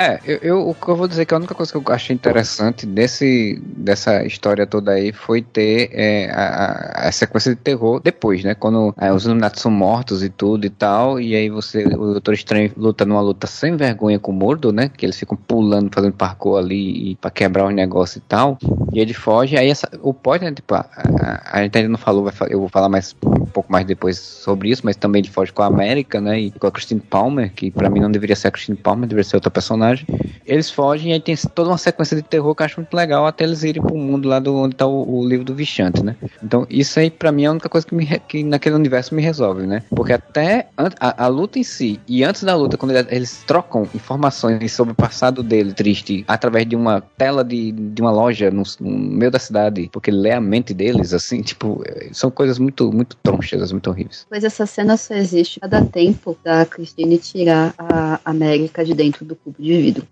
É, 0.00 0.20
eu, 0.24 0.38
eu- 0.42 0.68
o 0.68 0.74
que 0.74 0.86
eu 0.88 0.94
vou 0.94 1.08
dizer 1.08 1.24
que 1.26 1.34
a 1.34 1.36
única 1.36 1.54
coisa 1.54 1.72
que 1.72 1.76
eu 1.78 1.82
achei 1.94 2.14
interessante 2.14 2.86
desse, 2.86 3.60
dessa 3.76 4.24
história 4.24 4.64
toda 4.64 4.92
aí 4.92 5.12
foi 5.12 5.42
ter 5.42 5.90
é, 5.92 6.30
a, 6.30 7.08
a- 7.08 7.12
sequência 7.12 7.52
de 7.54 7.60
terror 7.60 8.00
depois, 8.00 8.44
né? 8.44 8.54
Quando 8.54 8.94
é, 8.96 9.12
os 9.12 9.24
Illuminati 9.24 9.60
são 9.60 9.72
mortos 9.72 10.22
e 10.22 10.28
tudo 10.28 10.64
e 10.66 10.70
tal, 10.70 11.18
e 11.20 11.34
aí 11.34 11.50
você, 11.50 11.84
o 11.84 12.12
Doutor 12.12 12.32
Estranho 12.34 12.70
luta 12.76 13.04
numa 13.04 13.20
luta 13.20 13.48
sem 13.48 13.76
vergonha 13.76 14.20
com 14.20 14.30
o 14.30 14.34
Mordo, 14.34 14.72
né? 14.72 14.88
Que 14.88 15.04
eles 15.04 15.18
ficam 15.18 15.36
pulando, 15.36 15.90
fazendo 15.92 16.12
parkour 16.12 16.58
ali 16.58 17.10
e, 17.10 17.16
pra 17.16 17.30
quebrar 17.30 17.66
os 17.66 17.74
negócios 17.74 18.16
e 18.16 18.20
tal, 18.28 18.56
e 18.92 19.00
ele 19.00 19.12
foge, 19.14 19.56
aí 19.56 19.68
essa, 19.68 19.88
o 20.00 20.14
pós, 20.14 20.40
né? 20.40 20.52
Tipo, 20.52 20.74
a, 20.76 20.86
a, 20.94 21.58
a 21.58 21.62
gente 21.64 21.76
ainda 21.76 21.88
não 21.88 21.98
falou, 21.98 22.30
eu 22.48 22.60
vou 22.60 22.68
falar 22.68 22.88
mais 22.88 23.16
um 23.24 23.46
pouco 23.46 23.72
mais 23.72 23.84
depois 23.84 24.16
sobre 24.18 24.70
isso, 24.70 24.82
mas 24.84 24.94
também 24.94 25.22
ele 25.22 25.28
foge 25.30 25.52
com 25.52 25.62
a 25.62 25.66
América, 25.66 26.20
né? 26.20 26.38
E 26.38 26.50
com 26.52 26.68
a 26.68 26.70
Christine 26.70 27.00
Palmer, 27.00 27.52
que 27.52 27.68
pra 27.72 27.90
mim 27.90 27.98
não 27.98 28.10
deveria 28.12 28.36
ser 28.36 28.46
a 28.46 28.50
Christine 28.52 28.76
Palmer, 28.76 29.08
deveria 29.08 29.28
ser 29.28 29.36
outra 29.36 29.50
personagem. 29.50 29.87
Eles 30.46 30.70
fogem 30.70 31.10
e 31.10 31.12
aí 31.14 31.20
tem 31.20 31.36
toda 31.54 31.70
uma 31.70 31.78
sequência 31.78 32.16
de 32.16 32.22
terror 32.22 32.54
que 32.54 32.62
eu 32.62 32.66
acho 32.66 32.80
muito 32.80 32.94
legal 32.94 33.26
até 33.26 33.44
eles 33.44 33.62
irem 33.62 33.82
pro 33.82 33.96
mundo 33.96 34.28
lá 34.28 34.38
do 34.38 34.54
onde 34.56 34.74
tá 34.74 34.86
o, 34.86 35.18
o 35.20 35.26
livro 35.28 35.44
do 35.44 35.54
Vichante, 35.54 36.02
né? 36.02 36.16
Então 36.42 36.66
isso 36.70 36.98
aí 36.98 37.10
pra 37.10 37.30
mim 37.30 37.44
é 37.44 37.46
a 37.46 37.50
única 37.52 37.68
coisa 37.68 37.86
que, 37.86 37.94
me, 37.94 38.06
que 38.28 38.42
naquele 38.42 38.74
universo 38.74 39.14
me 39.14 39.22
resolve, 39.22 39.66
né? 39.66 39.82
Porque 39.90 40.12
até 40.12 40.68
a, 40.76 41.24
a 41.24 41.26
luta 41.28 41.58
em 41.58 41.62
si 41.62 42.00
e 42.08 42.24
antes 42.24 42.42
da 42.42 42.54
luta, 42.56 42.76
quando 42.76 42.92
ele- 42.96 43.08
eles 43.10 43.42
trocam 43.46 43.86
informações 43.94 44.72
sobre 44.72 44.92
o 44.92 44.96
passado 44.96 45.42
dele 45.42 45.72
triste 45.72 46.24
através 46.26 46.66
de 46.66 46.74
uma 46.74 47.00
tela 47.00 47.44
de, 47.44 47.72
de 47.72 48.00
uma 48.00 48.10
loja 48.10 48.50
no, 48.50 48.62
no 48.80 48.90
meio 48.98 49.30
da 49.30 49.38
cidade, 49.38 49.88
porque 49.92 50.10
ele 50.10 50.18
lê 50.18 50.32
a 50.32 50.40
mente 50.40 50.72
deles, 50.72 51.12
assim, 51.12 51.42
tipo, 51.42 51.82
são 52.12 52.30
coisas 52.30 52.58
muito, 52.58 52.90
muito 52.92 53.16
tronchas, 53.22 53.70
muito 53.72 53.90
horríveis. 53.90 54.26
Pois 54.28 54.44
essa 54.44 54.64
cena 54.66 54.96
só 54.96 55.14
existe 55.14 55.60
pra 55.60 55.68
dar 55.68 55.84
tempo 55.84 56.36
da 56.42 56.64
Christine 56.64 57.18
tirar 57.18 57.74
a 57.78 58.18
América 58.24 58.84
de 58.84 58.94
dentro 58.94 59.24
do 59.24 59.36
cubo 59.36 59.56
de 59.62 59.72
vidro. 59.80 60.06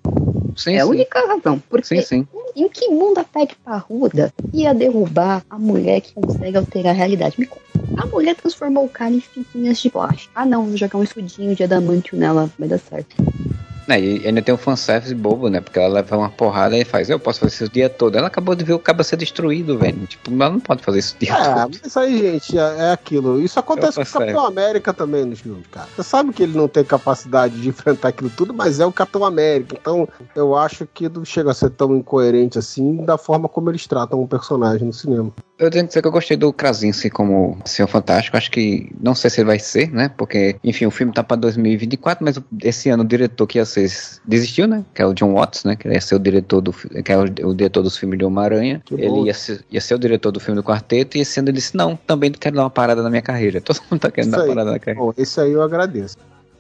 Sim, 0.56 0.74
é 0.74 0.80
a 0.80 0.84
sim. 0.84 0.90
única 0.90 1.26
razão. 1.26 1.62
Porque 1.68 1.86
Sim, 1.86 2.02
sim. 2.02 2.28
em 2.54 2.68
que 2.68 2.88
mundo 2.88 3.18
a 3.18 3.24
PEC 3.24 3.54
parruda 3.64 4.32
ia 4.52 4.74
derrubar 4.74 5.44
a 5.50 5.58
mulher 5.58 6.00
que 6.00 6.14
consegue 6.14 6.56
alterar 6.56 6.94
a 6.94 6.96
realidade? 6.96 7.36
Me 7.38 7.46
conta. 7.46 7.64
A 7.96 8.06
mulher 8.06 8.34
transformou 8.34 8.84
o 8.84 8.88
cara 8.88 9.12
em 9.12 9.20
fitinhas 9.20 9.78
de 9.78 9.90
plástico. 9.90 10.32
Ah 10.34 10.46
não, 10.46 10.64
vou 10.66 10.76
jogar 10.76 10.98
um 10.98 11.02
escudinho 11.02 11.54
de 11.54 11.62
adamantio 11.64 12.18
nela, 12.18 12.50
vai 12.58 12.68
dar 12.68 12.78
certo. 12.78 13.16
É, 13.88 14.00
e 14.00 14.26
ainda 14.26 14.42
tem 14.42 14.54
um 14.54 14.58
fanservice 14.58 15.14
bobo, 15.14 15.48
né? 15.48 15.60
Porque 15.60 15.78
ela 15.78 15.88
leva 15.94 16.16
uma 16.16 16.28
porrada 16.30 16.76
e 16.76 16.84
faz, 16.84 17.08
eu 17.08 17.18
posso 17.20 17.40
fazer 17.40 17.54
isso 17.54 17.64
o 17.64 17.68
dia 17.68 17.88
todo. 17.88 18.16
Ela 18.16 18.26
acabou 18.26 18.54
de 18.54 18.64
ver 18.64 18.72
o 18.72 18.78
cabo 18.78 19.04
ser 19.04 19.16
destruído, 19.16 19.78
velho. 19.78 20.06
Tipo, 20.06 20.30
ela 20.32 20.50
não 20.50 20.60
pode 20.60 20.82
fazer 20.82 20.98
isso 20.98 21.14
o 21.16 21.18
dia 21.24 21.32
É, 21.32 21.44
todo. 21.44 21.70
mas 21.72 21.80
isso 21.86 21.98
aí, 21.98 22.18
gente, 22.18 22.58
é, 22.58 22.76
é 22.78 22.92
aquilo. 22.92 23.40
Isso 23.40 23.58
acontece 23.58 24.00
Eu 24.00 24.04
com 24.04 24.10
o 24.10 24.12
Capitão. 24.20 24.46
América 24.46 24.92
também 24.92 25.24
nos 25.24 25.40
filmes, 25.40 25.66
cara. 25.70 25.88
Você 25.94 26.02
sabe 26.02 26.32
que 26.32 26.42
ele 26.42 26.56
não 26.56 26.66
tem 26.68 26.84
capacidade 26.84 27.60
de 27.60 27.68
enfrentar 27.68 28.08
aquilo 28.08 28.30
tudo, 28.30 28.52
mas 28.52 28.80
é 28.80 28.86
o 28.86 28.92
Capitão 28.92 29.24
América. 29.24 29.76
Então, 29.80 30.08
eu 30.34 30.56
acho 30.56 30.86
que 30.92 31.08
não 31.08 31.24
chega 31.24 31.50
a 31.50 31.54
ser 31.54 31.70
tão 31.70 31.94
incoerente 31.96 32.58
assim 32.58 33.04
da 33.04 33.16
forma 33.16 33.48
como 33.48 33.70
eles 33.70 33.86
tratam 33.86 34.20
o 34.22 34.26
personagem 34.26 34.86
no 34.86 34.92
cinema. 34.92 35.32
Eu 35.58 35.70
tenho 35.70 35.84
que 35.84 35.88
dizer 35.88 36.02
que 36.02 36.08
eu 36.08 36.12
gostei 36.12 36.36
do 36.36 36.52
Krasinski 36.52 37.08
como 37.08 37.56
Senhor 37.64 37.88
Fantástico. 37.88 38.36
Acho 38.36 38.50
que 38.50 38.90
não 39.00 39.14
sei 39.14 39.30
se 39.30 39.40
ele 39.40 39.46
vai 39.46 39.58
ser, 39.58 39.90
né? 39.90 40.10
Porque, 40.14 40.56
enfim, 40.62 40.84
o 40.84 40.90
filme 40.90 41.12
tá 41.14 41.22
pra 41.22 41.34
2024, 41.36 42.22
mas 42.22 42.38
esse 42.62 42.90
ano 42.90 43.02
o 43.02 43.06
diretor 43.06 43.46
que 43.46 43.56
ia 43.58 43.64
ser 43.64 43.75
vocês 43.76 44.20
desistiu, 44.24 44.66
né? 44.66 44.84
Que 44.94 45.02
é 45.02 45.06
o 45.06 45.12
John 45.12 45.34
Watts, 45.34 45.64
né? 45.64 45.76
Que 45.76 45.88
ia 45.88 46.00
ser 46.00 46.14
o 46.14 46.18
diretor 46.18 46.60
do 46.60 46.72
que 46.72 47.12
é 47.12 47.18
o, 47.18 47.22
o 47.22 47.54
diretor 47.54 47.82
dos 47.82 47.96
filmes 47.96 48.18
de 48.18 48.24
Homem-Aranha. 48.24 48.82
Ele 48.90 49.26
ia 49.26 49.34
ser, 49.34 49.64
ia 49.70 49.80
ser 49.80 49.94
o 49.94 49.98
diretor 49.98 50.32
do 50.32 50.40
filme 50.40 50.60
do 50.60 50.64
quarteto 50.64 51.18
e 51.18 51.20
ano 51.20 51.48
ele 51.48 51.52
disse: 51.52 51.76
Não, 51.76 51.94
também 51.94 52.32
quero 52.32 52.56
dar 52.56 52.62
uma 52.62 52.70
parada 52.70 53.02
na 53.02 53.10
minha 53.10 53.22
carreira. 53.22 53.60
Todo 53.62 53.80
mundo 53.90 54.00
tá 54.00 54.10
querendo 54.10 54.30
Isso 54.30 54.36
dar 54.36 54.44
uma 54.44 54.44
aí. 54.44 54.54
parada 54.54 54.70
na 54.72 54.78
carreira. 54.78 55.00
Bom, 55.00 55.12
esse 55.16 55.40
aí 55.40 55.52
eu 55.52 55.62
agradeço. 55.62 56.16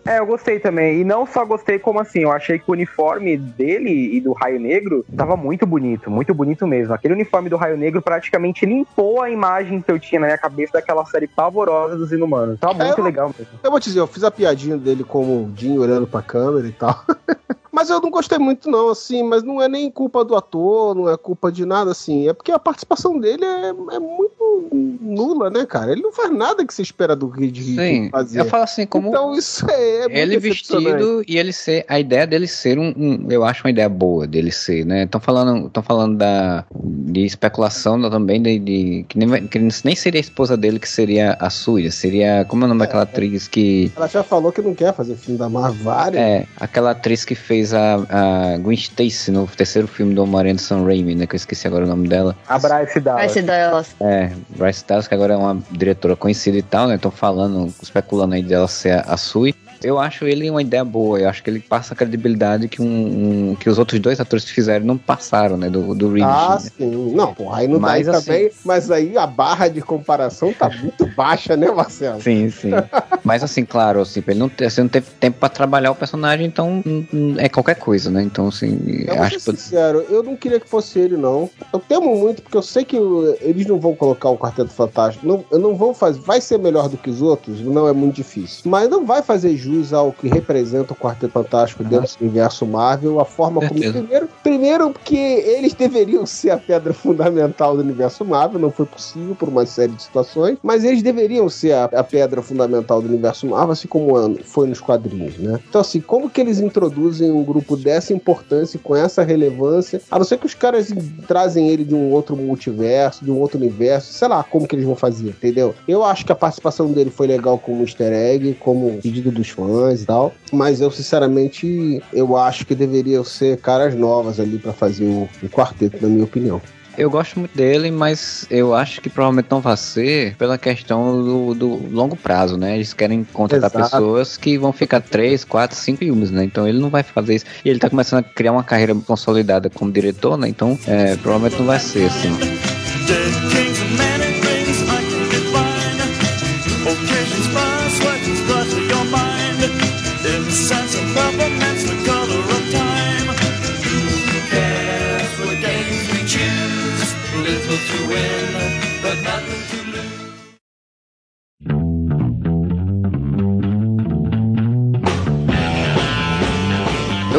É, 0.06 0.18
eu 0.18 0.26
gostei 0.26 0.58
também. 0.60 1.00
E 1.00 1.04
não 1.04 1.26
só 1.26 1.44
gostei, 1.44 1.78
como 1.78 1.98
assim, 2.00 2.20
eu 2.20 2.30
achei 2.32 2.58
que 2.58 2.64
o 2.68 2.72
uniforme 2.72 3.36
dele 3.36 4.16
e 4.16 4.20
do 4.20 4.32
Raio 4.32 4.60
Negro 4.60 5.04
tava 5.16 5.36
muito 5.36 5.66
bonito, 5.66 6.10
muito 6.10 6.32
bonito 6.34 6.66
mesmo. 6.66 6.94
Aquele 6.94 7.14
uniforme 7.14 7.48
do 7.48 7.56
Raio 7.56 7.76
Negro 7.76 8.00
praticamente 8.00 8.64
limpou 8.64 9.20
a 9.22 9.30
imagem 9.30 9.80
que 9.82 9.90
eu 9.90 9.98
tinha 9.98 10.20
na 10.20 10.26
minha 10.26 10.38
cabeça 10.38 10.74
daquela 10.74 11.04
série 11.06 11.26
pavorosa 11.26 11.96
dos 11.96 12.12
Inumanos. 12.12 12.58
Tava 12.60 12.82
É, 12.82 12.86
muito 12.86 12.98
eu- 12.98 13.04
legal 13.04 13.34
mesmo. 13.36 13.58
Eu 13.62 13.70
vou 13.70 13.80
te 13.80 13.84
dizer, 13.84 14.00
eu 14.00 14.06
fiz 14.06 14.22
a 14.24 14.30
piadinha 14.30 14.76
dele 14.76 15.02
como 15.04 15.32
o 15.44 15.52
Jim 15.56 15.76
olhando 15.78 16.06
pra 16.06 16.22
câmera 16.22 16.66
e 16.66 16.72
tal. 16.72 16.94
Mas 17.76 17.90
eu 17.90 18.00
não 18.00 18.10
gostei 18.10 18.38
muito, 18.38 18.70
não, 18.70 18.88
assim, 18.88 19.22
mas 19.22 19.42
não 19.42 19.60
é 19.60 19.68
nem 19.68 19.90
culpa 19.90 20.24
do 20.24 20.34
ator, 20.34 20.94
não 20.94 21.10
é 21.10 21.16
culpa 21.18 21.52
de 21.52 21.66
nada, 21.66 21.90
assim. 21.90 22.26
É 22.26 22.32
porque 22.32 22.50
a 22.50 22.58
participação 22.58 23.18
dele 23.20 23.44
é, 23.44 23.68
é 23.68 23.98
muito 23.98 24.96
nula, 25.02 25.50
né, 25.50 25.66
cara? 25.66 25.92
Ele 25.92 26.00
não 26.00 26.10
faz 26.10 26.30
nada 26.32 26.64
que 26.66 26.72
se 26.72 26.80
espera 26.80 27.14
do 27.14 27.28
Reed 27.28 27.56
Sim, 27.58 28.08
fazer. 28.10 28.40
eu 28.40 28.46
falo 28.46 28.64
assim, 28.64 28.86
como 28.86 29.08
Então 29.08 29.34
isso 29.34 29.70
é, 29.70 30.06
é 30.06 30.20
ele 30.20 30.38
vestido 30.38 31.22
e 31.28 31.36
ele 31.36 31.52
ser 31.52 31.84
a 31.86 32.00
ideia 32.00 32.26
dele 32.26 32.46
ser 32.46 32.78
um, 32.78 32.94
um- 32.96 33.26
eu 33.30 33.44
acho 33.44 33.62
uma 33.64 33.70
ideia 33.70 33.88
boa 33.88 34.26
dele 34.26 34.50
ser 34.50 34.84
né 34.86 35.04
estão 35.04 35.20
falando 35.20 35.66
estão 35.66 35.82
falando 35.82 36.16
da 36.16 36.64
de 36.74 37.24
especulação 37.24 38.00
também 38.10 38.40
de, 38.42 38.58
de- 38.58 39.04
que, 39.08 39.18
nem, 39.18 39.46
que 39.46 39.58
nem 39.58 39.94
seria 39.94 40.18
a 40.18 40.22
esposa 40.22 40.56
dele 40.56 40.78
que 40.78 40.88
seria 40.88 41.36
a 41.38 41.50
Suya 41.50 41.90
seria 41.90 42.44
como 42.48 42.62
é 42.62 42.66
o 42.66 42.68
nome 42.68 42.80
daquela 42.80 43.02
atriz 43.02 43.46
que 43.48 43.92
Ela 43.96 44.06
já 44.06 44.22
falou 44.22 44.50
que 44.52 44.62
não 44.62 44.74
quer 44.74 44.94
fazer 44.94 45.16
filme 45.16 45.38
da 45.38 45.48
Marvel. 45.48 45.92
é 46.18 46.46
aquela 46.56 46.90
atriz 46.92 47.24
que 47.24 47.34
fez 47.34 47.65
a, 47.72 47.94
a 47.94 48.58
Gwen 48.58 48.76
Stacy 48.76 49.30
no 49.30 49.46
terceiro 49.46 49.88
filme 49.88 50.14
do 50.14 50.22
Homem-Aranha 50.22 50.54
do 50.54 50.60
Sam 50.60 50.84
Raimi 50.84 51.14
né 51.14 51.26
que 51.26 51.34
eu 51.34 51.38
esqueci 51.38 51.66
agora 51.66 51.84
o 51.84 51.88
nome 51.88 52.08
dela 52.08 52.36
A 52.48 52.58
Bryce 52.58 53.00
Dallas. 53.00 53.32
Se 53.32 53.42
delas. 53.42 53.94
é, 54.00 54.30
Bryce 54.50 54.84
Dallas, 54.86 55.08
que 55.08 55.14
agora 55.14 55.34
é 55.34 55.36
uma 55.36 55.58
diretora 55.70 56.16
conhecida 56.16 56.56
e 56.56 56.62
tal, 56.62 56.88
né? 56.88 56.96
Estão 56.96 57.10
falando, 57.10 57.72
especulando 57.82 58.34
aí 58.34 58.42
dela 58.42 58.68
ser 58.68 58.92
a, 58.92 59.00
a 59.00 59.16
Sui. 59.16 59.54
Eu 59.82 59.98
acho 59.98 60.26
ele 60.26 60.50
uma 60.50 60.62
ideia 60.62 60.84
boa, 60.84 61.18
eu 61.20 61.28
acho 61.28 61.42
que 61.42 61.50
ele 61.50 61.60
passa 61.60 61.94
a 61.94 61.96
credibilidade 61.96 62.68
que, 62.68 62.80
um, 62.82 63.50
um- 63.50 63.54
que 63.56 63.68
os 63.68 63.78
outros 63.78 64.00
dois 64.00 64.18
atores 64.20 64.44
que 64.44 64.52
fizeram 64.52 64.84
não 64.86 64.96
passaram, 64.98 65.56
né? 65.56 65.68
Do, 65.68 65.94
do 65.94 66.12
Reed. 66.12 66.24
Ah, 66.26 66.58
né? 66.62 66.70
sim. 66.76 67.12
Não, 67.14 67.34
porra, 67.34 67.58
aí 67.58 67.68
não 67.68 67.78
Mas, 67.80 68.08
assim- 68.08 68.26
também. 68.26 68.50
Mas 68.64 68.90
aí 68.90 69.16
a 69.16 69.26
barra 69.26 69.68
de 69.68 69.80
comparação 69.82 70.52
tá 70.52 70.68
muito 70.70 71.06
baixa, 71.06 71.56
né, 71.56 71.70
Marcelo? 71.70 72.20
Sim, 72.20 72.50
sim. 72.50 72.70
Mas 73.24 73.42
assim, 73.42 73.64
claro, 73.64 74.00
assim, 74.00 74.22
ele 74.26 74.38
não, 74.38 74.50
assim, 74.66 74.80
não 74.82 74.88
teve 74.88 75.06
tempo 75.20 75.38
pra 75.38 75.48
trabalhar 75.48 75.90
o 75.90 75.94
personagem, 75.94 76.46
então 76.46 76.82
hum, 76.86 77.04
hum, 77.12 77.34
é 77.38 77.48
qualquer 77.48 77.76
coisa, 77.76 78.10
né? 78.10 78.22
Então, 78.22 78.48
assim, 78.48 78.78
Eu 79.06 79.14
vou 79.16 79.24
acho 79.24 79.36
que. 79.36 79.40
sincero, 79.42 80.04
eu 80.08 80.22
não 80.22 80.36
queria 80.36 80.60
que 80.60 80.68
fosse 80.68 80.98
ele, 80.98 81.16
não. 81.16 81.48
Eu 81.72 81.78
temo 81.80 82.16
muito, 82.16 82.42
porque 82.42 82.56
eu 82.56 82.62
sei 82.62 82.84
que 82.84 82.96
eles 83.40 83.66
não 83.66 83.78
vão 83.78 83.94
colocar 83.94 84.28
o 84.30 84.38
Quarteto 84.38 84.70
Fantástico. 84.70 85.26
Não, 85.26 85.44
eu 85.50 85.58
não 85.58 85.74
vão 85.76 85.92
fazer. 85.94 86.20
Vai 86.20 86.40
ser 86.40 86.58
melhor 86.58 86.88
do 86.88 86.96
que 86.96 87.10
os 87.10 87.20
outros? 87.22 87.60
Não 87.60 87.88
é 87.88 87.92
muito 87.92 88.16
difícil. 88.16 88.62
Mas 88.64 88.88
não 88.88 89.04
vai 89.04 89.22
fazer 89.22 89.56
jus 89.66 89.92
ao 89.92 90.12
que 90.12 90.28
representa 90.28 90.92
o 90.92 90.96
Quarteto 90.96 91.32
Fantástico 91.32 91.82
dentro 91.82 92.16
do 92.18 92.22
universo 92.22 92.64
Marvel, 92.64 93.20
a 93.20 93.24
forma 93.24 93.60
como. 93.66 93.80
Primeiro, 93.80 94.28
primeiro, 94.42 94.90
porque 94.90 95.16
eles 95.16 95.74
deveriam 95.74 96.24
ser 96.24 96.50
a 96.50 96.56
pedra 96.56 96.92
fundamental 96.92 97.76
do 97.76 97.82
universo 97.82 98.24
Marvel, 98.24 98.60
não 98.60 98.70
foi 98.70 98.86
possível 98.86 99.34
por 99.34 99.48
uma 99.48 99.66
série 99.66 99.92
de 99.92 100.02
situações, 100.02 100.58
mas 100.62 100.84
eles 100.84 101.02
deveriam 101.02 101.48
ser 101.48 101.72
a, 101.72 101.84
a 101.84 102.04
pedra 102.04 102.40
fundamental 102.40 103.02
do 103.02 103.08
universo 103.08 103.46
Marvel, 103.46 103.72
assim 103.72 103.88
como 103.88 104.36
foi 104.44 104.68
nos 104.68 104.80
quadrinhos, 104.80 105.36
né? 105.38 105.58
Então, 105.68 105.80
assim, 105.80 106.00
como 106.00 106.30
que 106.30 106.40
eles 106.40 106.60
introduzem 106.60 107.30
um 107.30 107.42
grupo 107.42 107.76
dessa 107.76 108.12
importância 108.12 108.78
com 108.82 108.94
essa 108.94 109.22
relevância, 109.22 110.00
a 110.10 110.18
não 110.18 110.24
ser 110.24 110.38
que 110.38 110.46
os 110.46 110.54
caras 110.54 110.92
trazem 111.26 111.68
ele 111.68 111.84
de 111.84 111.94
um 111.94 112.12
outro 112.12 112.36
multiverso, 112.36 113.24
de 113.24 113.30
um 113.30 113.38
outro 113.38 113.58
universo, 113.58 114.12
sei 114.12 114.28
lá 114.28 114.42
como 114.42 114.66
que 114.66 114.74
eles 114.74 114.84
vão 114.84 114.96
fazer, 114.96 115.28
entendeu? 115.28 115.74
Eu 115.88 116.04
acho 116.04 116.24
que 116.24 116.32
a 116.32 116.36
participação 116.36 116.92
dele 116.92 117.10
foi 117.10 117.26
legal 117.26 117.58
como 117.58 117.82
easter 117.82 118.12
egg, 118.12 118.54
como 118.60 118.98
pedido 119.00 119.30
dos 119.30 119.48
fãs 119.56 120.02
e 120.02 120.06
tal, 120.06 120.34
mas 120.52 120.80
eu, 120.80 120.90
sinceramente, 120.90 122.02
eu 122.12 122.36
acho 122.36 122.66
que 122.66 122.74
deveriam 122.74 123.24
ser 123.24 123.58
caras 123.58 123.94
novas 123.94 124.38
ali 124.38 124.58
pra 124.58 124.72
fazer 124.72 125.04
o, 125.04 125.28
o 125.42 125.48
quarteto, 125.48 125.98
na 126.00 126.08
minha 126.08 126.24
opinião. 126.24 126.60
Eu 126.98 127.10
gosto 127.10 127.38
muito 127.38 127.54
dele, 127.54 127.90
mas 127.90 128.46
eu 128.50 128.74
acho 128.74 129.02
que 129.02 129.10
provavelmente 129.10 129.48
não 129.50 129.60
vai 129.60 129.76
ser 129.76 130.34
pela 130.36 130.56
questão 130.56 131.22
do, 131.22 131.54
do 131.54 131.94
longo 131.94 132.16
prazo, 132.16 132.56
né? 132.56 132.74
Eles 132.74 132.94
querem 132.94 133.22
contratar 133.22 133.70
Exato. 133.70 133.84
pessoas 133.90 134.36
que 134.38 134.56
vão 134.56 134.72
ficar 134.72 135.02
3, 135.02 135.44
4, 135.44 135.76
5 135.76 135.98
filmes, 135.98 136.30
né? 136.30 136.44
Então 136.44 136.66
ele 136.66 136.78
não 136.78 136.88
vai 136.88 137.02
fazer 137.02 137.34
isso. 137.34 137.44
E 137.62 137.68
ele 137.68 137.78
tá 137.78 137.90
começando 137.90 138.20
a 138.20 138.22
criar 138.22 138.52
uma 138.52 138.64
carreira 138.64 138.94
consolidada 138.94 139.68
como 139.68 139.92
diretor, 139.92 140.38
né? 140.38 140.48
Então 140.48 140.78
é, 140.86 141.16
provavelmente 141.16 141.58
não 141.58 141.66
vai 141.66 141.78
ser 141.78 142.06
assim. 142.06 143.65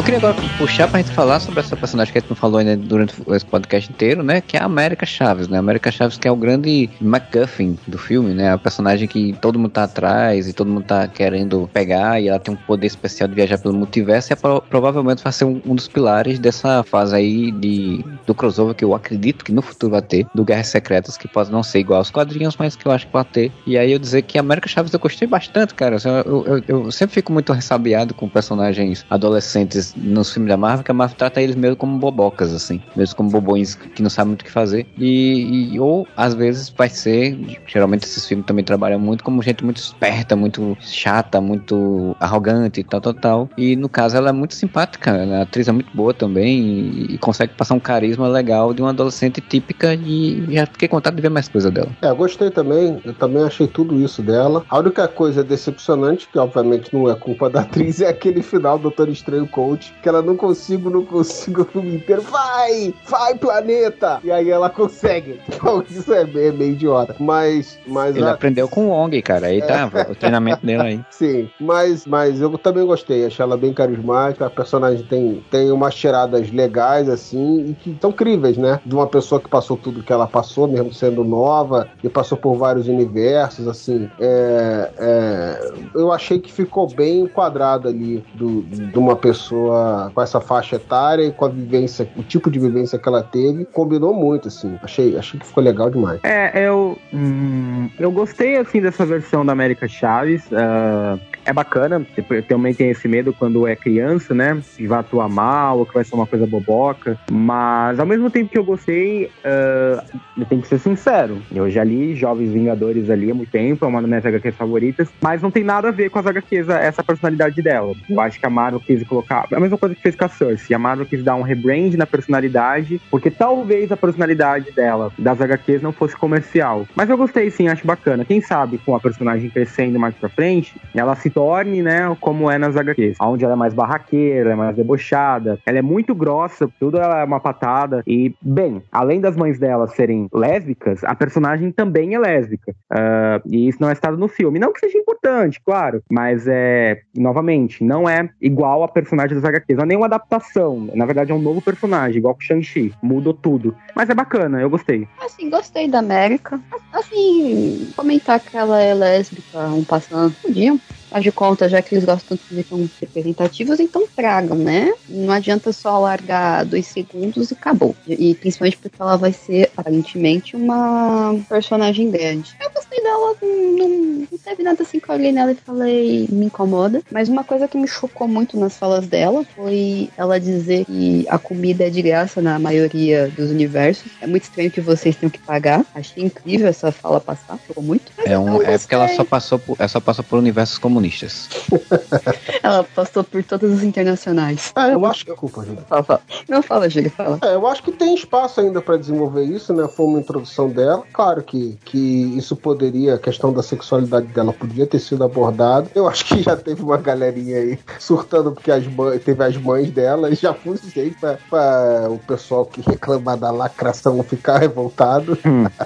Queria 0.08 0.26
agora 0.26 0.34
puxar 0.56 0.88
pra 0.88 1.02
gente 1.02 1.12
falar 1.12 1.38
sobre 1.38 1.60
essa 1.60 1.76
personagem 1.76 2.10
que 2.10 2.16
a 2.16 2.20
gente 2.22 2.30
não 2.30 2.36
falou 2.36 2.58
ainda 2.58 2.74
durante 2.78 3.14
esse 3.28 3.44
podcast 3.44 3.92
inteiro, 3.92 4.22
né? 4.22 4.40
Que 4.40 4.56
é 4.56 4.60
a 4.60 4.64
América 4.64 5.04
Chaves, 5.04 5.48
né? 5.48 5.58
A 5.58 5.60
América 5.60 5.90
Chaves 5.90 6.16
que 6.16 6.26
é 6.26 6.32
o 6.32 6.36
grande 6.36 6.88
MacGuffin 6.98 7.78
do 7.86 7.98
filme, 7.98 8.32
né? 8.32 8.50
A 8.50 8.56
personagem 8.56 9.06
que 9.06 9.34
todo 9.34 9.58
mundo 9.58 9.70
tá 9.70 9.84
atrás 9.84 10.48
e 10.48 10.54
todo 10.54 10.70
mundo 10.70 10.84
tá 10.84 11.06
querendo 11.06 11.68
pegar 11.74 12.22
e 12.22 12.28
ela 12.28 12.38
tem 12.38 12.54
um 12.54 12.56
poder 12.56 12.86
especial 12.86 13.28
de 13.28 13.34
viajar 13.34 13.58
pelo 13.58 13.74
multiverso 13.74 14.32
e 14.32 14.32
é 14.32 14.36
pro- 14.36 14.62
provavelmente 14.62 15.22
vai 15.22 15.30
ser 15.30 15.44
um, 15.44 15.60
um 15.66 15.74
dos 15.74 15.86
pilares 15.86 16.38
dessa 16.38 16.82
fase 16.84 17.14
aí 17.14 17.52
de, 17.52 18.02
do 18.26 18.34
crossover 18.34 18.74
que 18.74 18.86
eu 18.86 18.94
acredito 18.94 19.44
que 19.44 19.52
no 19.52 19.60
futuro 19.60 19.92
vai 19.92 20.00
ter, 20.00 20.26
do 20.34 20.42
Guerras 20.42 20.68
Secretas, 20.68 21.18
que 21.18 21.28
pode 21.28 21.52
não 21.52 21.62
ser 21.62 21.80
igual 21.80 21.98
aos 21.98 22.10
quadrinhos, 22.10 22.56
mas 22.58 22.74
que 22.74 22.86
eu 22.86 22.92
acho 22.92 23.06
que 23.06 23.12
vai 23.12 23.26
ter. 23.26 23.52
E 23.66 23.76
aí 23.76 23.92
eu 23.92 23.98
dizer 23.98 24.22
que 24.22 24.38
a 24.38 24.40
América 24.40 24.70
Chaves 24.70 24.90
eu 24.90 24.98
gostei 24.98 25.28
bastante, 25.28 25.74
cara. 25.74 25.98
Eu, 26.24 26.46
eu, 26.46 26.64
eu 26.66 26.90
sempre 26.90 27.12
fico 27.16 27.30
muito 27.30 27.52
ressabiado 27.52 28.14
com 28.14 28.26
personagens 28.26 29.04
adolescentes 29.10 29.97
nos 30.02 30.32
filmes 30.32 30.48
da 30.48 30.56
Marvel, 30.56 30.84
que 30.84 30.90
a 30.90 30.94
Marvel 30.94 31.16
trata 31.16 31.40
eles 31.42 31.56
meio 31.56 31.76
como 31.76 31.98
bobocas, 31.98 32.52
assim, 32.52 32.80
mesmo 32.96 33.16
como 33.16 33.30
bobões 33.30 33.74
que 33.74 34.02
não 34.02 34.10
sabem 34.10 34.28
muito 34.28 34.42
o 34.42 34.44
que 34.44 34.50
fazer. 34.50 34.86
E, 34.96 35.74
e- 35.74 35.80
ou 35.80 36.06
às 36.16 36.34
vezes 36.34 36.68
vai 36.76 36.88
ser, 36.88 37.38
geralmente 37.66 38.04
esses 38.04 38.26
filmes 38.26 38.46
também 38.46 38.64
trabalham 38.64 38.98
muito 38.98 39.24
como 39.24 39.42
gente 39.42 39.64
muito 39.64 39.78
esperta, 39.78 40.36
muito 40.36 40.76
chata, 40.80 41.40
muito 41.40 42.16
arrogante 42.20 42.80
e 42.80 42.84
tal, 42.84 43.00
tal, 43.00 43.14
tal. 43.14 43.50
E 43.56 43.76
no 43.76 43.88
caso 43.88 44.16
ela 44.16 44.30
é 44.30 44.32
muito 44.32 44.54
simpática, 44.54 45.12
a 45.12 45.42
atriz 45.42 45.68
é 45.68 45.72
muito 45.72 45.94
boa 45.94 46.12
também 46.14 46.60
e, 46.60 47.14
e 47.14 47.18
consegue 47.18 47.54
passar 47.54 47.74
um 47.74 47.80
carisma 47.80 48.28
legal 48.28 48.72
de 48.74 48.82
uma 48.82 48.90
adolescente 48.90 49.40
típica 49.40 49.94
e 49.94 50.46
já 50.54 50.66
fiquei 50.66 50.88
com 50.88 50.96
vontade 50.96 51.16
de 51.16 51.22
ver 51.22 51.30
mais 51.30 51.48
coisa 51.48 51.70
dela. 51.70 51.90
É, 52.02 52.08
eu 52.08 52.16
gostei 52.16 52.50
também, 52.50 53.00
eu 53.04 53.14
também 53.14 53.42
achei 53.42 53.66
tudo 53.66 54.00
isso 54.00 54.22
dela. 54.22 54.64
A 54.68 54.78
única 54.78 55.06
coisa 55.08 55.42
decepcionante, 55.44 56.28
que 56.28 56.38
obviamente 56.38 56.92
não 56.92 57.08
é 57.10 57.14
culpa 57.14 57.48
da 57.50 57.60
atriz, 57.60 58.00
é 58.00 58.08
aquele 58.08 58.42
final 58.42 58.78
do 58.78 58.82
Doutor 58.88 59.08
Estranho 59.08 59.46
Que 60.02 60.08
ela 60.08 60.22
não 60.22 60.36
consigo, 60.36 60.90
não 60.90 61.04
consigo 61.04 61.62
o 61.62 61.64
filme 61.64 61.96
inteiro. 61.96 62.22
Vai! 62.22 62.94
Vai, 63.06 63.34
planeta! 63.36 64.20
E 64.24 64.30
aí 64.30 64.50
ela 64.50 64.70
consegue. 64.70 65.40
Então 65.58 65.82
isso 65.90 66.12
é 66.14 66.24
meio, 66.24 66.48
é 66.48 66.52
meio 66.52 66.72
idiota. 66.72 67.16
Mas, 67.18 67.78
mas 67.86 68.14
Ele 68.16 68.24
a- 68.24 68.32
aprendeu 68.32 68.68
com 68.68 68.86
o 68.86 68.90
Wong, 68.90 69.20
cara, 69.22 69.48
aí 69.48 69.60
tá 69.60 69.90
o 70.08 70.14
treinamento 70.14 70.64
dele 70.64 70.82
aí. 70.82 71.00
Sim, 71.10 71.48
mas, 71.60 72.06
mas 72.06 72.40
eu 72.40 72.56
também 72.58 72.84
gostei. 72.86 73.26
Achei 73.26 73.42
ela 73.42 73.56
bem 73.56 73.72
carismática. 73.72 74.46
A 74.46 74.50
personagem 74.50 75.04
tem, 75.04 75.42
tem 75.50 75.70
umas 75.72 75.94
tiradas 75.94 76.50
legais, 76.52 77.08
assim, 77.08 77.70
e 77.70 77.74
que 77.74 77.90
estão 77.90 78.12
críveis, 78.12 78.56
né? 78.56 78.80
De 78.86 78.94
uma 78.94 79.06
pessoa 79.06 79.40
que 79.40 79.48
passou 79.48 79.76
tudo 79.76 80.02
que 80.02 80.12
ela 80.12 80.26
passou, 80.26 80.68
mesmo 80.68 80.92
sendo 80.94 81.24
nova, 81.24 81.88
e 82.04 82.08
passou 82.08 82.38
por 82.38 82.54
vários 82.54 82.86
universos, 82.88 83.66
assim. 83.66 84.08
É, 84.20 84.90
é, 84.98 85.72
eu 85.94 86.12
achei 86.12 86.38
que 86.38 86.52
ficou 86.52 86.86
bem 86.88 87.20
enquadrado 87.20 87.88
ali 87.88 88.24
do, 88.34 88.62
de 88.62 88.98
uma 88.98 89.16
pessoa 89.16 89.67
com 90.14 90.22
essa 90.22 90.40
faixa 90.40 90.76
etária 90.76 91.24
e 91.24 91.32
com 91.32 91.44
a 91.44 91.48
vivência, 91.48 92.08
o 92.16 92.22
tipo 92.22 92.50
de 92.50 92.58
vivência 92.58 92.98
que 92.98 93.08
ela 93.08 93.22
teve. 93.22 93.64
Combinou 93.66 94.14
muito, 94.14 94.48
assim. 94.48 94.78
Achei, 94.82 95.16
achei 95.16 95.38
que 95.38 95.46
ficou 95.46 95.62
legal 95.62 95.90
demais. 95.90 96.20
É, 96.22 96.66
eu. 96.66 96.98
hum, 97.12 97.90
eu 97.98 98.10
gostei 98.10 98.56
assim 98.56 98.80
dessa 98.80 99.04
versão 99.04 99.44
da 99.44 99.52
América 99.52 99.88
Chaves. 99.88 100.44
ah, 100.52 101.18
é 101.48 101.52
bacana, 101.52 102.06
eu 102.14 102.42
também 102.42 102.74
tenho 102.74 102.90
esse 102.90 103.08
medo 103.08 103.32
quando 103.32 103.66
é 103.66 103.74
criança, 103.74 104.34
né? 104.34 104.60
Que 104.76 104.86
vai 104.86 104.98
atuar 104.98 105.30
mal, 105.30 105.78
ou 105.78 105.86
que 105.86 105.94
vai 105.94 106.04
ser 106.04 106.14
uma 106.14 106.26
coisa 106.26 106.46
boboca. 106.46 107.18
Mas 107.30 107.98
ao 107.98 108.04
mesmo 108.04 108.30
tempo 108.30 108.50
que 108.50 108.58
eu 108.58 108.64
gostei, 108.64 109.30
ah, 109.42 110.04
eu 110.36 110.44
tenho 110.44 110.60
que 110.60 110.68
ser 110.68 110.78
sincero. 110.78 111.38
Eu 111.54 111.70
já 111.70 111.82
li 111.82 112.14
Jovens 112.14 112.52
Vingadores 112.52 113.08
ali 113.08 113.30
há 113.30 113.34
muito 113.34 113.50
tempo, 113.50 113.82
é 113.82 113.88
uma 113.88 114.02
das 114.02 114.08
minhas 114.10 114.26
HQs 114.26 114.56
favoritas, 114.56 115.08
mas 115.22 115.40
não 115.40 115.50
tem 115.50 115.64
nada 115.64 115.88
a 115.88 115.90
ver 115.90 116.10
com 116.10 116.18
as 116.18 116.26
HQs, 116.26 116.68
essa 116.68 117.02
personalidade 117.02 117.62
dela. 117.62 117.94
Eu 118.10 118.20
acho 118.20 118.38
que 118.38 118.44
a 118.44 118.50
Marvel 118.50 118.80
quis 118.80 119.02
colocar. 119.04 119.46
É 119.50 119.56
a 119.56 119.60
mesma 119.60 119.78
coisa 119.78 119.94
que 119.94 120.02
fez 120.02 120.14
com 120.14 120.26
a 120.26 120.28
Cersei. 120.28 120.76
A 120.76 120.78
Marvel 120.78 121.06
quis 121.06 121.24
dar 121.24 121.34
um 121.34 121.42
rebrand 121.42 121.94
na 121.94 122.04
personalidade, 122.06 123.00
porque 123.10 123.30
talvez 123.30 123.90
a 123.90 123.96
personalidade 123.96 124.70
dela, 124.72 125.10
das 125.18 125.40
HQs, 125.40 125.80
não 125.80 125.92
fosse 125.92 126.14
comercial. 126.14 126.86
Mas 126.94 127.08
eu 127.08 127.16
gostei 127.16 127.50
sim, 127.50 127.68
acho 127.68 127.86
bacana. 127.86 128.22
Quem 128.22 128.42
sabe 128.42 128.76
com 128.84 128.94
a 128.94 129.00
personagem 129.00 129.48
crescendo 129.48 129.98
mais 129.98 130.14
pra 130.14 130.28
frente, 130.28 130.76
ela 130.94 131.16
se 131.16 131.30
torne, 131.38 131.82
né, 131.82 132.16
como 132.20 132.50
é 132.50 132.58
nas 132.58 132.76
HQs. 132.76 133.16
Onde 133.20 133.44
ela 133.44 133.52
é 133.52 133.56
mais 133.56 133.72
barraqueira, 133.72 134.50
é 134.50 134.54
mais 134.56 134.74
debochada, 134.74 135.60
ela 135.64 135.78
é 135.78 135.82
muito 135.82 136.12
grossa, 136.12 136.68
tudo 136.80 136.98
ela 136.98 137.20
é 137.20 137.24
uma 137.24 137.38
patada. 137.38 138.02
E, 138.04 138.34
bem, 138.42 138.82
além 138.90 139.20
das 139.20 139.36
mães 139.36 139.56
dela 139.56 139.86
serem 139.86 140.28
lésbicas, 140.34 141.04
a 141.04 141.14
personagem 141.14 141.70
também 141.70 142.12
é 142.16 142.18
lésbica. 142.18 142.74
Ah, 142.90 143.40
e 143.46 143.68
isso 143.68 143.78
não 143.80 143.88
é 143.88 143.92
estado 143.92 144.16
no 144.16 144.26
filme. 144.26 144.58
Não 144.58 144.72
que 144.72 144.80
seja 144.80 144.98
importante, 144.98 145.60
claro, 145.64 146.02
mas 146.10 146.48
é, 146.48 147.02
novamente, 147.16 147.84
não 147.84 148.08
é 148.08 148.28
igual 148.40 148.82
a 148.82 148.88
personagem 148.88 149.36
das 149.36 149.44
HQs. 149.44 149.76
Não 149.76 149.84
é 149.84 149.86
nenhuma 149.86 150.06
adaptação. 150.06 150.88
Na 150.92 151.06
verdade, 151.06 151.30
é 151.30 151.34
um 151.36 151.40
novo 151.40 151.62
personagem, 151.62 152.18
igual 152.18 152.34
com 152.34 152.40
o 152.40 152.44
Shang-Chi. 152.44 152.92
Mudou 153.00 153.32
tudo. 153.32 153.76
Mas 153.94 154.10
é 154.10 154.14
bacana, 154.14 154.60
eu 154.60 154.68
gostei. 154.68 155.06
Assim, 155.24 155.48
gostei 155.48 155.88
da 155.88 156.00
América. 156.00 156.60
Assim, 156.92 157.92
comentar 157.94 158.40
que 158.40 158.56
ela 158.56 158.82
é 158.82 158.92
lésbica, 158.92 159.68
um 159.68 159.84
passando, 159.84 160.34
podiam. 160.42 160.80
Afinal 161.08 161.22
de 161.22 161.32
contas, 161.32 161.70
já 161.70 161.80
que 161.80 161.94
eles 161.94 162.04
gostam 162.04 162.38
de 162.50 162.62
tão 162.64 162.88
representativos, 163.00 163.80
então 163.80 164.06
tragam, 164.14 164.58
né? 164.58 164.92
Não 165.08 165.32
adianta 165.32 165.72
só 165.72 165.98
largar 165.98 166.64
dois 166.64 166.86
segundos 166.86 167.50
e 167.50 167.54
acabou. 167.54 167.94
E, 168.06 168.34
principalmente 168.34 168.76
porque 168.76 169.00
ela 169.00 169.16
vai 169.16 169.32
ser, 169.32 169.70
aparentemente, 169.76 170.54
uma 170.54 171.34
personagem 171.48 172.10
grande. 172.10 172.54
Eu 172.60 172.70
gostei 172.70 173.02
dela, 173.02 173.34
não, 173.42 173.88
não 174.30 174.38
teve 174.44 174.62
nada 174.62 174.82
assim 174.82 175.00
que 175.00 175.08
eu 175.08 175.14
olhei 175.14 175.32
nela 175.32 175.52
e 175.52 175.54
falei, 175.54 176.28
me 176.30 176.46
incomoda. 176.46 177.02
Mas 177.10 177.28
uma 177.28 177.42
coisa 177.42 177.66
que 177.66 177.78
me 177.78 177.88
chocou 177.88 178.28
muito 178.28 178.58
nas 178.58 178.76
falas 178.76 179.06
dela 179.06 179.44
foi 179.56 180.10
ela 180.16 180.38
dizer 180.38 180.84
que 180.84 181.26
a 181.28 181.38
comida 181.38 181.86
é 181.86 181.90
de 181.90 182.02
graça 182.02 182.42
na 182.42 182.58
maioria 182.58 183.28
dos 183.34 183.50
universos. 183.50 184.12
É 184.20 184.26
muito 184.26 184.44
estranho 184.44 184.70
que 184.70 184.80
vocês 184.80 185.16
tenham 185.16 185.30
que 185.30 185.38
pagar. 185.38 185.84
Achei 185.94 186.22
incrível 186.22 186.68
essa 186.68 186.92
fala 186.92 187.20
passar, 187.20 187.58
chocou 187.66 187.82
muito. 187.82 188.12
Mas 188.16 188.26
É, 188.26 188.38
um, 188.38 188.62
é 188.62 188.76
porque 188.78 188.94
ela 188.94 189.08
só 189.08 189.24
passou 189.24 189.58
por, 189.58 189.76
ela 189.78 189.88
só 189.88 190.00
passou 190.00 190.24
por 190.24 190.38
universos 190.38 190.78
comunistas. 190.98 191.48
Ela 192.62 192.82
passou 192.82 193.22
por 193.22 193.42
todos 193.44 193.72
os 193.72 193.82
internacionais. 193.82 194.72
É, 194.76 194.92
eu 194.92 195.06
acho 195.06 195.24
que. 195.24 195.30
Desculpa, 195.30 195.64
Júlio. 195.64 195.84
Fala, 195.88 196.02
fala. 196.02 196.20
Não, 196.48 196.62
fala, 196.62 196.88
Júlio, 196.88 197.10
fala. 197.10 197.38
É, 197.42 197.54
eu 197.54 197.66
acho 197.66 197.82
que 197.82 197.92
tem 197.92 198.14
espaço 198.14 198.60
ainda 198.60 198.82
para 198.82 198.96
desenvolver 198.96 199.44
isso, 199.44 199.72
né? 199.72 199.86
Foi 199.88 200.06
uma 200.06 200.18
introdução 200.18 200.68
dela. 200.68 201.04
Claro 201.12 201.42
que, 201.42 201.78
que 201.84 202.36
isso 202.36 202.56
poderia, 202.56 203.14
a 203.14 203.18
questão 203.18 203.52
da 203.52 203.62
sexualidade 203.62 204.26
dela 204.26 204.52
podia 204.52 204.86
ter 204.86 204.98
sido 204.98 205.22
abordada. 205.22 205.88
Eu 205.94 206.08
acho 206.08 206.24
que 206.24 206.42
já 206.42 206.56
teve 206.56 206.82
uma 206.82 206.96
galerinha 206.96 207.58
aí 207.58 207.78
surtando 207.98 208.52
porque 208.52 208.72
as 208.72 208.86
mães, 208.86 209.22
teve 209.22 209.44
as 209.44 209.56
mães 209.56 209.90
dela 209.90 210.30
e 210.30 210.34
já 210.34 210.52
foi 210.52 210.76
suficiente 210.76 211.16
pra, 211.20 211.38
pra 211.48 212.08
o 212.10 212.18
pessoal 212.18 212.66
que 212.66 212.80
reclama 212.80 213.36
da 213.36 213.50
lacração 213.50 214.22
ficar 214.22 214.58
revoltado. 214.58 215.38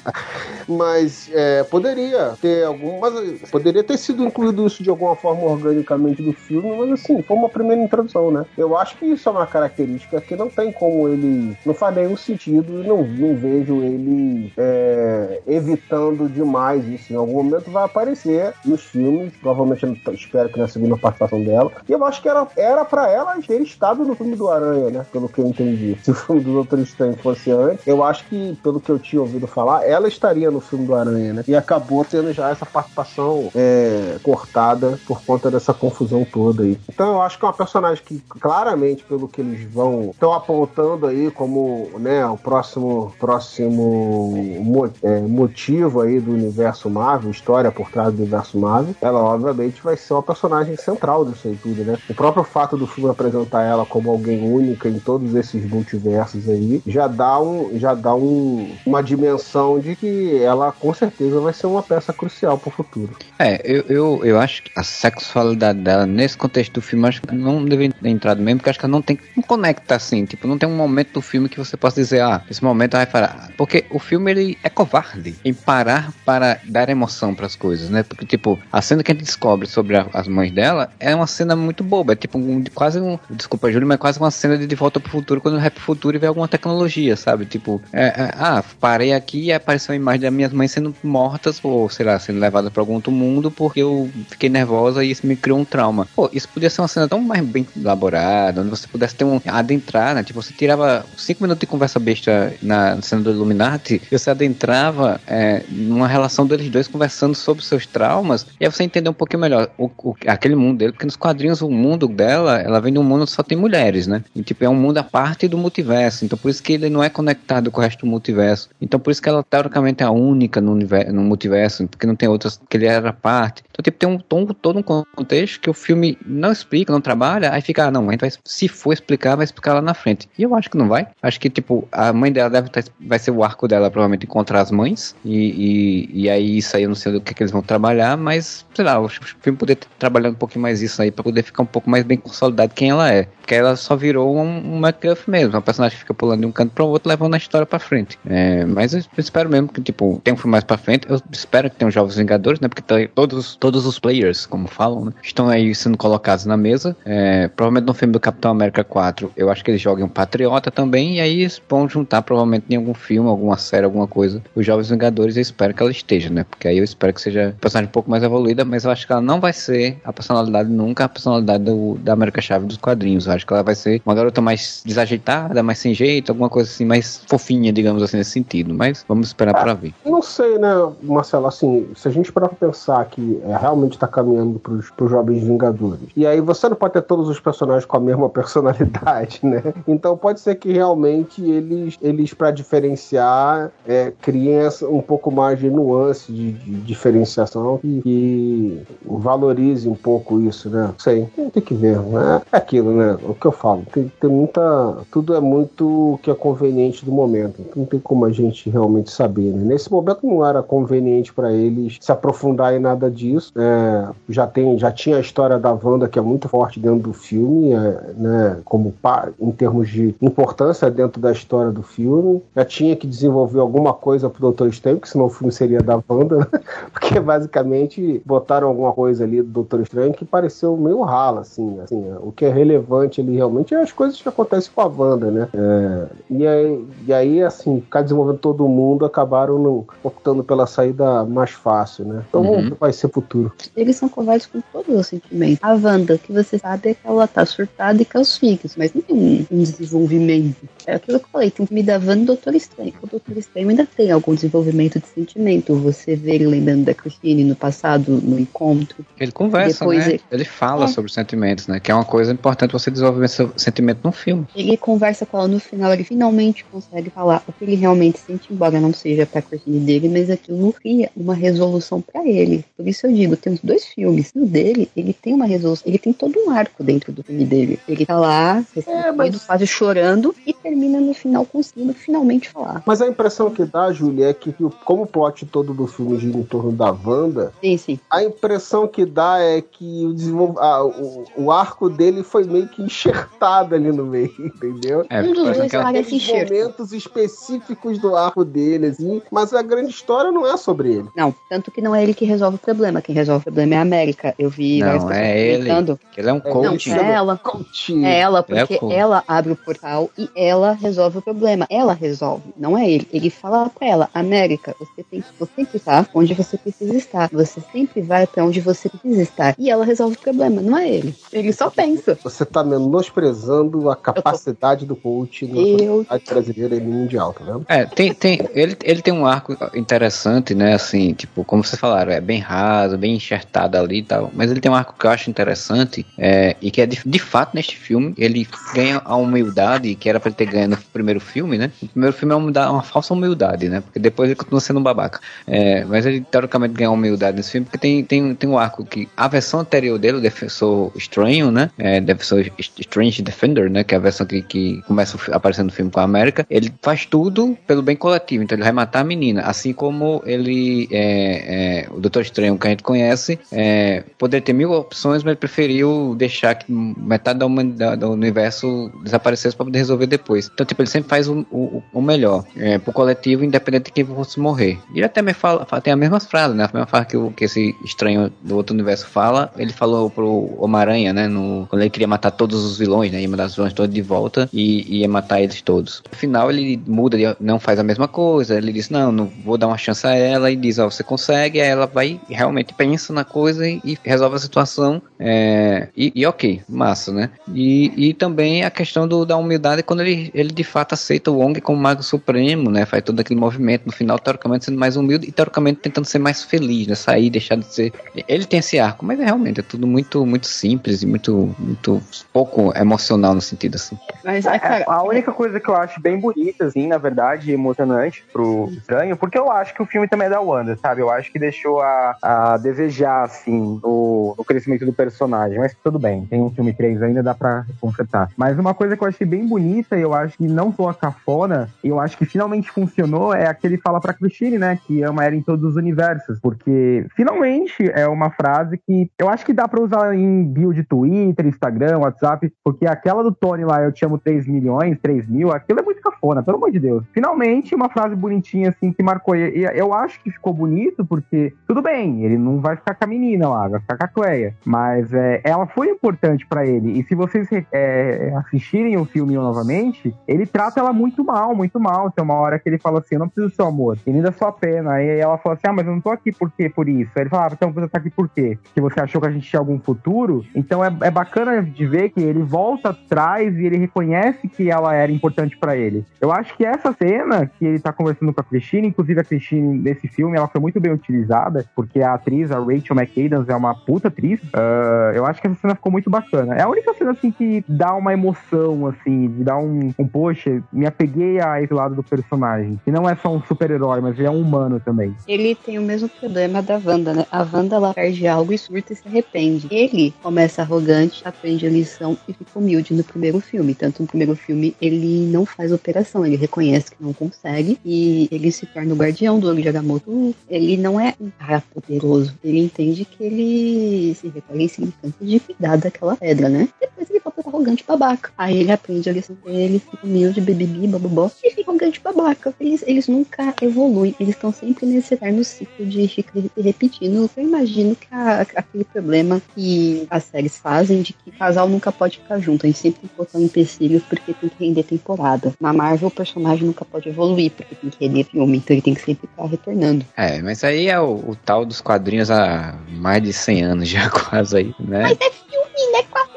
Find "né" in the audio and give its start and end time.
8.31-8.45, 24.91-25.07, 31.33-31.45, 41.99-42.25, 51.85-51.99, 77.91-78.03, 100.15-100.23, 114.07-114.23, 152.61-152.69, 155.07-155.13, 166.31-166.45, 180.59-180.71, 189.45-189.63, 200.69-200.89, 201.99-202.43, 202.93-203.19, 209.53-209.65, 218.17-218.61, 226.39-226.47, 235.31-235.49, 242.05-242.25, 259.87-259.97, 261.67-261.79, 330.55-330.75, 341.59-341.71, 343.69-343.81, 351.51-351.71, 353.71-353.85, 376.57-376.65, 381.13-381.29, 383.13-383.21, 397.13-397.31, 402.71-402.85, 406.87-406.95, 434.59-434.79, 497.15-497.27, 516.49-516.69, 544.79-545.03, 545.93-546.03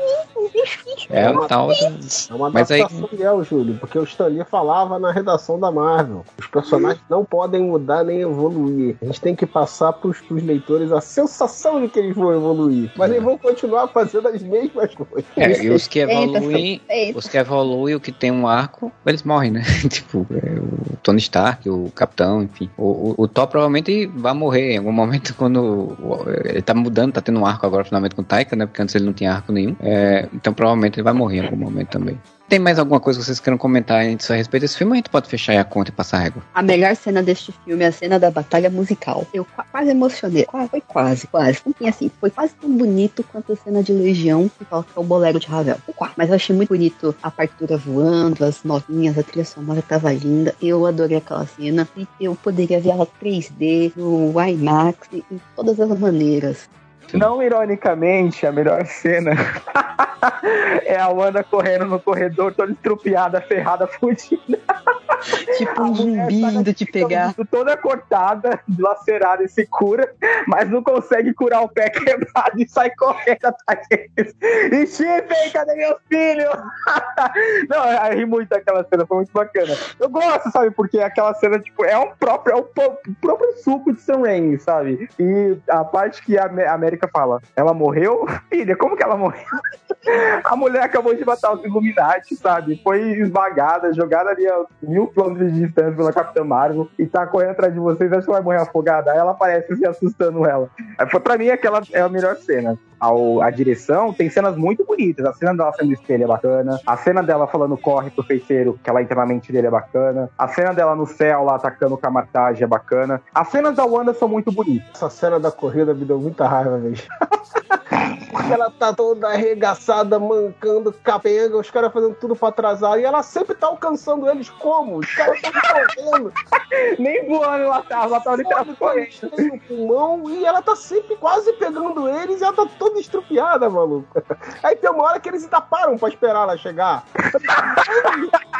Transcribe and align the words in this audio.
É 1.09 1.29
o 1.29 1.47
tal 1.47 1.67
do... 1.67 1.73
É 1.73 2.33
uma 2.33 2.49
Mas 2.49 2.71
aí- 2.71 2.85
fiel, 3.09 3.43
Júlio, 3.43 3.77
porque 3.79 3.97
o 3.99 4.03
Stan 4.03 4.27
Lee 4.27 4.43
falava 4.45 4.97
na 4.97 5.11
redação 5.11 5.59
da 5.59 5.71
Marvel. 5.71 6.23
Os 6.39 6.47
personagens 6.47 7.01
não 7.09 7.23
podem 7.25 7.61
mudar 7.63 8.03
nem 8.03 8.21
evoluir. 8.21 8.95
A 9.01 9.05
gente 9.05 9.21
tem 9.21 9.35
que 9.35 9.45
passar 9.45 9.93
pros, 9.93 10.19
pros 10.21 10.43
leitores 10.43 10.91
a 10.91 11.01
sensação 11.01 11.81
de 11.81 11.87
que 11.89 11.99
eles 11.99 12.15
vão 12.15 12.33
evoluir. 12.33 12.91
Mas 12.97 13.11
eles 13.11 13.23
vão 13.23 13.37
continuar 13.37 13.87
fazendo 13.89 14.27
as 14.27 14.41
mesmas 14.41 14.93
coisas. 14.95 15.25
É, 15.37 15.63
e 15.63 15.69
os 15.69 15.87
que 15.87 15.99
evoluem, 15.99 16.81
eita. 16.89 17.17
os 17.19 17.27
que 17.27 17.37
evoluem, 17.37 17.95
o 17.95 17.99
que 17.99 18.11
tem 18.11 18.31
um 18.31 18.47
arco, 18.47 18.91
eles 19.05 19.23
morrem, 19.23 19.51
né? 19.51 19.63
tipo, 19.89 20.25
é, 20.31 20.59
o 20.59 20.97
Tony 21.03 21.19
Stark, 21.19 21.69
o 21.69 21.91
Capitão, 21.93 22.43
enfim. 22.43 22.69
O, 22.77 22.85
o, 23.11 23.15
o 23.23 23.27
Thor 23.27 23.47
provavelmente 23.47 24.07
vai 24.07 24.33
morrer 24.33 24.73
em 24.73 24.77
algum 24.77 24.91
momento 24.91 25.33
quando 25.37 25.61
o- 25.99 26.25
ele 26.45 26.61
tá 26.61 26.73
mudando, 26.73 27.13
tá 27.13 27.21
tendo 27.21 27.39
um 27.39 27.45
arco 27.45 27.65
agora 27.65 27.83
finalmente 27.83 28.15
com 28.15 28.21
o 28.21 28.25
Taika, 28.25 28.55
né? 28.55 28.65
Porque 28.65 28.81
antes 28.81 28.95
ele 28.95 29.05
não 29.05 29.13
tinha 29.13 29.33
arco 29.33 29.51
nenhum. 29.51 29.75
É, 29.81 30.27
então 30.45 30.53
provavelmente 30.53 30.97
ele 30.97 31.03
vai 31.03 31.13
morrer 31.13 31.37
em 31.39 31.45
algum 31.45 31.55
momento 31.57 31.87
também. 31.89 32.21
Tem 32.47 32.59
mais 32.59 32.77
alguma 32.77 32.99
coisa 32.99 33.17
que 33.19 33.25
vocês 33.25 33.39
queiram 33.39 33.57
comentar 33.57 34.01
a 34.01 34.03
respeito 34.35 34.61
desse 34.61 34.77
filme? 34.77 34.93
A 34.93 34.95
gente 34.97 35.09
pode 35.09 35.27
fechar 35.27 35.59
a 35.59 35.63
conta 35.63 35.89
e 35.89 35.91
passar 35.91 36.17
a 36.17 36.19
régua. 36.19 36.43
A 36.53 36.61
melhor 36.61 36.95
cena 36.95 37.23
deste 37.23 37.51
filme 37.65 37.83
é 37.83 37.87
a 37.87 37.91
cena 37.91 38.19
da 38.19 38.29
batalha 38.29 38.69
musical. 38.69 39.25
Eu 39.33 39.43
qua- 39.43 39.65
quase 39.71 39.89
emocionei. 39.89 40.45
Foi 40.69 40.79
quase, 40.81 41.25
quase. 41.25 41.59
Enfim, 41.65 41.87
assim, 41.89 42.11
foi 42.19 42.29
quase 42.29 42.53
tão 42.61 42.69
bonito 42.77 43.23
quanto 43.31 43.53
a 43.53 43.55
cena 43.55 43.81
de 43.81 43.91
Legião 43.93 44.47
que 44.47 44.63
toca 44.65 44.99
o 44.99 45.03
bolero 45.03 45.39
de 45.39 45.47
Ravel. 45.47 45.77
Foi 45.83 45.93
quase. 45.95 46.13
Mas 46.15 46.29
eu 46.29 46.35
achei 46.35 46.55
muito 46.55 46.69
bonito 46.69 47.15
a 47.23 47.31
partitura 47.31 47.77
voando, 47.77 48.45
as 48.45 48.63
notinhas, 48.63 49.17
a 49.17 49.23
trilha 49.23 49.43
sonora 49.45 49.81
tava 49.81 50.13
linda. 50.13 50.53
Eu 50.61 50.85
adorei 50.85 51.17
aquela 51.17 51.47
cena. 51.47 51.89
E 51.97 52.07
eu 52.21 52.35
poderia 52.35 52.79
ver 52.79 52.89
ela 52.91 53.07
3D, 53.19 53.91
no 53.95 54.31
IMAX, 54.39 55.07
em 55.11 55.41
todas 55.55 55.79
as 55.79 55.99
maneiras. 55.99 56.69
Não 57.13 57.41
ironicamente, 57.41 58.45
a 58.45 58.51
melhor 58.51 58.85
cena 58.85 59.31
é 60.85 60.97
a 60.97 61.09
Wanda 61.09 61.43
correndo 61.43 61.85
no 61.85 61.99
corredor, 61.99 62.53
toda 62.53 62.71
estrupiada, 62.71 63.41
ferrada, 63.41 63.87
fudida. 63.87 64.59
Tipo 65.57 65.81
um 65.83 65.95
zumbi 65.95 66.41
indo 66.43 66.73
te 66.73 66.85
pegar. 66.85 67.33
Toda 67.49 67.75
cortada, 67.77 68.59
dilacerada 68.67 69.43
e 69.43 69.47
se 69.47 69.65
cura, 69.65 70.13
mas 70.47 70.69
não 70.69 70.83
consegue 70.83 71.33
curar 71.33 71.61
o 71.61 71.69
pé 71.69 71.89
quebrado 71.89 72.59
e 72.59 72.67
sai 72.67 72.91
correndo 72.91 73.45
atrás 73.45 73.87
deles. 73.87 74.35
E 74.71 74.85
Chifre, 74.85 75.51
cadê 75.51 75.75
meus 75.75 75.97
filhos? 76.09 76.53
não, 77.69 77.91
eu 77.91 78.17
ri 78.17 78.25
muito 78.25 78.49
daquela 78.49 78.83
cena, 78.83 79.05
foi 79.05 79.17
muito 79.17 79.31
bacana. 79.31 79.75
Eu 79.99 80.09
gosto, 80.09 80.51
sabe, 80.51 80.69
porque 80.71 80.99
aquela 80.99 81.33
cena, 81.35 81.59
tipo, 81.59 81.83
é 81.85 81.97
um 81.97 82.11
próprio, 82.19 82.53
é 82.53 82.57
o 82.57 82.63
próprio 83.21 83.57
suco 83.63 83.93
de 83.93 84.01
Sam 84.01 84.21
Raimi, 84.21 84.59
sabe? 84.59 85.09
E 85.19 85.57
a 85.69 85.83
parte 85.83 86.21
que 86.23 86.37
a 86.37 86.45
Amé- 86.45 86.67
a 86.67 86.77
Fala, 87.11 87.41
ela 87.55 87.73
morreu? 87.73 88.25
Filha, 88.49 88.75
como 88.75 88.95
que 88.95 89.03
ela 89.03 89.17
morreu? 89.17 89.45
A 90.43 90.55
mulher 90.55 90.83
acabou 90.83 91.15
de 91.15 91.25
matar 91.25 91.53
os 91.53 91.63
Illuminati, 91.63 92.35
sabe? 92.35 92.79
Foi 92.83 93.01
esmagada, 93.13 93.91
jogada 93.91 94.29
ali 94.29 94.47
a 94.47 94.65
mil 94.81 95.07
quilômetros 95.07 95.51
de 95.51 95.61
distância 95.61 95.95
pela 95.95 96.13
Capitã 96.13 96.43
Marvel 96.43 96.87
e 96.99 97.07
tá 97.07 97.25
correndo 97.25 97.51
atrás 97.51 97.73
de 97.73 97.79
vocês, 97.79 98.11
acho 98.13 98.25
que 98.27 98.31
vai 98.31 98.41
morrer 98.41 98.59
afogada. 98.59 99.11
Aí 99.11 99.17
ela 99.17 99.31
aparece 99.31 99.75
se 99.75 99.85
assustando 99.85 100.45
ela. 100.45 100.69
Foi 101.09 101.19
pra 101.19 101.37
mim 101.37 101.49
aquela 101.49 101.81
é 101.91 102.01
a 102.01 102.09
melhor 102.09 102.35
cena. 102.37 102.77
Ao- 102.99 103.41
a 103.41 103.49
direção 103.49 104.13
tem 104.13 104.29
cenas 104.29 104.55
muito 104.55 104.85
bonitas. 104.85 105.25
A 105.25 105.33
cena 105.33 105.53
dela 105.55 105.71
sendo 105.73 105.93
espelho 105.93 106.23
é 106.23 106.27
bacana. 106.27 106.79
A 106.85 106.97
cena 106.97 107.21
dela 107.21 107.47
falando 107.47 107.77
corre 107.77 108.09
pro 108.09 108.23
feiticeiro, 108.23 108.79
que 108.83 108.89
ela 108.89 109.01
entra 109.01 109.15
na 109.15 109.25
mente 109.25 109.51
dele 109.51 109.67
é 109.67 109.71
bacana. 109.71 110.29
A 110.37 110.47
cena 110.47 110.73
dela 110.73 110.95
no 110.95 111.05
céu 111.05 111.43
lá 111.43 111.55
atacando 111.55 111.95
o 111.95 111.97
Kamartage 111.97 112.63
é 112.63 112.67
bacana. 112.67 113.21
As 113.33 113.47
cenas 113.49 113.75
da 113.75 113.85
Wanda 113.85 114.13
são 114.13 114.27
muito 114.27 114.51
bonitas. 114.51 114.89
Essa 114.95 115.09
cena 115.09 115.39
da 115.39 115.51
corrida 115.51 115.93
me 115.93 116.05
deu 116.05 116.19
muita 116.19 116.47
raiva, 116.47 116.77
velho. 116.77 116.95
Porque 118.35 118.51
ela 118.51 118.69
tá 118.69 118.93
toda 118.93 119.29
arregaçada, 119.29 120.19
mancando, 120.19 120.91
capenga, 120.91 121.57
os 121.57 121.71
caras 121.71 121.93
fazendo 121.93 122.15
tudo 122.15 122.35
pra 122.35 122.49
atrasar. 122.49 122.99
E 122.99 123.05
ela 123.05 123.23
sempre 123.23 123.55
tá 123.55 123.67
alcançando 123.67 124.29
eles 124.29 124.49
como? 124.49 124.97
Os 124.97 125.15
caras 125.15 125.37
estão 125.37 125.51
correndo. 125.51 126.33
Nem 126.99 127.25
voando 127.27 127.63
ela 127.63 127.81
tava, 127.83 128.05
ela 128.07 128.19
tava 128.21 128.37
literalmente 128.37 128.77
correndo. 128.77 129.53
No 129.53 129.59
pulmão 129.59 130.29
e 130.29 130.45
ela 130.45 130.61
tá 130.61 130.75
sempre 130.75 131.15
quase 131.15 131.53
pegando 131.53 132.09
eles 132.09 132.41
e 132.41 132.43
ela 132.43 132.53
tá 132.53 132.67
toda 132.77 132.99
estrupiada, 132.99 133.69
maluco. 133.69 134.07
Aí 134.61 134.75
tem 134.75 134.89
uma 134.89 135.03
hora 135.03 135.19
que 135.19 135.29
eles 135.29 135.43
ainda 135.43 135.61
param 135.61 135.97
pra 135.97 136.09
esperar 136.09 136.43
ela 136.43 136.57
chegar. 136.57 137.03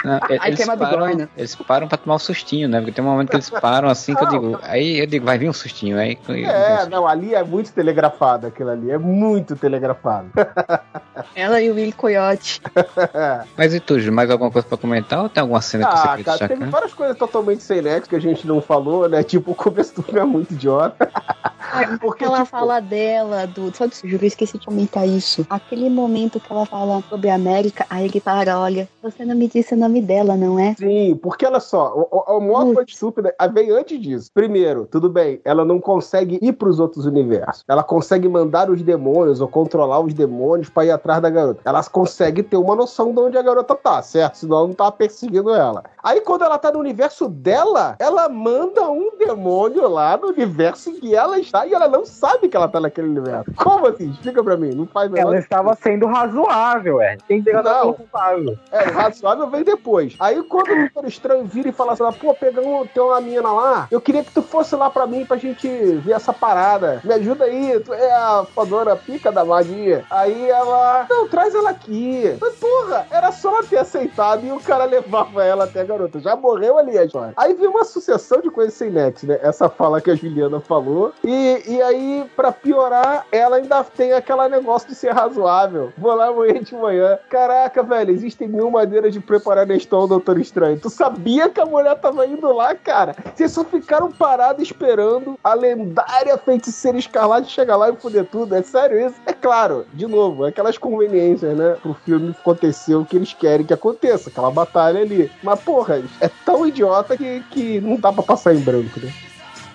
Não, 0.04 0.20
Aí 0.40 0.50
eles, 0.50 0.58
queima 0.58 0.78
param, 0.78 1.08
bigorna. 1.08 1.30
eles 1.36 1.56
param 1.56 1.88
pra 1.88 1.98
tomar 1.98 2.16
um 2.16 2.20
sustinho, 2.20 2.70
né? 2.70 2.80
Porque 2.80 2.92
tem 2.92 3.04
um 3.04 3.08
momento 3.08 3.30
que 3.30 3.36
eles 3.36 3.50
param 3.50 3.90
assim 3.90 4.14
que 4.16 4.24
eu 4.24 4.28
digo. 4.30 4.60
Aí 4.64 5.00
eu 5.00 5.08
digo, 5.08 5.26
vai 5.26 5.38
vir 5.38 5.50
um 5.50 5.54
sustinho. 5.54 5.98
Aí, 5.98 6.18
É, 6.30 6.86
não, 6.88 7.08
ali 7.08 7.34
é 7.34 7.44
muito 7.44 7.74
telegrafado 7.74 8.48
aquilo 8.48 8.70
ali. 8.70 8.92
É 8.92 8.98
muito 8.98 9.56
telegrafado. 9.56 9.65
Ela 11.36 11.62
e 11.62 11.70
o 11.70 11.76
Willy 11.76 11.92
Coyote. 11.92 12.62
Mas 13.58 13.74
e 13.74 13.80
tu, 13.80 14.00
Ju, 14.00 14.12
mais 14.12 14.30
alguma 14.30 14.52
coisa 14.52 14.68
pra 14.68 14.78
comentar? 14.78 15.22
Ou 15.24 15.30
tem 15.30 15.42
alguma 15.42 15.62
cena 15.62 15.86
que 15.86 15.92
você 15.92 15.98
Ah, 16.08 16.16
quer 16.18 16.24
cara, 16.24 16.38
destacar? 16.38 16.58
teve 16.58 16.70
várias 16.72 16.94
coisas 16.94 17.18
totalmente 17.18 17.64
sem 17.64 17.82
nexo 17.82 18.10
que 18.10 18.16
a 18.16 18.20
gente 18.22 18.46
não 18.48 18.62
falou, 18.62 19.08
né? 19.10 19.24
Tipo, 19.24 19.52
o 19.52 19.56
começo 19.56 19.96
do 19.96 20.04
filme 20.04 20.20
é 20.20 20.26
muito 20.26 20.54
idiota. 20.54 21.10
Porque, 22.02 22.24
ela 22.24 22.40
tipo, 22.40 22.50
fala 22.50 22.80
dela, 22.80 23.46
do. 23.46 23.76
Só 23.76 23.86
de 23.86 23.96
juro, 24.04 24.24
eu 24.24 24.28
esqueci 24.28 24.58
de 24.58 24.66
comentar 24.66 25.08
isso. 25.08 25.46
Aquele 25.50 25.90
momento 25.90 26.40
que 26.40 26.52
ela 26.52 26.66
fala 26.66 27.04
sobre 27.10 27.30
a 27.30 27.36
América, 27.36 27.86
aí 27.90 28.06
ele 28.06 28.22
para, 28.22 28.60
olha, 28.60 28.88
você 29.02 29.26
não 29.26 29.36
me 29.36 29.48
disse 29.48 29.74
o 29.74 29.78
nome 29.78 30.02
dela, 30.02 30.36
não 30.36 30.60
é? 30.60 30.76
Sim, 30.76 31.20
porque 31.22 31.46
olha 31.46 31.60
só, 31.60 31.94
modo 32.42 32.74
foi 32.74 32.86
estúpido 32.88 33.30
ah, 33.38 33.48
vem 33.48 33.72
antes 33.72 34.00
disso. 34.00 34.30
Primeiro, 34.34 34.88
tudo 34.90 35.10
bem, 35.10 35.40
ela 35.44 35.66
não 35.66 35.80
consegue 35.80 36.40
ir 36.42 36.54
pros 36.54 36.80
outros 36.80 37.06
universos. 37.06 37.64
Ela 37.68 37.84
consegue 37.84 38.28
mandar 38.28 38.70
os 38.70 38.82
demônios 38.82 39.42
ou 39.42 39.48
controlar 39.48 40.00
os 40.00 40.14
demônios 40.14 40.70
pra 40.70 40.86
ir 40.86 40.92
atrás 40.92 41.22
da 41.22 41.30
garota. 41.30 41.62
Ela 41.66 41.84
consegue 41.84 42.44
ter 42.44 42.58
uma 42.58 42.76
noção 42.76 43.14
de 43.14 43.20
onde 43.20 43.38
a 43.38 43.42
garota 43.42 43.76
tá, 43.76 44.02
certo? 44.02 44.36
Senão 44.36 44.58
ela 44.58 44.68
não 44.68 44.74
tá 44.74 44.92
perseguindo 44.92 45.54
ela. 45.54 45.84
Aí 46.04 46.22
quando 46.22 46.44
ela 46.44 46.58
tá 46.58 46.72
no 46.72 46.80
universo 46.80 47.28
dela, 47.28 47.96
ela 48.00 48.30
manda 48.30 48.90
um 48.90 49.18
demônio 49.18 49.88
lá 49.88 50.18
no 50.18 50.28
universo 50.28 50.94
que 50.94 51.16
ela 51.16 51.40
está 51.40 51.65
lá 51.66 51.68
e 51.68 51.74
ela 51.74 51.88
não 51.88 52.06
sabe 52.06 52.48
que 52.48 52.56
ela 52.56 52.68
tá 52.68 52.80
naquele 52.80 53.08
universo. 53.08 53.52
Como 53.56 53.88
assim? 53.88 54.10
Explica 54.12 54.44
pra 54.44 54.56
mim. 54.58 54.74
Não 54.74 54.86
faz 54.86 55.12
Ela 55.14 55.38
estava 55.38 55.76
sendo 55.76 56.06
razoável, 56.06 57.02
é. 57.02 57.18
Tem 57.28 57.42
que 57.42 57.52
Não. 57.52 57.62
razoável. 57.62 58.58
É, 58.72 58.90
o 58.90 58.94
razoável 58.94 59.50
vem 59.50 59.64
depois. 59.64 60.16
Aí 60.20 60.42
quando 60.44 60.72
o 60.72 60.76
Doutor 60.76 61.06
Estranho 61.06 61.46
vira 61.46 61.70
e 61.70 61.72
fala 61.72 61.94
assim, 61.94 62.04
pô, 62.20 62.34
pegamos, 62.34 62.90
tem 62.92 63.04
uma 63.04 63.20
mina 63.22 63.52
lá, 63.52 63.88
eu 63.90 64.00
queria 64.00 64.24
que 64.24 64.32
tu 64.32 64.42
fosse 64.42 64.76
lá 64.76 64.90
pra 64.90 65.08
mim 65.08 65.26
pra 65.26 65.38
gente 65.38 65.68
ver 65.68 66.14
essa 66.14 66.34
parada. 66.34 67.02
Me 67.04 67.14
ajuda 67.14 67.46
aí, 67.46 67.80
tu 67.80 67.94
é 67.94 68.12
a 68.12 68.46
fodora 68.54 68.96
pica 68.96 69.32
da 69.32 69.44
magia. 69.44 70.04
Aí 70.10 70.50
ela, 70.50 71.06
não, 71.10 71.28
traz 71.28 71.54
ela 71.56 71.70
aqui. 71.72 72.36
Mas 72.40 72.56
porra, 72.56 73.08
era 73.10 73.32
só 73.32 73.50
ela 73.50 73.64
ter 73.64 73.78
aceitado 73.78 74.46
e 74.46 74.52
o 74.52 74.60
cara 74.60 74.86
levava 74.86 75.44
ela 75.44 75.64
até 75.66 75.82
a 75.82 75.86
garota. 75.86 76.20
Já 76.20 76.36
morreu 76.36 76.78
ali 76.78 76.98
a 76.98 77.06
história. 77.06 77.34
Aí 77.38 77.54
veio 77.54 77.72
uma 77.72 77.84
sucessão 77.84 78.42
de 78.42 78.50
coisas 78.50 78.74
sem 78.74 78.90
net, 78.90 79.26
né? 79.26 79.40
Essa 79.42 79.70
fala 79.70 80.02
que 80.02 80.12
a 80.12 80.16
Juliana 80.16 80.60
falou. 80.60 81.14
E, 81.24 81.45
e 81.68 81.82
aí, 81.82 82.26
pra 82.36 82.52
piorar, 82.52 83.26
ela 83.32 83.58
ainda 83.58 83.84
tem 83.84 84.14
aquele 84.14 84.48
negócio 84.50 84.88
de 84.90 84.96
ser 84.96 85.12
razoável. 85.12 85.92
Vou 85.98 86.14
lá 86.14 86.28
amanhã 86.28 86.62
de 86.62 86.76
manhã. 86.76 87.18
Caraca, 87.30 87.84
velho, 87.84 88.12
existem 88.12 88.48
mil 88.48 88.70
maneiras 88.72 89.14
de 89.14 89.20
preparar 89.20 89.66
Nestor 89.66 90.08
Doutor 90.08 90.40
Estranho. 90.40 90.80
Tu 90.80 90.90
sabia 90.90 91.50
que 91.50 91.60
a 91.60 91.66
mulher 91.66 91.96
tava 91.96 92.26
indo 92.26 92.52
lá, 92.52 92.74
cara? 92.76 93.16
Vocês 93.34 93.52
só 93.52 93.64
ficaram 93.64 94.12
parados 94.12 94.64
esperando 94.64 95.38
a 95.44 95.54
lendária 95.54 96.38
feiticeira 96.38 96.98
escarlate 96.98 97.52
chegar 97.52 97.76
lá 97.76 97.90
e 97.90 97.96
foder 97.96 98.26
tudo. 98.26 98.56
É 98.56 98.62
sério 98.62 99.08
isso? 99.08 99.16
É 99.26 99.34
claro, 99.34 99.86
de 99.94 100.08
novo, 100.08 100.46
aquelas 100.46 100.78
conveniências, 100.78 101.56
né? 101.58 101.78
Pro 101.82 101.94
filme 101.94 102.36
acontecer 102.40 102.96
o 102.96 103.06
que 103.06 103.16
eles 103.16 103.34
querem 103.34 103.66
que 103.66 103.74
aconteça, 103.74 104.30
aquela 104.30 104.52
batalha 104.52 105.02
ali. 105.02 105.32
Mas, 105.44 105.60
porra, 105.62 106.02
é 106.20 106.30
tão 106.46 106.66
idiota 106.68 107.18
que, 107.18 107.42
que 107.52 107.82
não 107.82 107.98
dá 107.98 108.12
pra 108.12 108.24
passar 108.24 108.54
em 108.54 108.60
branco, 108.60 109.00
né? 109.00 109.12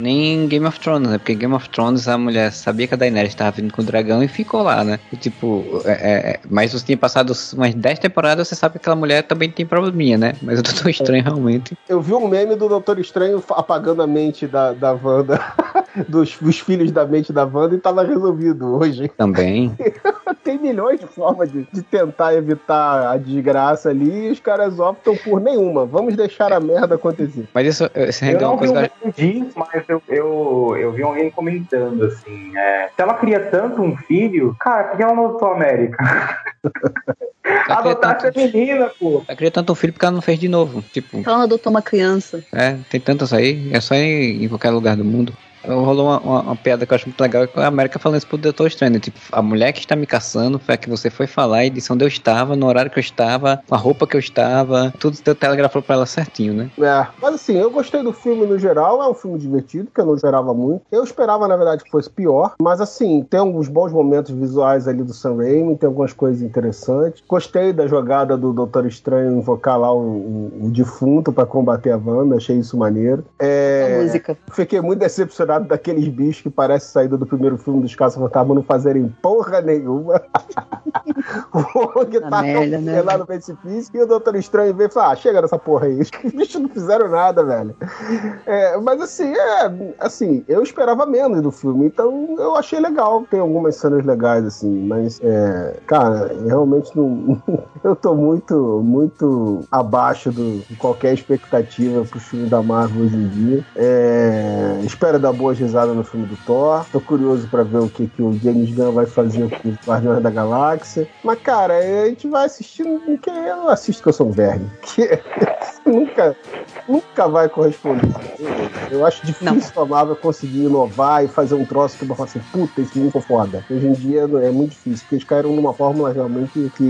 Nem 0.01 0.47
Game 0.49 0.67
of 0.67 0.79
Thrones, 0.81 1.11
né? 1.11 1.19
Porque 1.19 1.35
Game 1.35 1.55
of 1.55 1.69
Thrones 1.69 2.09
a 2.09 2.17
mulher 2.17 2.53
sabia 2.53 2.87
que 2.87 2.95
a 2.95 2.97
Daenerys 2.97 3.33
estava 3.33 3.51
vindo 3.51 3.73
com 3.73 3.83
o 3.83 3.85
dragão 3.85 4.23
e 4.23 4.29
ficou 4.29 4.63
lá, 4.63 4.83
né? 4.83 4.99
E, 5.13 5.17
tipo, 5.17 5.65
é, 5.85 5.93
é, 5.93 6.41
mas 6.49 6.73
você 6.73 6.85
tinha 6.85 6.99
passado 6.99 7.33
umas 7.55 7.75
10 7.75 7.99
temporadas, 7.99 8.49
você 8.49 8.55
sabe 8.55 8.75
que 8.75 8.79
aquela 8.79 8.97
mulher 8.97 9.23
também 9.23 9.51
tem 9.51 9.67
probleminha, 9.67 10.17
né? 10.17 10.35
Mas 10.43 10.59
eu 10.59 10.65
tô 10.65 10.89
estranho 10.89 11.23
realmente. 11.23 11.77
Eu 11.89 12.01
vi 12.01 12.15
um 12.15 12.29
meme 12.29 12.57
do 12.57 12.69
Doutor 12.69 12.99
Estranho 12.99 13.43
apagando 13.51 14.03
a 14.03 14.07
mente 14.07 14.47
da, 14.47 14.73
da 14.73 14.93
Wanda, 14.93 15.41
dos, 16.09 16.37
dos 16.41 16.59
filhos 16.61 16.91
da 16.91 17.07
mente 17.07 17.33
da 17.33 17.45
Wanda, 17.45 17.75
e 17.75 17.79
tava 17.79 18.03
resolvido 18.03 18.77
hoje. 18.77 19.11
Também. 19.17 19.77
Tem 20.61 20.69
milhões 20.71 21.01
de 21.01 21.07
formas 21.07 21.51
de, 21.51 21.67
de 21.73 21.83
tentar 21.83 22.35
evitar 22.35 23.13
a 23.13 23.17
desgraça 23.17 23.89
ali 23.89 24.29
e 24.29 24.31
os 24.31 24.41
caras 24.41 24.79
optam 24.79 25.17
por 25.17 25.41
nenhuma. 25.41 25.87
Vamos 25.87 26.15
deixar 26.17 26.53
a 26.53 26.61
merda 26.61 26.95
acontecer. 26.97 27.49
Mas 27.55 27.67
isso, 27.67 27.91
isso 27.97 28.25
Eu 28.25 28.29
rendeu 28.33 28.49
não 28.49 28.55
uma 28.55 28.61
vi 28.63 28.69
coisa. 28.69 28.73
um 28.73 28.83
da- 28.83 28.91
meme 29.03 29.43
disso, 29.45 29.59
mas 29.59 29.85
eu, 29.89 30.03
eu, 30.09 30.77
eu 30.79 30.93
vi 30.93 31.03
alguém 31.03 31.31
comentando 31.31 32.05
assim. 32.05 32.57
é, 32.57 32.89
se 32.95 33.01
ela 33.03 33.15
queria 33.15 33.41
tanto 33.51 33.81
um 33.83 33.97
filho, 33.97 34.55
cara, 34.61 34.85
por 34.85 34.97
que 34.99 35.03
ela 35.03 35.15
não 35.15 35.27
adotou 35.27 35.49
a 35.49 35.55
América? 35.57 35.97
Adotar 37.69 38.19
tanto, 38.19 38.39
essa 38.39 38.53
menina, 38.53 38.91
pô. 38.99 39.23
ela 39.27 39.37
queria 39.37 39.51
tanto 39.51 39.73
um 39.73 39.75
filho 39.75 39.93
porque 39.93 40.05
ela 40.05 40.15
não 40.15 40.23
fez 40.23 40.39
de 40.39 40.49
novo. 40.49 40.83
Tipo, 40.93 41.23
Ela 41.25 41.45
adotou 41.45 41.71
uma 41.71 41.83
criança. 41.83 42.45
é, 42.53 42.77
tem 42.91 43.01
tantas 43.01 43.33
aí, 43.33 43.71
é 43.73 43.81
só 43.81 43.95
ir 43.95 44.45
em 44.45 44.49
qualquer 44.49 44.71
lugar 44.71 44.97
do 44.97 45.05
mundo. 45.05 45.33
Rolou 45.67 46.07
uma, 46.07 46.21
uma, 46.21 46.43
uma 46.43 46.57
piada 46.57 46.87
que 46.87 46.93
eu 46.93 46.97
acho 46.97 47.07
muito 47.07 47.21
legal, 47.21 47.47
que 47.47 47.59
a 47.61 47.67
América 47.67 47.99
falando 47.99 48.19
isso 48.19 48.27
pro 48.27 48.39
Doutor 48.39 48.67
Estranho, 48.67 48.95
né? 48.95 48.99
tipo, 49.01 49.19
a 49.31 49.43
mulher 49.43 49.73
que 49.73 49.81
está 49.81 49.95
me 49.95 50.07
caçando 50.07 50.59
foi 50.59 50.75
a 50.75 50.79
que 50.79 50.89
você 50.89 51.11
foi 51.11 51.27
falar 51.27 51.65
e 51.67 51.71
disse 51.71 51.93
onde 51.93 52.03
eu 52.05 52.09
estava, 52.09 52.57
no 52.57 52.67
horário 52.67 52.91
que 52.91 52.99
eu 52.99 53.03
estava, 53.03 53.61
com 53.69 53.75
a 53.75 53.79
roupa 53.79 54.07
que 54.07 54.17
eu 54.17 54.21
estava, 54.21 54.93
tudo 54.99 55.19
teu 55.21 55.35
telegrafou 55.35 55.83
pra 55.83 55.97
ela 55.97 56.07
certinho, 56.07 56.55
né? 56.55 56.71
É, 56.81 57.07
mas 57.21 57.35
assim, 57.35 57.57
eu 57.59 57.71
gostei 57.71 58.03
do 58.03 58.13
filme 58.13 58.47
no 58.47 58.59
geral, 58.59 59.03
é 59.03 59.09
um 59.09 59.15
filme 59.15 59.39
divertido, 59.39 59.91
que 59.95 60.01
eu 60.01 60.07
não 60.07 60.15
esperava 60.15 60.55
muito. 60.55 60.83
Eu 60.91 61.05
esperava, 61.05 61.47
na 61.47 61.57
verdade, 61.57 61.85
que 61.85 61.91
fosse 61.91 62.09
pior, 62.09 62.55
mas 62.61 62.81
assim, 62.81 63.23
tem 63.29 63.41
alguns 63.41 63.69
bons 63.69 63.93
momentos 63.93 64.31
visuais 64.31 64.89
ali 64.89 65.03
do 65.03 65.13
Sam 65.13 65.37
Raimi, 65.37 65.77
tem 65.77 65.87
algumas 65.87 66.13
coisas 66.13 66.41
interessantes. 66.43 67.23
Gostei 67.29 67.73
da 67.73 67.87
jogada 67.87 68.37
do 68.37 68.53
Doutor 68.53 68.87
Estranho 68.87 69.37
invocar 69.39 69.79
lá 69.79 69.93
o, 69.93 69.99
o- 69.99 70.53
o 70.67 70.71
defunto 70.71 71.33
pra 71.33 71.45
combater 71.45 71.91
a 71.91 71.97
Wanda, 71.99 72.37
achei 72.37 72.57
isso 72.59 72.77
maneiro. 72.79 73.25
A 73.39 73.45
É, 73.45 74.03
música. 74.03 74.39
Fiquei 74.53 74.81
muito 74.81 75.01
decepcionado 75.01 75.50
daqueles 75.59 76.07
bichos 76.09 76.43
que 76.43 76.51
parecem 76.51 76.89
saída 76.91 77.17
do 77.17 77.27
primeiro 77.27 77.59
filme 77.59 77.83
dos 77.83 77.95
Caça-Fantasma 77.95 78.55
não 78.55 78.63
fazerem 78.63 79.15
porra 79.21 79.61
nenhuma. 79.61 80.21
o 81.53 82.07
que 82.07 82.21
Tá 82.21 82.43
merda, 82.43 82.79
né, 82.79 83.03
lá 83.03 83.19
no 83.19 83.27
precipício 83.27 83.91
e 83.95 84.03
o 84.03 84.07
Doutor 84.07 84.37
Estranho 84.37 84.75
veio 84.75 84.89
e 84.89 84.93
falou: 84.93 85.11
Ah, 85.11 85.17
chega 85.17 85.41
dessa 85.43 85.59
porra 85.59 85.87
aí. 85.87 86.01
Os 86.25 86.33
bichos 86.33 86.61
não 86.61 86.69
fizeram 86.69 87.09
nada, 87.09 87.43
velho. 87.45 87.75
É, 88.47 88.77
mas 88.79 89.01
assim, 89.01 89.33
é, 89.35 89.95
assim, 89.99 90.45
eu 90.49 90.63
esperava 90.63 91.07
menos 91.07 91.41
do 91.41 91.51
filme, 91.51 91.87
então 91.87 92.37
eu 92.39 92.57
achei 92.57 92.79
legal. 92.81 93.25
Tem 93.31 93.41
algumas 93.41 93.77
cenas 93.77 94.05
legais, 94.05 94.45
assim, 94.45 94.87
mas, 94.87 95.21
é, 95.23 95.77
cara, 95.87 96.31
realmente 96.47 96.95
não. 96.97 97.41
eu 97.83 97.97
tô 97.97 98.15
muito, 98.15 98.81
muito 98.85 99.61
abaixo 99.71 100.31
do- 100.31 100.61
de 100.69 100.77
qualquer 100.77 101.15
expectativa 101.15 102.05
pro 102.05 102.21
filme 102.21 102.49
da 102.49 102.63
Marvel 102.63 103.05
hoje 103.05 103.17
em 103.17 103.29
dia. 103.29 103.65
É, 103.77 104.81
espero 104.83 105.19
dar 105.19 105.33
boas 105.41 105.59
risadas 105.59 105.97
no 105.97 106.05
filme 106.05 106.27
do 106.27 106.37
Thor. 106.47 106.85
Tô 106.93 107.01
curioso 107.01 107.49
pra 107.49 107.63
ver 107.63 107.79
o 107.79 107.89
que, 107.89 108.07
que 108.07 108.23
o 108.23 108.39
James 108.43 108.71
Gunn 108.73 108.93
vai 108.93 109.07
fazer 109.07 109.49
com 109.49 109.71
os 109.71 109.77
Guardiões 109.87 110.23
da 110.23 110.31
Galáxia. 110.31 111.09
Mas, 111.25 111.41
cara, 111.41 111.75
a 111.79 112.07
gente 112.09 112.29
vai 112.29 112.45
assistindo 112.45 113.01
porque 113.01 113.31
eu 113.31 113.57
não 113.57 113.69
assisto 113.69 114.03
que 114.03 114.09
eu 114.09 114.13
sou 114.13 114.29
um 114.29 114.33
verme. 114.33 114.71
Que 115.83 115.91
nunca, 115.91 116.37
nunca 116.89 117.27
vai 117.29 117.49
corresponder. 117.49 118.07
Eu, 118.39 118.99
eu 118.99 119.07
acho 119.07 119.25
difícil 119.25 119.83
a 119.83 119.87
Marvel 119.87 120.15
conseguir 120.17 120.65
inovar 120.65 121.25
e 121.25 121.29
fazer 121.29 121.55
um 121.55 121.65
troço 121.65 121.97
que 121.97 122.05
eu 122.05 122.15
falo 122.15 122.29
assim, 122.29 122.41
puta, 122.53 122.81
esse 122.81 122.93
filme 122.93 123.09
ficou 123.09 123.23
foda. 123.23 123.65
Hoje 123.71 123.87
em 123.87 123.93
dia 123.93 124.23
é 124.43 124.51
muito 124.51 124.71
difícil, 124.73 125.01
porque 125.01 125.15
eles 125.17 125.25
caíram 125.25 125.55
numa 125.57 125.73
fórmula 125.73 126.13
realmente 126.13 126.71
que 126.77 126.83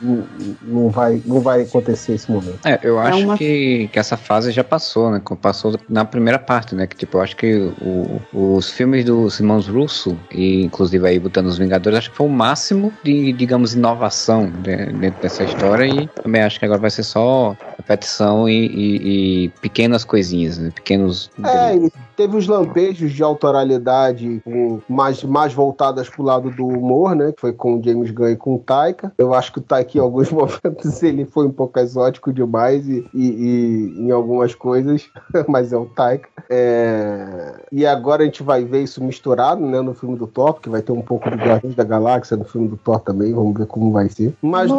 não, 0.00 0.24
não 0.62 0.88
vai, 0.88 1.20
não 1.26 1.40
vai 1.40 1.62
acontecer 1.62 2.14
esse 2.14 2.30
momento. 2.30 2.60
É, 2.64 2.78
eu 2.82 2.98
acho 2.98 3.24
uma- 3.24 3.36
que, 3.36 3.88
que 3.88 3.98
essa 3.98 4.16
fase 4.16 4.52
já 4.52 4.62
passou, 4.62 5.10
né? 5.10 5.20
como 5.22 5.38
Passou 5.40 5.74
na 5.88 6.04
primeira 6.04 6.38
parte, 6.38 6.74
né? 6.74 6.86
Que 6.86 6.96
tipo, 6.96 7.18
eu 7.18 7.22
acho 7.22 7.36
que 7.36 7.71
o- 7.80 8.56
os 8.56 8.70
filmes 8.70 9.04
dos 9.04 9.38
irmãos 9.40 9.68
Russo, 9.68 10.16
e 10.30 10.62
inclusive 10.64 11.06
aí 11.06 11.18
botando 11.18 11.46
os 11.46 11.58
Vingadores, 11.58 11.98
acho 12.00 12.10
que 12.10 12.16
foi 12.16 12.26
o 12.26 12.30
máximo 12.30 12.92
de, 13.02 13.32
digamos, 13.32 13.74
inovação 13.74 14.50
de- 14.62 14.86
dentro 14.92 15.20
dessa 15.22 15.44
história. 15.44 15.86
E 15.86 16.08
também 16.22 16.42
acho 16.42 16.58
que 16.58 16.64
agora 16.64 16.80
vai 16.80 16.90
ser 16.90 17.02
só 17.02 17.56
repetição 17.78 18.48
e, 18.48 18.66
e- 18.66 19.44
e 19.44 19.48
pequenas 19.60 20.04
coisinhas, 20.04 20.58
né? 20.58 20.70
Pequenos. 20.74 21.30
É, 21.44 21.74
teve 22.16 22.36
os 22.36 22.46
lampejos 22.46 23.12
de 23.12 23.22
autoralidade 23.22 24.42
mais, 24.88 25.22
mais 25.24 25.52
voltadas 25.52 26.08
pro 26.08 26.22
lado 26.22 26.50
do 26.50 26.66
humor, 26.66 27.14
né? 27.14 27.32
Que 27.32 27.40
foi 27.40 27.52
com 27.52 27.76
o 27.78 27.82
James 27.82 28.10
Gunn 28.10 28.28
e 28.30 28.36
com 28.36 28.54
o 28.56 28.58
Taika. 28.58 29.12
Eu 29.18 29.34
acho 29.34 29.52
que 29.52 29.58
o 29.58 29.62
Taika, 29.62 29.96
em 29.96 30.00
alguns 30.00 30.30
momentos, 30.32 31.02
ele 31.02 31.24
foi 31.24 31.46
um 31.46 31.52
pouco 31.52 31.78
exótico 31.78 32.32
demais 32.32 32.88
e, 32.88 33.04
e- 33.14 33.92
e 33.96 34.00
em 34.00 34.10
algumas 34.10 34.54
coisas, 34.54 35.08
mas 35.48 35.72
é 35.72 35.76
o 35.76 35.86
Taika. 35.86 36.28
É, 36.50 37.54
E 37.70 37.86
agora 37.86 38.22
a 38.22 38.26
gente 38.26 38.42
vai 38.42 38.64
ver 38.64 38.82
isso 38.82 39.02
misturado, 39.02 39.60
né? 39.64 39.80
No 39.80 39.94
filme 39.94 40.16
do 40.16 40.26
Thor, 40.26 40.54
porque 40.54 40.68
vai 40.68 40.82
ter 40.82 40.92
um 40.92 41.02
pouco 41.02 41.30
de 41.30 41.36
Guardiões 41.36 41.74
da 41.74 41.84
Galáxia 41.84 42.36
no 42.36 42.44
filme 42.44 42.68
do 42.68 42.76
Thor 42.76 43.00
também. 43.00 43.32
Vamos 43.32 43.56
ver 43.56 43.66
como 43.66 43.92
vai 43.92 44.08
ser. 44.08 44.34
Mas 44.42 44.70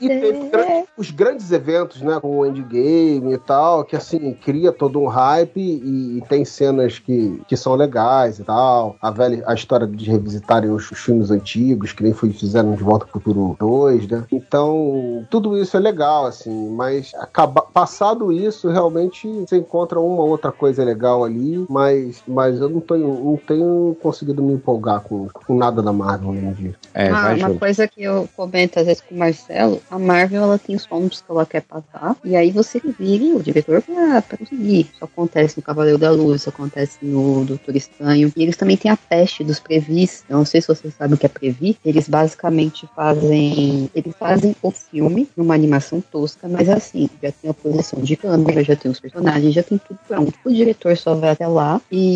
e 0.00 0.08
teve 0.08 0.86
os 0.96 1.10
grandes 1.10 1.50
eventos, 1.50 2.02
né, 2.02 2.18
com 2.20 2.38
o 2.38 2.46
Endgame 2.46 3.32
e 3.32 3.38
tal, 3.38 3.84
que 3.84 3.96
assim, 3.96 4.34
cria 4.34 4.72
todo 4.72 5.00
um 5.00 5.06
hype 5.06 5.60
e, 5.60 6.18
e 6.18 6.22
tem 6.28 6.44
cenas 6.44 6.98
que, 6.98 7.40
que 7.48 7.56
são 7.56 7.74
legais 7.74 8.38
e 8.38 8.44
tal. 8.44 8.96
A 9.00 9.10
velha, 9.10 9.42
a 9.46 9.54
história 9.54 9.86
de 9.86 10.10
revisitarem 10.10 10.70
os, 10.70 10.90
os 10.90 10.98
filmes 10.98 11.30
antigos, 11.30 11.92
que 11.92 12.02
nem 12.02 12.12
foi, 12.12 12.30
fizeram 12.30 12.74
de 12.74 12.82
Volta 12.82 13.06
pro 13.06 13.20
Futuro 13.20 13.56
2, 13.58 14.08
né? 14.08 14.24
Então, 14.30 15.26
tudo 15.30 15.56
isso 15.56 15.76
é 15.76 15.80
legal, 15.80 16.26
assim, 16.26 16.70
mas 16.70 17.12
acaba, 17.14 17.62
passado 17.62 18.32
isso, 18.32 18.68
realmente 18.68 19.28
você 19.28 19.56
encontra 19.56 20.00
uma 20.00 20.22
outra 20.22 20.52
coisa 20.52 20.84
legal 20.84 21.24
ali, 21.24 21.64
mas, 21.68 22.21
mas 22.26 22.60
eu 22.60 22.68
não 22.68 22.80
tenho, 22.80 23.08
não 23.08 23.36
tenho 23.46 23.96
conseguido 24.02 24.42
me 24.42 24.54
empolgar 24.54 25.00
com, 25.00 25.28
com 25.46 25.56
nada 25.56 25.82
da 25.82 25.92
Marvel 25.92 26.30
hoje 26.30 26.40
em 26.40 26.52
dia. 26.52 26.74
É, 26.94 27.08
Ah, 27.08 27.22
vai 27.22 27.38
uma 27.38 27.48
junto. 27.48 27.58
coisa 27.60 27.88
que 27.88 28.02
eu 28.02 28.28
comento 28.36 28.78
às 28.78 28.86
vezes 28.86 29.02
com 29.02 29.14
o 29.14 29.18
Marcelo, 29.18 29.80
a 29.90 29.98
Marvel 29.98 30.42
ela 30.42 30.58
tem 30.58 30.76
os 30.76 30.86
pontos 30.86 31.20
que 31.20 31.30
ela 31.30 31.44
quer 31.46 31.62
passar, 31.62 32.16
e 32.24 32.36
aí 32.36 32.50
você 32.50 32.80
vira 32.98 33.24
e 33.24 33.32
o 33.34 33.42
diretor 33.42 33.82
pra, 33.82 34.22
pra 34.22 34.38
conseguir. 34.38 34.90
Isso 34.92 35.04
acontece 35.04 35.56
no 35.56 35.62
Cavaleiro 35.62 35.98
da 35.98 36.10
Luz, 36.10 36.40
isso 36.42 36.48
acontece 36.50 36.98
no 37.02 37.44
Doutor 37.44 37.74
Estranho. 37.76 38.32
E 38.36 38.42
eles 38.42 38.56
também 38.56 38.76
têm 38.76 38.90
a 38.90 38.96
peste 38.96 39.42
dos 39.44 39.58
previs. 39.58 40.24
Eu 40.28 40.36
não 40.38 40.44
sei 40.44 40.60
se 40.60 40.68
vocês 40.68 40.94
sabem 40.94 41.14
o 41.14 41.18
que 41.18 41.26
é 41.26 41.28
previ. 41.28 41.76
Eles 41.84 42.08
basicamente 42.08 42.88
fazem. 42.94 43.90
Eles 43.94 44.14
fazem 44.18 44.54
o 44.62 44.70
filme 44.70 45.28
numa 45.36 45.54
animação 45.54 46.00
tosca, 46.00 46.48
mas 46.48 46.68
assim, 46.68 47.08
já 47.22 47.32
tem 47.32 47.50
a 47.50 47.54
posição 47.54 48.00
de 48.00 48.16
câmera, 48.16 48.62
já 48.64 48.76
tem 48.76 48.90
os 48.90 49.00
personagens, 49.00 49.54
já 49.54 49.62
tem 49.62 49.78
tudo 49.78 49.98
pronto. 50.06 50.32
O 50.44 50.50
diretor 50.52 50.96
só 50.96 51.14
vai 51.14 51.30
até 51.30 51.46
lá 51.46 51.80
e 51.90 52.11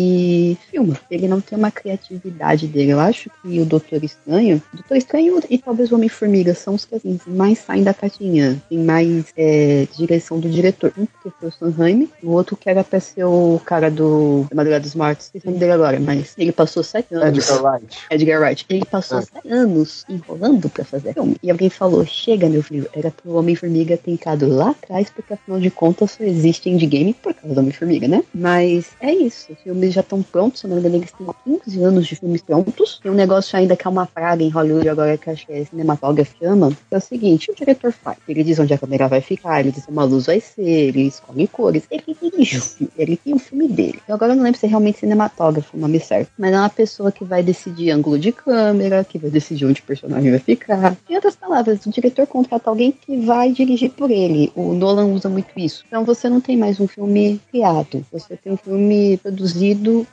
filma. 0.69 0.99
Ele 1.09 1.27
não 1.27 1.41
tem 1.41 1.57
uma 1.57 1.71
criatividade 1.71 2.67
dele. 2.67 2.91
Eu 2.91 2.99
acho 2.99 3.29
que 3.41 3.59
o 3.59 3.65
Doutor 3.65 4.03
Estranho, 4.03 4.61
Doutor 4.73 4.97
Estranho 4.97 5.39
e 5.49 5.57
talvez 5.57 5.91
o 5.91 5.95
Homem-Formiga 5.95 6.53
são 6.53 6.75
os 6.75 6.85
que 6.85 6.95
assim, 6.95 7.19
mais 7.27 7.59
saem 7.59 7.83
da 7.83 7.93
caixinha, 7.93 8.61
tem 8.69 8.79
mais 8.79 9.25
é, 9.37 9.87
direção 9.97 10.39
do 10.39 10.49
diretor. 10.49 10.91
Um 10.97 11.05
que 11.05 11.29
foi 11.39 11.49
o 11.49 11.51
Sam 11.51 11.69
Raimi, 11.77 12.09
o 12.23 12.31
outro 12.31 12.55
que 12.55 12.69
era 12.69 12.83
pra 12.83 12.99
ser 12.99 13.23
o 13.25 13.59
cara 13.65 13.89
do 13.89 14.45
da 14.49 14.55
Madrugada 14.55 14.83
dos 14.83 14.95
Mortos, 14.95 15.25
esqueci 15.25 15.45
o 15.47 15.49
nome 15.49 15.59
dele 15.59 15.71
agora, 15.73 15.99
mas 15.99 16.33
ele 16.37 16.51
passou 16.51 16.83
sete 16.83 17.13
anos. 17.13 17.49
Edgar 17.49 17.63
Wright. 17.63 17.97
Edgar 18.11 18.41
Wright. 18.41 18.65
Ele 18.69 18.85
passou 18.85 19.17
Ah. 19.19 19.21
sete 19.21 19.47
anos 19.49 20.05
enrolando 20.09 20.69
pra 20.69 20.83
fazer 20.85 21.13
filme. 21.13 21.35
E 21.41 21.51
alguém 21.51 21.69
falou: 21.69 22.05
chega, 22.05 22.49
meu 22.49 22.63
filho, 22.63 22.87
era 22.93 23.11
pro 23.11 23.33
Homem-Formiga 23.35 23.97
ter 23.97 24.11
entrado 24.11 24.47
lá 24.47 24.71
atrás, 24.71 25.09
porque 25.09 25.33
afinal 25.33 25.59
de 25.59 25.69
contas 25.71 26.11
só 26.11 26.23
existe 26.23 26.69
Endgame 26.69 27.13
por 27.13 27.33
causa 27.33 27.53
do 27.55 27.59
Homem-Formiga, 27.61 28.07
né? 28.07 28.23
Mas 28.33 28.87
é 28.99 29.11
isso. 29.11 29.51
Os 29.51 29.59
filmes 29.77 29.93
já 29.93 30.01
estão 30.01 30.23
prontos, 30.23 30.61
se 30.61 30.67
não 30.67 30.75
me 30.75 30.81
engano, 30.81 30.95
eles 30.95 31.11
têm 31.11 31.27
15 31.63 31.83
anos 31.83 32.07
de 32.07 32.15
filmes 32.15 32.41
prontos. 32.41 32.99
Tem 33.01 33.11
um 33.11 33.15
negócio 33.15 33.57
ainda 33.57 33.75
que 33.75 33.87
é 33.87 33.89
uma 33.89 34.07
praga 34.07 34.43
em 34.43 34.49
Hollywood 34.49 34.89
agora 34.89 35.17
que 35.17 35.29
acho 35.29 35.45
que 35.45 35.53
é 35.53 35.63
cinematógrafo 35.63 36.35
chama. 36.39 36.71
É 36.89 36.97
o 36.97 37.01
seguinte: 37.01 37.51
o 37.51 37.55
diretor 37.55 37.91
faz. 37.91 38.17
Ele 38.27 38.43
diz 38.43 38.59
onde 38.59 38.73
a 38.73 38.77
câmera 38.77 39.07
vai 39.07 39.21
ficar, 39.21 39.59
ele 39.59 39.71
diz 39.71 39.85
como 39.85 39.99
a 39.99 40.03
luz 40.03 40.25
vai 40.25 40.39
ser, 40.39 40.61
ele 40.61 41.07
escolhe 41.07 41.47
cores. 41.47 41.83
Ele 41.91 42.03
dirige 42.21 42.87
ele 42.97 43.17
tem 43.17 43.33
o 43.33 43.39
filme 43.39 43.67
dele. 43.67 43.99
Eu 44.07 44.15
agora 44.15 44.35
não 44.35 44.43
lembro 44.43 44.59
se 44.59 44.65
é 44.65 44.69
realmente 44.69 44.99
cinematógrafo 44.99 45.77
o 45.77 45.79
nome 45.79 45.99
certo. 45.99 46.31
Mas 46.37 46.53
é 46.53 46.57
uma 46.57 46.69
pessoa 46.69 47.11
que 47.11 47.23
vai 47.23 47.43
decidir 47.43 47.91
ângulo 47.91 48.17
de 48.17 48.31
câmera, 48.31 49.03
que 49.03 49.17
vai 49.17 49.29
decidir 49.29 49.65
onde 49.65 49.81
o 49.81 49.83
personagem 49.83 50.31
vai 50.31 50.39
ficar. 50.39 50.97
Em 51.09 51.15
outras 51.15 51.35
palavras, 51.35 51.85
o 51.85 51.89
diretor 51.89 52.25
contrata 52.27 52.69
alguém 52.69 52.91
que 52.91 53.17
vai 53.17 53.51
dirigir 53.51 53.91
por 53.91 54.09
ele. 54.09 54.51
O 54.55 54.73
Nolan 54.73 55.05
usa 55.05 55.29
muito 55.29 55.47
isso. 55.57 55.83
Então 55.87 56.03
você 56.03 56.29
não 56.29 56.41
tem 56.41 56.57
mais 56.57 56.79
um 56.79 56.87
filme 56.87 57.39
criado. 57.51 58.05
Você 58.11 58.35
tem 58.37 58.53
um 58.53 58.57
filme 58.57 59.17
produzido 59.17 59.66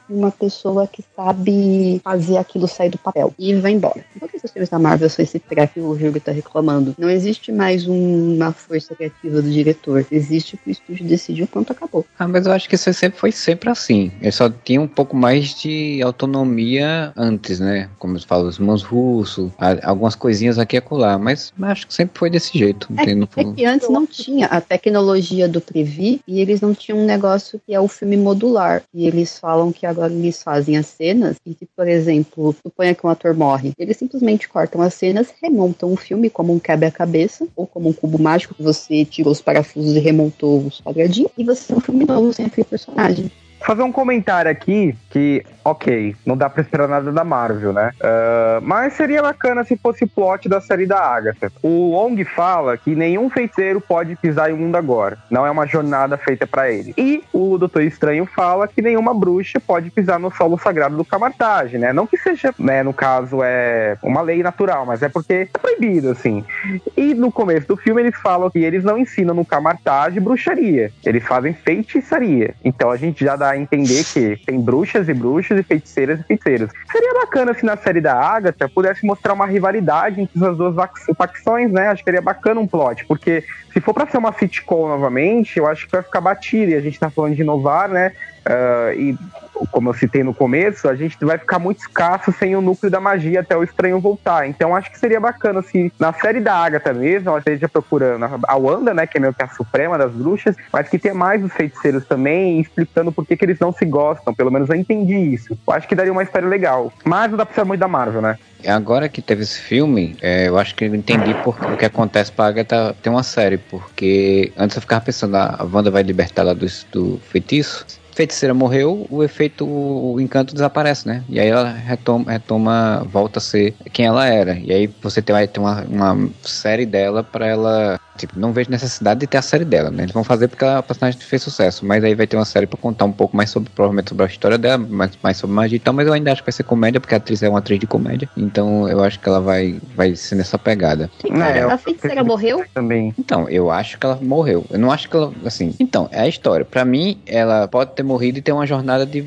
uma 0.09 0.31
pessoa 0.31 0.87
que 0.87 1.05
sabe 1.17 2.01
fazer 2.03 2.37
aquilo 2.39 2.67
sair 2.69 2.91
do 2.91 2.99
papel. 2.99 3.33
E 3.39 3.55
vai 3.55 3.73
embora. 3.73 4.05
Por 4.19 4.29
que 4.29 4.37
esses 4.37 4.51
filmes 4.51 4.69
da 4.69 4.79
Marvel 4.79 5.09
são 5.11 5.23
esse 5.23 5.39
treco 5.39 5.75
que 5.75 5.81
o 5.81 5.99
Júlio 5.99 6.21
tá 6.21 6.33
reclamando? 6.33 6.95
Não 6.99 7.11
existe 7.11 7.51
mais 7.53 7.87
um- 7.87 8.37
uma 8.37 8.53
força 8.53 8.95
criativa 8.95 9.41
do 9.43 9.51
diretor. 9.51 10.07
Existe 10.11 10.57
que 10.57 10.71
o 10.71 10.73
estúdio 10.73 11.07
decidiu 11.07 11.47
pronto, 11.47 11.73
acabou. 11.73 12.05
Ah, 12.19 12.29
mas 12.29 12.47
eu 12.47 12.53
acho 12.53 12.69
que 12.69 12.75
isso 12.75 12.93
sempre 12.93 13.19
foi 13.19 13.33
sempre 13.33 13.71
assim. 13.71 14.11
Ele 14.21 14.33
só 14.33 14.49
tinha 14.51 14.81
um 14.81 14.89
pouco 14.89 15.17
mais 15.17 15.55
de 15.61 16.01
autonomia 16.03 17.13
antes, 17.17 17.61
né? 17.61 17.89
Como 17.99 18.17
eu 18.17 18.21
falo, 18.23 18.49
os 18.49 18.57
irmãos 18.57 18.83
russos, 18.83 19.51
algumas 19.83 20.15
coisinhas 20.15 20.59
aqui 20.59 20.77
e 20.77 20.79
acolá. 20.79 21.19
Mas 21.19 21.53
mas 21.57 21.71
acho 21.73 21.87
que 21.87 21.95
sempre 21.95 22.19
foi 22.19 22.31
desse 22.31 22.57
jeito. 22.57 22.89
É 22.97 23.05
fundo. 23.27 23.55
que 23.55 23.65
antes 23.65 23.89
não 23.89 24.07
tinha 24.07 24.47
a 24.47 24.61
tecnologia 24.61 25.49
do 25.49 25.61
Previ 25.61 26.21
e 26.27 26.41
eles 26.41 26.61
não 26.61 26.75
tinham 26.75 26.99
um 26.99 27.05
negócio 27.05 27.61
que 27.67 27.75
é 27.75 27.81
o 27.81 27.89
filme 27.89 28.17
modular. 28.17 28.83
E 28.93 29.07
eles 29.07 29.39
falam 29.45 29.71
que 29.71 29.85
agora 29.85 30.11
eles 30.11 30.43
fazem 30.43 30.79
as 30.79 30.87
cenas 30.87 31.37
e 31.45 31.55
que, 31.55 31.67
por 31.67 31.87
exemplo, 31.87 32.57
suponha 32.63 32.95
que 32.95 33.07
um 33.07 33.11
ator 33.11 33.35
morre. 33.35 33.75
Eles 33.79 33.99
simplesmente 33.99 34.49
cortam 34.49 34.81
as 34.81 34.95
cenas, 34.95 35.35
remontam 35.43 35.93
o 35.93 35.97
filme 35.97 36.31
como 36.31 36.51
um 36.51 36.59
quebra-cabeça 36.59 37.47
ou 37.55 37.67
como 37.67 37.91
um 37.91 37.93
cubo 37.93 38.19
mágico 38.19 38.55
que 38.55 38.63
você 38.63 39.05
tirou 39.05 39.31
os 39.31 39.43
parafusos 39.43 39.97
e 39.97 39.99
remontou 39.99 40.67
os 40.67 40.81
quadradinhos 40.81 41.31
e 41.37 41.45
você 41.45 41.67
tem 41.67 41.77
um 41.77 41.81
filme 41.81 42.07
novo 42.07 42.33
sem 42.33 42.47
aquele 42.47 42.65
personagem. 42.65 43.31
Fazer 43.65 43.83
um 43.83 43.93
comentário 43.93 44.51
aqui 44.51 44.95
que, 45.11 45.45
ok, 45.65 46.15
não 46.25 46.37
dá 46.37 46.51
pra 46.51 46.63
esperar 46.63 46.89
nada 46.89 47.11
da 47.11 47.25
Marvel, 47.25 47.73
né? 47.73 47.91
Ah, 48.01 48.59
mas 48.63 48.93
seria 48.93 49.23
bacana 49.23 49.65
se 49.65 49.77
fosse 49.77 50.07
plot 50.07 50.49
da 50.49 50.61
série 50.61 50.87
da 50.87 50.99
Agatha. 50.99 51.51
O 51.63 51.91
Wong 51.91 52.23
fala 52.25 52.77
que 52.77 52.95
nenhum 52.95 53.31
feiticeiro 53.31 53.81
pode 53.81 54.17
pisar 54.17 54.51
em 54.51 54.55
um 54.55 54.59
mundo 54.59 54.77
agora. 54.77 55.19
Não 55.31 55.47
é 55.47 55.51
uma 55.51 55.67
jornada 55.67 56.17
feita 56.17 56.47
pra 56.47 56.71
ele. 56.71 56.95
E 56.97 57.23
o 57.33 57.57
Doutor 57.57 57.83
Estranho 57.83 58.27
fala 58.27 58.69
que 58.69 58.83
nenhuma 58.83 59.15
bruxa 59.15 59.59
pode 59.61 59.91
pisar 59.91 60.19
no 60.19 60.31
solo 60.31 60.59
sagrado 60.59 60.97
do 60.97 61.05
Camartage, 61.05 61.79
né? 61.79 61.93
Não 61.93 62.07
que 62.07 62.17
seja, 62.17 62.55
né, 62.59 62.83
no 62.83 62.93
caso, 62.93 63.39
é 63.43 63.97
uma 64.03 64.21
lei 64.21 64.43
natural, 64.43 64.85
mas 64.85 65.03
é 65.03 65.09
porque 65.09 65.33
é 65.33 65.59
proibido, 65.59 66.11
assim. 66.11 66.45
E 66.97 67.15
no 67.15 67.33
começo 67.33 67.67
do 67.67 67.77
filme 67.77 68.03
eles 68.03 68.17
falam 68.17 68.51
que 68.51 68.59
eles 68.59 68.85
não 68.85 68.99
ensinam 68.99 69.35
no 69.35 69.45
Camartage 69.45 70.21
bruxaria. 70.21 70.93
Eles 71.05 71.25
fazem 71.25 71.55
feitiçaria. 71.55 72.55
Então 72.65 72.91
a 72.91 72.97
gente 72.97 73.25
já 73.25 73.37
dá 73.37 73.54
entender 73.57 74.05
que 74.05 74.37
tem 74.45 74.61
bruxas 74.61 75.09
e 75.09 75.15
bruxas 75.15 75.59
e 75.59 75.63
feiticeiras 75.63 76.21
e 76.21 76.23
feiticeiros. 76.25 76.71
Seria 76.91 77.15
bacana 77.15 77.55
se 77.55 77.65
na 77.65 77.77
série 77.77 78.01
da 78.01 78.15
Agatha 78.15 78.69
pudesse 78.69 79.05
mostrar 79.05 79.33
uma 79.33 79.47
rivalidade 79.47 80.21
entre 80.21 80.47
as 80.47 80.57
duas 80.57 80.75
facções, 81.17 81.71
né? 81.71 81.89
Acho 81.89 82.03
que 82.03 82.11
seria 82.11 82.23
bacana 82.23 82.61
um 82.61 82.67
plot, 82.67 83.05
porque 83.07 83.45
se 83.73 83.81
for 83.81 83.93
pra 83.93 84.07
ser 84.07 84.19
uma 84.19 84.33
sitcom 84.33 84.89
novamente, 84.89 85.59
eu 85.59 85.67
acho 85.67 85.87
que 85.87 85.93
vai 85.93 86.03
ficar 86.03 86.21
batida. 86.21 86.73
E 86.73 86.75
a 86.75 86.81
gente 86.81 86.99
tá 86.99 87.11
falando 87.11 87.35
de 87.35 87.43
inovar, 87.43 87.89
né? 87.89 88.13
Ah, 88.45 88.93
e 88.95 89.17
como 89.71 89.91
eu 89.91 89.95
citei 89.95 90.23
no 90.23 90.35
começo, 90.35 90.89
a 90.89 90.95
gente 90.95 91.17
vai 91.25 91.39
ficar 91.39 91.59
muito 91.59 91.79
escasso 91.79 92.33
sem 92.33 92.57
o 92.57 92.61
núcleo 92.61 92.91
da 92.91 93.01
magia 93.01 93.41
até 93.41 93.57
o 93.57 93.63
estranho 93.63 94.01
voltar. 94.01 94.49
Então 94.49 94.75
acho 94.75 94.91
que 94.91 94.99
seria 94.99 95.21
bacana 95.21 95.63
se 95.63 95.93
na 95.99 96.13
série 96.13 96.41
da 96.41 96.55
Agatha 96.55 96.93
mesmo, 96.93 97.31
ela 97.31 97.39
esteja 97.39 97.69
procurando 97.69 98.25
a 98.47 98.57
Wanda, 98.57 98.93
né, 98.93 99.07
que 99.07 99.19
é 99.19 99.21
meio 99.21 99.35
que 99.35 99.43
a 99.43 99.49
suprema 99.49 99.97
das 99.99 100.13
bruxas, 100.13 100.57
mas 100.73 100.89
que 100.89 100.99
tenha 100.99 101.15
mais 101.15 101.43
os 101.43 101.53
feiticeiros 101.53 102.05
também, 102.05 102.61
explicando 102.61 103.13
por 103.13 103.27
que, 103.27 103.37
que 103.37 103.45
eles 103.45 103.59
não 103.59 103.73
se 103.73 103.85
gostam. 103.85 104.35
Pelo 104.35 104.51
menos 104.51 104.69
eu 104.69 104.77
entendi 104.77 105.17
isso. 105.17 105.57
Eu 105.67 105.73
acho 105.73 105.89
que 105.89 105.95
daria 105.95 106.13
uma 106.13 106.23
história 106.23 106.49
legal. 106.49 106.93
Mas 107.05 107.31
não 107.31 107.39
dá 107.39 107.47
pra 107.47 107.55
ser 107.55 107.65
muito 107.65 107.81
da 107.81 107.89
Marvel, 107.89 108.21
né? 108.21 108.39
Agora 108.67 109.09
que 109.09 109.21
teve 109.21 109.43
esse 109.43 109.61
filme, 109.61 110.17
é, 110.23 110.49
eu 110.49 110.59
acho 110.59 110.75
que 110.75 110.85
eu 110.85 110.95
entendi 110.95 111.35
por, 111.43 111.57
o 111.73 111.77
que 111.77 111.85
acontece 111.85 112.33
pra 112.33 112.47
Agatha 112.47 112.95
ter 113.03 113.11
uma 113.11 113.23
série, 113.23 113.59
porque 113.59 114.53
antes 114.57 114.77
eu 114.77 114.81
ficava 114.81 115.05
pensando, 115.05 115.37
ah, 115.37 115.57
a 115.59 115.65
Wanda 115.65 115.91
vai 115.91 116.03
libertar 116.03 116.43
ela 116.43 116.55
do, 116.55 116.67
do 116.91 117.21
feitiço. 117.29 117.87
A 118.15 118.17
feiticeira 118.17 118.55
morreu, 118.55 119.09
o 119.11 119.25
efeito, 119.25 119.67
o 119.69 120.21
encanto 120.21 120.55
desaparece, 120.55 121.05
né? 121.09 121.25
E 121.29 121.41
aí 121.41 121.49
ela 121.49 121.69
retoma, 121.73 122.31
retoma 122.31 123.05
volta 123.11 123.41
a 123.41 123.43
ser 123.43 123.75
quem 123.93 124.07
ela 124.07 124.25
era. 124.25 124.55
E 124.57 124.73
aí 124.73 124.89
você 125.03 125.21
tem, 125.21 125.35
vai 125.35 125.49
ter 125.49 125.59
uma, 125.59 125.83
uma 125.83 126.29
série 126.45 126.87
dela 126.87 127.25
pra 127.25 127.45
ela. 127.45 127.99
Tipo, 128.17 128.39
não 128.39 128.53
vejo 128.53 128.71
necessidade 128.71 129.19
de 129.19 129.27
ter 129.27 129.39
a 129.39 129.43
série 129.43 129.65
dela, 129.65 129.91
né? 129.91 130.05
Eles 130.05 130.13
vão 130.15 130.23
fazer 130.23 130.47
porque 130.47 130.63
ela 130.63 130.75
é 130.75 130.77
uma 130.77 130.83
personagem 130.85 131.19
que 131.19 131.27
fez 131.27 131.43
sucesso. 131.43 131.85
Mas 131.85 132.05
aí 132.05 132.15
vai 132.15 132.29
ter 132.29 132.37
uma 132.37 132.45
série 132.45 132.69
pra 132.69 132.79
contar 132.79 133.05
um 133.07 133.11
pouco 133.11 133.37
mais 133.37 133.51
sobre, 133.51 133.69
provavelmente, 133.75 134.11
sobre 134.11 134.23
a 134.23 134.29
história 134.29 134.57
dela, 134.57 134.79
mais, 134.79 135.11
mais 135.21 135.37
sobre 135.37 135.57
magia 135.57 135.75
e 135.75 135.81
tal. 135.81 135.93
Mas 135.93 136.07
eu 136.07 136.13
ainda 136.13 136.31
acho 136.31 136.41
que 136.41 136.47
vai 136.47 136.53
ser 136.53 136.63
comédia, 136.63 137.01
porque 137.01 137.15
a 137.15 137.17
atriz 137.19 137.43
é 137.43 137.49
uma 137.49 137.59
atriz 137.59 137.81
de 137.81 137.89
comédia. 137.89 138.31
Então 138.37 138.89
eu 138.89 139.03
acho 139.03 139.19
que 139.19 139.29
ela 139.29 139.41
vai, 139.41 139.81
vai 139.97 140.15
ser 140.15 140.37
nessa 140.37 140.57
pegada. 140.57 141.11
É, 141.25 141.65
eu- 141.65 141.71
a 141.73 141.77
feiticeira 141.77 142.23
morreu? 142.23 142.65
Também. 142.73 143.13
Então, 143.19 143.49
eu 143.49 143.73
acho 143.73 143.99
que 143.99 144.07
ela 144.07 144.17
morreu. 144.23 144.65
Eu 144.71 144.79
não 144.79 144.93
acho 144.93 145.11
que 145.11 145.17
ela. 145.17 145.33
Assim. 145.45 145.75
Então, 145.81 146.09
é 146.13 146.21
a 146.21 146.29
história. 146.29 146.65
Pra 146.65 146.85
mim, 146.85 147.19
ela 147.27 147.67
pode 147.67 147.91
ter 147.97 148.04
morrido 148.05 148.39
e 148.39 148.43
ter 148.43 148.53
uma 148.53 148.67
jornada 148.67 149.05
de 149.05 149.25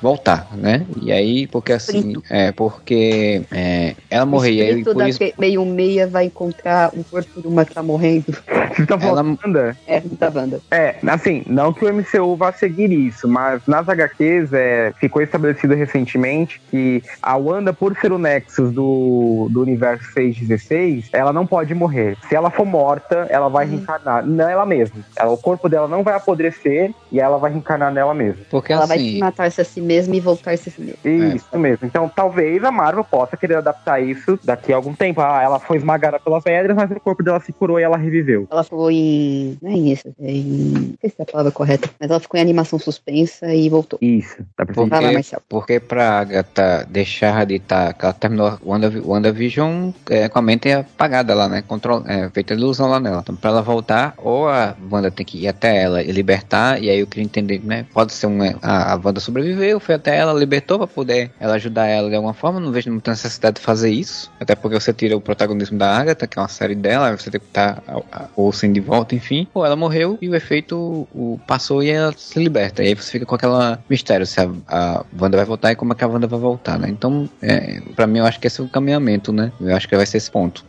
voltar, 0.00 0.48
né? 0.54 0.86
E 1.00 1.10
aí, 1.12 1.46
porque 1.46 1.72
assim. 1.72 2.14
É, 2.30 2.52
porque. 2.52 3.42
é, 3.50 3.94
ela 4.10 4.26
morreu. 4.26 4.52
E 4.52 4.58
o 4.58 4.62
aí, 4.62 4.68
espírito 4.68 4.92
por 4.92 4.98
da 4.98 5.08
isso. 5.08 5.20
meio 5.38 5.64
meia 5.64 6.06
vai 6.06 6.26
encontrar 6.26 6.90
o 6.94 7.02
corpo 7.04 7.40
de 7.40 7.46
uma 7.46 7.64
que 7.64 7.74
tá 7.74 7.82
morrendo. 7.82 8.24
Vocês 8.72 8.80
estão 8.80 8.98
falando 8.98 9.28
Ela- 9.28 9.36
da 9.36 9.46
Wanda? 9.46 9.76
É, 9.86 10.00
da 10.00 10.32
Wanda. 10.34 10.60
É, 10.70 10.96
assim, 11.06 11.42
não 11.46 11.72
que 11.72 11.84
o 11.84 11.92
MCU 11.92 12.36
vá 12.36 12.52
seguir 12.52 12.90
isso, 12.90 13.28
mas 13.28 13.60
nas 13.66 13.86
HQs 13.88 14.52
é, 14.52 14.92
ficou 14.98 15.20
estabelecido 15.20 15.74
recentemente 15.74 16.60
que 16.70 17.02
a 17.22 17.36
Wanda, 17.36 17.72
por 17.72 17.94
ser 17.98 18.12
o 18.12 18.18
Nexus 18.18 18.72
do, 18.72 19.48
do 19.50 19.60
universo 19.60 20.10
616, 20.12 21.08
ela 21.12 21.32
não 21.32 21.46
pode 21.46 21.74
morrer. 21.74 22.16
Se 22.28 22.34
ela 22.34 22.50
for 22.50 22.64
morta, 22.64 23.26
ela 23.28 23.48
vai 23.48 23.66
reencarnar 23.66 24.26
nela 24.26 24.64
mesma. 24.64 24.96
Ela, 25.16 25.30
o 25.32 25.38
corpo 25.38 25.68
dela 25.68 25.86
não 25.86 26.02
vai 26.02 26.14
apodrecer 26.14 26.94
e 27.10 27.20
ela 27.20 27.36
vai 27.38 27.50
reencarnar 27.50 27.92
nela 27.92 28.01
mesma. 28.14 28.42
Porque 28.50 28.72
Ela 28.72 28.86
vai 28.86 28.96
assim. 28.98 29.18
matar-se 29.18 29.60
a 29.60 29.64
si 29.64 29.80
mesma 29.80 30.16
e 30.16 30.20
voltar-se 30.20 30.68
a 30.68 30.72
si 30.72 30.80
mesma. 30.80 31.34
Isso 31.36 31.58
mesmo. 31.58 31.86
Então 31.86 32.08
talvez 32.08 32.62
a 32.64 32.70
Marvel 32.70 33.04
possa 33.04 33.36
querer 33.36 33.56
adaptar 33.56 34.00
isso 34.00 34.38
daqui 34.42 34.72
a 34.72 34.76
algum 34.76 34.94
tempo. 34.94 35.20
Ah, 35.20 35.40
ela 35.42 35.58
foi 35.60 35.76
esmagada 35.76 36.18
pelas 36.18 36.42
pedras, 36.42 36.76
mas 36.76 36.90
o 36.90 37.00
corpo 37.00 37.22
dela 37.22 37.40
se 37.40 37.52
curou 37.52 37.78
e 37.78 37.82
ela 37.82 37.96
reviveu. 37.96 38.46
Ela 38.50 38.64
ficou 38.64 38.90
em. 38.90 39.56
Não 39.62 39.70
é 39.70 39.74
isso, 39.76 40.08
é 40.20 40.30
em. 40.30 40.42
Não 40.42 40.94
sei 41.00 41.10
se 41.10 41.16
é 41.18 41.22
a 41.22 41.26
palavra 41.26 41.52
correta, 41.52 41.88
mas 42.00 42.10
ela 42.10 42.20
ficou 42.20 42.38
em 42.38 42.42
animação 42.42 42.78
suspensa 42.78 43.54
e 43.54 43.68
voltou. 43.68 43.98
Isso. 44.02 44.36
Dá 44.58 44.64
pra 44.66 44.74
Porque, 44.74 44.90
Vai 44.90 45.00
lá, 45.00 45.12
Marcelo. 45.12 45.42
porque 45.48 45.80
pra 45.80 46.20
Agatha 46.20 46.86
deixar 46.90 47.46
de 47.46 47.54
estar. 47.56 47.92
que 47.94 48.04
ela 48.04 48.12
terminou 48.14 48.58
Wanda, 48.64 48.92
WandaVision 49.04 49.90
é, 50.10 50.28
com 50.28 50.38
a 50.38 50.42
mente 50.42 50.70
apagada 50.72 51.34
lá, 51.34 51.48
né? 51.48 51.62
Control, 51.62 52.02
é, 52.06 52.28
feita 52.30 52.54
ilusão 52.54 52.88
lá 52.88 52.98
nela. 53.00 53.20
Então, 53.22 53.36
pra 53.36 53.50
ela 53.50 53.62
voltar, 53.62 54.14
ou 54.18 54.48
a 54.48 54.74
Wanda 54.90 55.10
tem 55.10 55.24
que 55.24 55.38
ir 55.38 55.48
até 55.48 55.82
ela 55.82 56.02
e 56.02 56.10
libertar, 56.10 56.82
e 56.82 56.90
aí 56.90 56.98
eu 57.00 57.06
queria 57.06 57.24
entender, 57.24 57.60
né? 57.64 57.86
Pode 57.92 58.12
ser 58.12 58.26
um. 58.26 58.38
A, 58.62 58.92
a 58.92 58.96
Wanda 58.96 59.20
sobreviveu, 59.20 59.78
foi 59.78 59.94
até 59.94 60.16
ela, 60.16 60.32
libertou 60.32 60.78
pra 60.78 60.86
poder 60.86 61.30
ela 61.38 61.54
ajudar 61.54 61.86
ela 61.86 62.08
de 62.08 62.14
alguma 62.14 62.34
forma. 62.34 62.58
Não 62.58 62.72
vejo 62.72 62.90
muita 62.90 63.10
necessidade 63.10 63.56
de 63.56 63.62
fazer 63.62 63.90
isso. 63.90 64.30
Até 64.40 64.54
porque 64.54 64.78
você 64.78 64.92
tira 64.92 65.16
o 65.16 65.20
protagonismo 65.20 65.78
da 65.78 65.96
Agatha, 65.96 66.26
que 66.26 66.38
é 66.38 66.42
uma 66.42 66.48
série 66.48 66.74
dela, 66.74 67.16
você 67.16 67.30
tem 67.30 67.40
que 67.40 67.46
estar 67.46 67.82
a, 67.86 68.24
a 68.24 68.28
Olsen 68.36 68.72
de 68.72 68.80
volta, 68.80 69.14
enfim, 69.14 69.46
ou 69.52 69.64
ela 69.64 69.76
morreu 69.76 70.18
e 70.20 70.28
o 70.28 70.34
efeito 70.34 71.08
o, 71.14 71.38
passou 71.46 71.82
e 71.82 71.90
ela 71.90 72.12
se 72.16 72.38
liberta. 72.38 72.82
E 72.82 72.88
aí 72.88 72.94
você 72.94 73.12
fica 73.12 73.26
com 73.26 73.34
aquela 73.34 73.82
mistério 73.88 74.26
se 74.26 74.40
a, 74.40 74.50
a 74.68 75.04
Wanda 75.20 75.36
vai 75.36 75.46
voltar 75.46 75.72
e 75.72 75.76
como 75.76 75.92
é 75.92 75.96
que 75.96 76.04
a 76.04 76.08
Wanda 76.08 76.26
vai 76.26 76.40
voltar, 76.40 76.78
né? 76.78 76.88
Então, 76.88 77.28
é, 77.42 77.80
para 77.94 78.06
mim, 78.06 78.18
eu 78.18 78.24
acho 78.24 78.40
que 78.40 78.46
esse 78.46 78.60
é 78.60 78.64
o 78.64 78.68
caminhamento, 78.68 79.32
né? 79.32 79.52
Eu 79.60 79.76
acho 79.76 79.88
que 79.88 79.96
vai 79.96 80.06
ser 80.06 80.16
esse 80.16 80.30
ponto. 80.30 80.64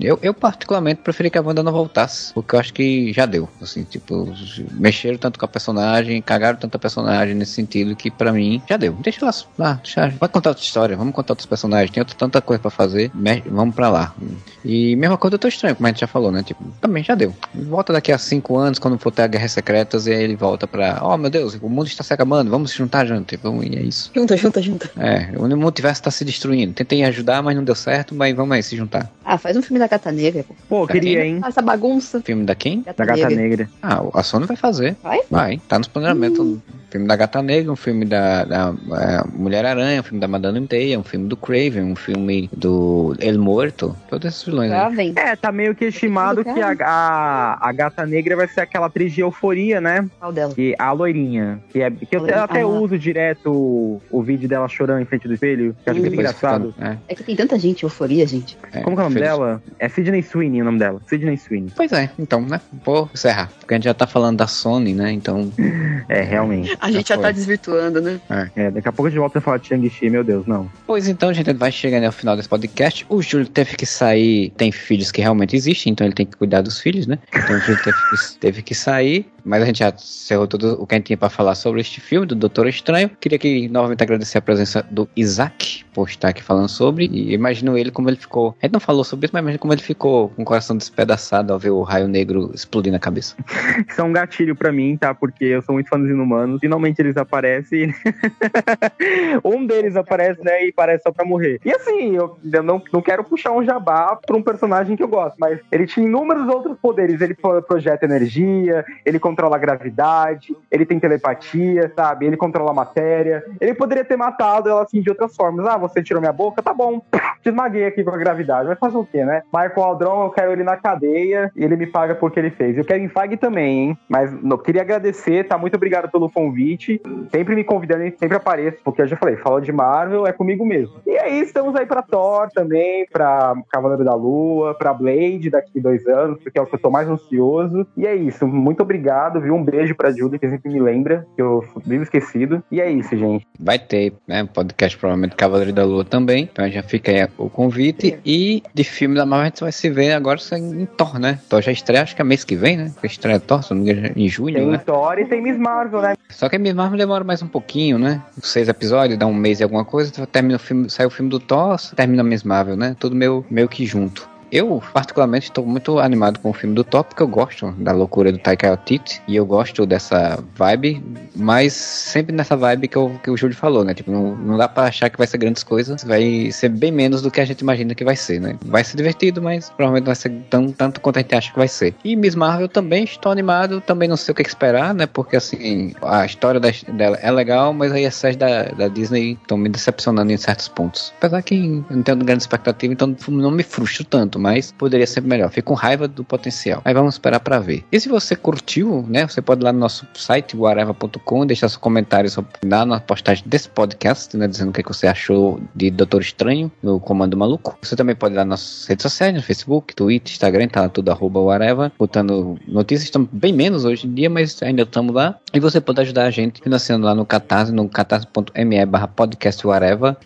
Eu, 0.00 0.18
eu, 0.22 0.32
particularmente, 0.32 1.02
preferi 1.02 1.30
que 1.30 1.38
a 1.38 1.42
Wanda 1.42 1.62
não 1.62 1.72
voltasse, 1.72 2.32
porque 2.32 2.54
eu 2.54 2.60
acho 2.60 2.72
que 2.72 3.12
já 3.12 3.26
deu. 3.26 3.48
Assim, 3.60 3.84
tipo, 3.84 4.32
mexeram 4.72 5.18
tanto 5.18 5.38
com 5.38 5.44
a 5.44 5.48
personagem, 5.48 6.21
cagaram 6.22 6.58
tanto 6.58 6.76
a 6.76 6.78
personagem 6.78 7.34
nesse 7.34 7.52
sentido 7.52 7.94
que, 7.96 8.10
para 8.10 8.32
mim, 8.32 8.62
já 8.68 8.76
deu. 8.76 8.92
Deixa 8.94 9.24
ela 9.24 9.34
lá, 9.58 9.80
deixa, 9.82 10.08
vai 10.20 10.28
contar 10.28 10.50
outra 10.50 10.64
história, 10.64 10.96
vamos 10.96 11.14
contar 11.14 11.32
outros 11.32 11.46
personagens, 11.46 11.90
tem 11.90 12.00
outra, 12.00 12.16
tanta 12.16 12.40
coisa 12.40 12.60
para 12.60 12.70
fazer, 12.70 13.10
vamos 13.46 13.74
para 13.74 13.88
lá. 13.88 14.14
E 14.64 14.94
mesma 14.96 15.16
coisa, 15.16 15.34
eu 15.34 15.38
tô 15.38 15.48
estranho, 15.48 15.74
como 15.74 15.86
a 15.86 15.90
gente 15.90 16.00
já 16.00 16.06
falou, 16.06 16.30
né? 16.30 16.42
Tipo, 16.42 16.64
também 16.80 17.02
já 17.02 17.14
deu. 17.14 17.34
Volta 17.54 17.92
daqui 17.92 18.12
a 18.12 18.18
cinco 18.18 18.56
anos, 18.56 18.78
quando 18.78 18.98
for 18.98 19.10
ter 19.10 19.22
a 19.22 19.26
Guerra 19.26 19.48
Secretas, 19.48 20.06
e 20.06 20.12
aí 20.12 20.22
ele 20.22 20.36
volta 20.36 20.66
pra. 20.66 21.00
Oh 21.02 21.16
meu 21.16 21.30
Deus, 21.30 21.54
o 21.60 21.68
mundo 21.68 21.86
está 21.86 22.04
se 22.04 22.12
acabando, 22.12 22.50
vamos 22.50 22.70
se 22.70 22.78
juntar, 22.78 23.06
junto. 23.06 23.36
Vamos, 23.42 23.66
e 23.66 23.76
é 23.76 23.82
isso. 23.82 24.10
Junta, 24.14 24.36
junta, 24.36 24.62
junta. 24.62 24.90
É, 24.96 25.36
o 25.36 25.56
multiverso 25.56 26.00
está 26.00 26.10
se 26.10 26.24
destruindo. 26.24 26.72
Tentei 26.72 27.02
ajudar, 27.04 27.42
mas 27.42 27.56
não 27.56 27.64
deu 27.64 27.74
certo, 27.74 28.14
mas 28.14 28.34
vamos 28.34 28.54
aí 28.54 28.62
se 28.62 28.76
juntar. 28.76 29.10
Ah, 29.24 29.38
faz 29.38 29.56
um 29.56 29.62
filme 29.62 29.78
da 29.78 29.86
Gata 29.86 30.12
Negra. 30.12 30.44
Pô, 30.44 30.54
pô 30.68 30.86
queria, 30.86 31.24
hein? 31.24 31.40
Essa 31.44 31.62
bagunça. 31.62 32.20
Filme 32.20 32.44
da 32.44 32.54
quem? 32.54 32.82
Gata 32.82 33.04
da 33.04 33.04
Gata 33.04 33.28
Negra. 33.28 33.42
Negra. 33.42 33.70
Ah, 33.82 34.02
a 34.14 34.22
Sony 34.22 34.46
vai 34.46 34.56
fazer. 34.56 34.96
Vai? 35.02 35.20
Vai, 35.30 35.60
tá 35.68 35.78
nos 35.78 35.88
Um 36.14 36.92
filme 36.92 37.06
da 37.08 37.16
Gata 37.16 37.42
Negra, 37.42 37.72
um 37.72 37.76
filme 37.76 38.04
da, 38.04 38.44
da 38.44 38.74
é, 39.00 39.22
Mulher-Aranha, 39.34 40.00
um 40.00 40.04
filme 40.04 40.20
da 40.20 40.28
Madame 40.28 40.66
Teia, 40.66 40.98
um 40.98 41.02
filme 41.02 41.26
do 41.26 41.36
Craven, 41.38 41.84
um 41.84 41.96
filme 41.96 42.50
do 42.54 43.16
El 43.18 43.38
Morto. 43.38 43.96
Todos 44.10 44.28
esses 44.28 44.42
vilões 44.44 44.70
aí. 44.70 44.94
vem. 44.94 45.12
É, 45.16 45.34
tá 45.34 45.50
meio 45.50 45.74
que 45.74 45.86
estimado 45.86 46.44
que 46.44 46.60
a, 46.60 46.76
a, 46.84 47.68
a 47.68 47.72
Gata 47.72 48.04
Negra 48.04 48.36
vai 48.36 48.46
ser 48.46 48.60
aquela 48.60 48.86
atriz 48.88 49.10
de 49.14 49.22
euforia, 49.22 49.80
né? 49.80 50.06
Qual 50.20 50.30
dela? 50.32 50.54
Que, 50.54 50.74
a 50.78 50.92
loirinha. 50.92 51.60
Que, 51.70 51.80
é, 51.80 51.90
que 51.90 52.14
eu 52.14 52.20
Loirinha. 52.20 52.42
até 52.44 52.60
Ah. 52.60 52.66
uso 52.66 52.98
direto 52.98 53.50
o, 53.50 54.02
o 54.10 54.22
vídeo 54.22 54.46
dela 54.46 54.68
chorando 54.68 55.00
em 55.00 55.06
frente 55.06 55.26
do 55.26 55.32
espelho. 55.32 55.74
Que 55.82 55.88
eu 55.88 55.92
acho 55.92 56.00
muito 56.02 56.14
engraçado. 56.14 56.74
é, 56.78 56.96
É 57.08 57.14
que 57.14 57.22
tem 57.24 57.34
tanta 57.34 57.58
gente, 57.58 57.84
euforia, 57.84 58.26
gente. 58.26 58.58
é, 58.70 58.80
Como 58.82 58.94
que 58.96 59.00
é 59.02 59.06
o 59.06 59.08
nome 59.08 59.14
feliz. 59.14 59.28
dela? 59.30 59.62
É 59.78 59.88
Sidney 59.88 60.22
Sweeney 60.22 60.60
o 60.60 60.64
nome 60.66 60.78
dela. 60.78 61.00
Sidney 61.06 61.38
Sweeney. 61.38 61.72
Pois 61.74 61.90
é, 61.92 62.10
então, 62.18 62.42
né? 62.42 62.60
Vou 62.84 63.08
encerrar. 63.14 63.50
Porque 63.58 63.72
a 63.72 63.76
gente 63.78 63.84
já 63.84 63.94
tá 63.94 64.06
falando 64.06 64.36
da 64.36 64.46
Sony, 64.46 64.92
né? 64.92 65.10
Então. 65.10 65.50
É, 66.08 66.22
realmente. 66.22 66.76
A 66.80 66.90
gente 66.90 67.08
já 67.08 67.14
foi. 67.14 67.24
tá 67.24 67.30
desvirtuando, 67.30 68.00
né? 68.00 68.20
É, 68.56 68.70
daqui 68.70 68.88
a 68.88 68.92
pouco 68.92 69.06
a 69.06 69.10
gente 69.10 69.18
volta 69.18 69.38
a 69.38 69.42
falar 69.42 69.58
de 69.58 69.68
Shang-Chi, 69.68 70.10
meu 70.10 70.24
Deus, 70.24 70.46
não. 70.46 70.70
Pois 70.86 71.08
então, 71.08 71.32
gente, 71.32 71.52
vai 71.52 71.72
chegando 71.72 72.04
ao 72.04 72.12
final 72.12 72.36
desse 72.36 72.48
podcast. 72.48 73.06
O 73.08 73.22
Júlio 73.22 73.46
teve 73.48 73.76
que 73.76 73.86
sair, 73.86 74.50
tem 74.56 74.70
filhos 74.72 75.10
que 75.10 75.20
realmente 75.20 75.56
existem, 75.56 75.92
então 75.92 76.06
ele 76.06 76.14
tem 76.14 76.26
que 76.26 76.36
cuidar 76.36 76.62
dos 76.62 76.80
filhos, 76.80 77.06
né? 77.06 77.18
Então 77.34 77.56
o 77.56 77.60
Júlio 77.60 77.82
teve 77.82 77.96
teve 78.40 78.62
que 78.62 78.74
sair, 78.74 79.26
mas 79.44 79.62
a 79.62 79.66
gente 79.66 79.78
já 79.80 79.88
encerrou 79.90 80.46
tudo 80.46 80.80
o 80.80 80.86
que 80.86 80.94
a 80.94 80.98
gente 80.98 81.06
tinha 81.06 81.16
pra 81.16 81.28
falar 81.28 81.54
sobre 81.54 81.80
este 81.80 82.00
filme, 82.00 82.26
do 82.26 82.34
Doutor 82.34 82.66
Estranho. 82.68 83.10
Queria 83.20 83.36
aqui 83.36 83.68
novamente 83.68 84.02
agradecer 84.02 84.38
a 84.38 84.42
presença 84.42 84.84
do 84.90 85.08
Isaac 85.16 85.84
por 85.92 86.08
estar 86.08 86.28
aqui 86.28 86.42
falando 86.42 86.68
sobre, 86.68 87.06
e 87.06 87.34
imagino 87.34 87.76
ele 87.76 87.90
como 87.90 88.08
ele 88.08 88.16
ficou. 88.16 88.56
A 88.62 88.66
gente 88.66 88.72
não 88.72 88.80
falou 88.80 89.04
sobre 89.04 89.26
isso, 89.26 89.34
mas 89.34 89.42
imagina 89.42 89.58
como 89.58 89.72
ele 89.72 89.82
ficou 89.82 90.30
com 90.30 90.42
o 90.42 90.44
coração 90.44 90.76
despedaçado 90.76 91.52
ao 91.52 91.58
ver 91.58 91.70
o 91.70 91.82
raio 91.82 92.08
negro 92.08 92.50
explodir 92.54 92.90
na 92.92 92.98
cabeça. 92.98 93.34
Isso 93.88 94.00
é 94.00 94.04
um 94.04 94.12
gatilho 94.12 94.56
pra 94.56 94.72
mim, 94.72 94.96
tá? 94.96 95.12
Porque 95.14 95.44
eu 95.44 95.60
sou 95.62 95.74
muito 95.74 95.88
fã 95.88 95.98
dos 95.98 96.08
inumanos. 96.08 96.60
Finalmente 96.60 96.98
eles 97.00 97.16
aparecem. 97.16 97.92
um 99.44 99.66
deles 99.66 99.96
aparece, 99.96 100.42
né? 100.42 100.66
E 100.66 100.72
parece 100.72 101.02
só 101.02 101.12
pra 101.12 101.24
morrer. 101.24 101.60
E 101.64 101.70
assim, 101.72 102.16
eu, 102.16 102.38
eu 102.52 102.62
não, 102.62 102.82
não 102.92 103.02
quero 103.02 103.24
puxar 103.24 103.52
um 103.52 103.64
jabá 103.64 104.16
pra 104.26 104.36
um 104.36 104.42
personagem 104.42 104.96
que 104.96 105.02
eu 105.02 105.08
gosto, 105.08 105.36
mas 105.38 105.58
ele 105.70 105.86
tinha 105.86 106.06
inúmeros 106.06 106.46
outros 106.48 106.76
poderes. 106.80 107.20
Ele 107.20 107.34
pro- 107.34 107.62
projeta 107.62 108.04
energia, 108.04 108.84
ele 109.04 109.18
controla 109.32 109.56
a 109.56 109.58
gravidade, 109.58 110.54
ele 110.70 110.84
tem 110.84 111.00
telepatia, 111.00 111.90
sabe? 111.96 112.26
Ele 112.26 112.36
controla 112.36 112.70
a 112.70 112.74
matéria. 112.74 113.42
Ele 113.60 113.74
poderia 113.74 114.04
ter 114.04 114.16
matado 114.16 114.68
ela 114.68 114.82
assim 114.82 115.00
de 115.00 115.08
outras 115.08 115.34
formas. 115.34 115.66
Ah, 115.66 115.78
você 115.78 116.02
tirou 116.02 116.20
minha 116.20 116.32
boca? 116.32 116.62
Tá 116.62 116.74
bom. 116.74 117.00
Te 117.42 117.48
esmaguei 117.48 117.86
aqui 117.86 118.04
com 118.04 118.10
a 118.10 118.16
gravidade. 118.16 118.68
Vai 118.68 118.76
fazer 118.76 118.96
o 118.96 119.04
quê, 119.04 119.24
né? 119.24 119.42
Michael 119.52 119.82
Aldron, 119.82 120.24
eu 120.24 120.30
quero 120.30 120.52
ele 120.52 120.62
na 120.62 120.76
cadeia 120.76 121.50
e 121.56 121.64
ele 121.64 121.76
me 121.76 121.86
paga 121.86 122.14
por 122.14 122.30
que 122.30 122.38
ele 122.38 122.50
fez. 122.50 122.76
Eu 122.76 122.84
quero 122.84 123.02
em 123.02 123.08
Fag 123.08 123.36
também, 123.36 123.80
hein? 123.80 123.98
Mas 124.08 124.30
não, 124.42 124.58
queria 124.58 124.82
agradecer, 124.82 125.48
tá? 125.48 125.56
Muito 125.56 125.74
obrigado 125.74 126.10
pelo 126.10 126.30
convite. 126.30 127.00
Sempre 127.30 127.54
me 127.54 127.64
convidando, 127.64 128.02
sempre 128.18 128.36
apareço, 128.36 128.78
porque 128.84 129.02
eu 129.02 129.06
já 129.06 129.16
falei, 129.16 129.36
falou 129.36 129.60
de 129.60 129.72
Marvel, 129.72 130.26
é 130.26 130.32
comigo 130.32 130.64
mesmo. 130.64 130.94
E 131.06 131.16
aí, 131.18 131.40
estamos 131.40 131.74
aí 131.74 131.86
pra 131.86 132.02
Thor 132.02 132.48
também, 132.52 133.06
pra 133.10 133.54
Cavaleiro 133.70 134.04
da 134.04 134.14
Lua, 134.14 134.74
pra 134.74 134.92
Blade 134.92 135.50
daqui 135.50 135.80
dois 135.80 136.06
anos, 136.06 136.38
porque 136.42 136.58
é 136.58 136.62
o 136.62 136.66
que 136.66 136.74
eu 136.74 136.80
tô 136.80 136.90
mais 136.90 137.08
ansioso. 137.08 137.86
E 137.96 138.06
é 138.06 138.14
isso, 138.14 138.46
muito 138.46 138.82
obrigado, 138.82 139.21
viu? 139.30 139.54
Um 139.54 139.64
beijo 139.64 139.94
pra 139.94 140.10
Julie, 140.10 140.38
que 140.38 140.48
sempre 140.48 140.72
me 140.72 140.80
lembra, 140.80 141.26
que 141.34 141.42
eu 141.42 141.64
vivo 141.84 142.02
esquecido. 142.02 142.62
E 142.70 142.80
é 142.80 142.90
isso, 142.90 143.16
gente. 143.16 143.46
Vai 143.58 143.78
ter, 143.78 144.12
né? 144.26 144.44
Podcast 144.44 144.96
provavelmente 144.98 145.36
Cavaleiro 145.36 145.72
da 145.72 145.84
Lua 145.84 146.04
também. 146.04 146.48
Então 146.50 146.68
já 146.70 146.82
fica 146.82 147.10
aí 147.10 147.28
o 147.38 147.48
convite. 147.48 148.18
E 148.24 148.62
de 148.74 148.84
filme 148.84 149.14
da 149.14 149.26
Marvel 149.26 149.42
a 149.42 149.48
gente 149.48 149.60
vai 149.60 149.72
se 149.72 149.90
ver 149.90 150.12
agora 150.12 150.38
em 150.52 150.86
Thor, 150.86 151.18
né? 151.18 151.38
Thor 151.48 151.60
já 151.60 151.72
estreia, 151.72 152.02
acho 152.02 152.14
que 152.14 152.22
é 152.22 152.24
mês 152.24 152.44
que 152.44 152.56
vem, 152.56 152.76
né? 152.76 152.92
Estreia 153.02 153.40
Thor, 153.40 153.62
se 153.62 153.74
não 153.74 153.82
me 153.82 153.90
engano, 153.90 154.12
em 154.16 154.28
junho, 154.28 154.54
Tem 154.54 154.66
né? 154.66 154.78
Thor 154.78 155.18
e 155.18 155.24
tem 155.24 155.42
Miss 155.42 155.58
Marvel, 155.58 156.00
né? 156.02 156.14
Só 156.28 156.48
que 156.48 156.56
a 156.56 156.58
Miss 156.58 156.74
Marvel 156.74 156.98
demora 156.98 157.24
mais 157.24 157.42
um 157.42 157.48
pouquinho, 157.48 157.98
né? 157.98 158.22
Seis 158.42 158.68
episódios, 158.68 159.18
dá 159.18 159.26
um 159.26 159.34
mês 159.34 159.60
e 159.60 159.62
alguma 159.62 159.84
coisa, 159.84 160.26
termina 160.26 160.56
o 160.56 160.60
filme, 160.60 160.88
sai 160.90 161.06
o 161.06 161.10
filme 161.10 161.30
do 161.30 161.40
Thor, 161.40 161.76
termina 161.94 162.22
a 162.22 162.24
Miss 162.24 162.42
Marvel, 162.42 162.76
né? 162.76 162.96
Tudo 162.98 163.14
meio, 163.14 163.44
meio 163.50 163.68
que 163.68 163.84
junto. 163.84 164.31
Eu, 164.52 164.82
particularmente, 164.92 165.46
estou 165.46 165.64
muito 165.64 165.98
animado 165.98 166.38
com 166.38 166.50
o 166.50 166.52
filme 166.52 166.74
do 166.74 166.84
Thor, 166.84 167.04
porque 167.04 167.22
eu 167.22 167.26
gosto 167.26 167.72
da 167.78 167.90
loucura 167.90 168.30
do 168.30 168.36
Taika 168.36 168.68
Waititi, 168.68 169.22
e 169.26 169.34
eu 169.34 169.46
gosto 169.46 169.86
dessa 169.86 170.44
vibe, 170.54 171.02
mas 171.34 171.72
sempre 171.72 172.36
nessa 172.36 172.54
vibe 172.54 172.86
que, 172.86 172.96
eu, 172.96 173.18
que 173.24 173.30
o 173.30 173.36
Júlio 173.36 173.56
falou, 173.56 173.82
né? 173.82 173.94
Tipo, 173.94 174.10
não, 174.10 174.36
não 174.36 174.58
dá 174.58 174.68
pra 174.68 174.84
achar 174.84 175.08
que 175.08 175.16
vai 175.16 175.26
ser 175.26 175.38
grandes 175.38 175.62
coisas, 175.62 176.04
vai 176.04 176.50
ser 176.52 176.68
bem 176.68 176.92
menos 176.92 177.22
do 177.22 177.30
que 177.30 177.40
a 177.40 177.46
gente 177.46 177.60
imagina 177.60 177.94
que 177.94 178.04
vai 178.04 178.14
ser, 178.14 178.42
né? 178.42 178.58
Vai 178.62 178.84
ser 178.84 178.98
divertido, 178.98 179.40
mas 179.40 179.70
provavelmente 179.70 180.02
não 180.02 180.08
vai 180.08 180.16
ser 180.16 180.30
tão, 180.50 180.70
tanto 180.70 181.00
quanto 181.00 181.16
a 181.16 181.22
gente 181.22 181.34
acha 181.34 181.50
que 181.50 181.58
vai 181.58 181.68
ser. 181.68 181.94
E 182.04 182.14
Miss 182.14 182.34
Marvel 182.34 182.68
também 182.68 183.04
estou 183.04 183.32
animado, 183.32 183.80
também 183.80 184.06
não 184.06 184.18
sei 184.18 184.32
o 184.32 184.34
que 184.34 184.42
esperar, 184.42 184.92
né? 184.92 185.06
Porque, 185.06 185.34
assim, 185.34 185.94
a 186.02 186.26
história 186.26 186.60
dela 186.60 187.16
é 187.22 187.30
legal, 187.30 187.72
mas 187.72 187.90
aí 187.90 188.04
as 188.04 188.16
séries 188.16 188.36
da, 188.36 188.64
da 188.64 188.88
Disney 188.88 189.38
estão 189.40 189.56
me 189.56 189.70
decepcionando 189.70 190.30
em 190.30 190.36
certos 190.36 190.68
pontos. 190.68 191.10
Apesar 191.16 191.40
que 191.40 191.54
eu 191.54 191.96
não 191.96 192.02
tenho 192.02 192.18
grande 192.18 192.42
expectativa, 192.42 192.92
então 192.92 193.16
não 193.28 193.50
me 193.50 193.62
frustro 193.62 194.04
tanto, 194.04 194.41
mas 194.42 194.72
poderia 194.72 195.06
ser 195.06 195.22
melhor. 195.22 195.50
Fico 195.50 195.68
com 195.68 195.74
raiva 195.74 196.08
do 196.08 196.24
potencial. 196.24 196.82
Aí 196.84 196.92
vamos 196.92 197.14
esperar 197.14 197.40
pra 197.40 197.60
ver. 197.60 197.84
E 197.92 198.00
se 198.00 198.08
você 198.08 198.34
curtiu, 198.34 199.06
né? 199.08 199.26
Você 199.26 199.40
pode 199.40 199.62
ir 199.62 199.64
lá 199.64 199.72
no 199.72 199.78
nosso 199.78 200.06
site, 200.14 200.56
guareva.com, 200.56 201.46
deixar 201.46 201.68
seu 201.68 201.78
comentário 201.78 202.30
lá 202.64 202.84
na 202.84 203.00
postagem 203.00 203.44
desse 203.46 203.68
podcast, 203.68 204.36
né? 204.36 204.48
Dizendo 204.48 204.70
o 204.70 204.72
que, 204.72 204.80
é 204.80 204.84
você 204.84 205.06
achou 205.06 205.60
de 205.74 205.90
Doutor 205.90 206.20
Estranho 206.20 206.70
no 206.82 206.98
Comando 206.98 207.36
Maluco. 207.36 207.78
Você 207.80 207.94
também 207.94 208.16
pode 208.16 208.34
ir 208.34 208.38
lá 208.38 208.44
nas 208.44 208.60
nossas 208.60 208.86
redes 208.86 209.02
sociais, 209.02 209.34
no 209.34 209.42
Facebook, 209.42 209.94
Twitter, 209.94 210.32
Instagram, 210.32 210.68
tá 210.68 210.88
tudo 210.88 211.10
arroba 211.10 211.40
botando 211.98 212.58
notícias. 212.66 213.04
Estamos 213.04 213.28
bem 213.32 213.52
menos 213.52 213.84
hoje 213.84 214.06
em 214.06 214.14
dia, 214.14 214.28
mas 214.28 214.60
ainda 214.62 214.82
estamos 214.82 215.14
lá. 215.14 215.38
E 215.54 215.60
você 215.60 215.80
pode 215.80 216.00
ajudar 216.00 216.24
a 216.24 216.30
gente 216.30 216.60
financiando 216.62 217.06
lá 217.06 217.14
no 217.14 217.24
Catarse, 217.24 217.72
no 217.72 217.88
catarse.me 217.88 218.86
barra 218.86 219.06
podcast 219.06 219.62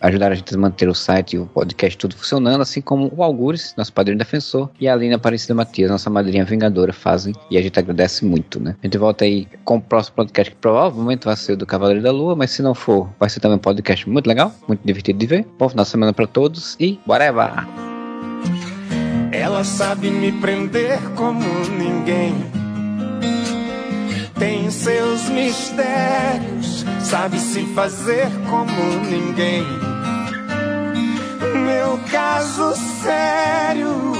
ajudar 0.01 0.31
a 0.31 0.35
gente 0.35 0.53
a 0.53 0.57
manter 0.57 0.89
o 0.89 0.95
site 0.95 1.35
e 1.35 1.39
o 1.39 1.45
podcast 1.45 1.97
tudo 1.97 2.15
funcionando, 2.15 2.61
assim 2.61 2.81
como 2.81 3.11
o 3.15 3.23
Algures, 3.23 3.73
nosso 3.77 3.93
padrinho 4.07 4.17
defensor, 4.17 4.69
e 4.79 4.87
a 4.87 4.93
Aline 4.93 5.15
Aparecida 5.15 5.53
Matias, 5.53 5.91
nossa 5.91 6.09
madrinha 6.09 6.45
vingadora, 6.45 6.93
fazem, 6.93 7.33
e 7.51 7.57
a 7.57 7.61
gente 7.61 7.77
agradece 7.77 8.25
muito, 8.25 8.59
né? 8.59 8.75
A 8.81 8.87
gente 8.87 8.97
volta 8.97 9.25
aí 9.25 9.47
com 9.65 9.77
o 9.77 9.81
próximo 9.81 10.15
podcast 10.15 10.51
que 10.51 10.57
provavelmente 10.57 11.25
vai 11.25 11.35
ser 11.35 11.53
o 11.53 11.57
do 11.57 11.65
Cavaleiro 11.65 12.01
da 12.01 12.11
Lua, 12.11 12.35
mas 12.35 12.51
se 12.51 12.61
não 12.61 12.73
for, 12.73 13.09
vai 13.19 13.29
ser 13.29 13.39
também 13.39 13.57
um 13.57 13.61
podcast 13.61 14.09
muito 14.09 14.27
legal, 14.27 14.53
muito 14.67 14.81
divertido 14.83 15.19
de 15.19 15.25
ver. 15.25 15.45
Bom 15.59 15.67
final 15.67 15.83
de 15.83 15.91
semana 15.91 16.13
pra 16.13 16.25
todos 16.25 16.77
e 16.79 16.99
whatever! 17.07 17.51
Ela 19.31 19.63
sabe 19.63 20.09
me 20.09 20.31
prender 20.31 20.99
como 21.15 21.43
ninguém. 21.77 22.33
Tem 24.39 24.69
seus 24.69 25.27
mistérios, 25.29 26.85
sabe 27.01 27.39
se 27.39 27.65
fazer 27.73 28.27
como 28.49 28.71
ninguém. 29.09 29.96
Meu 31.39 31.99
caso 32.11 32.75
sério. 33.03 34.13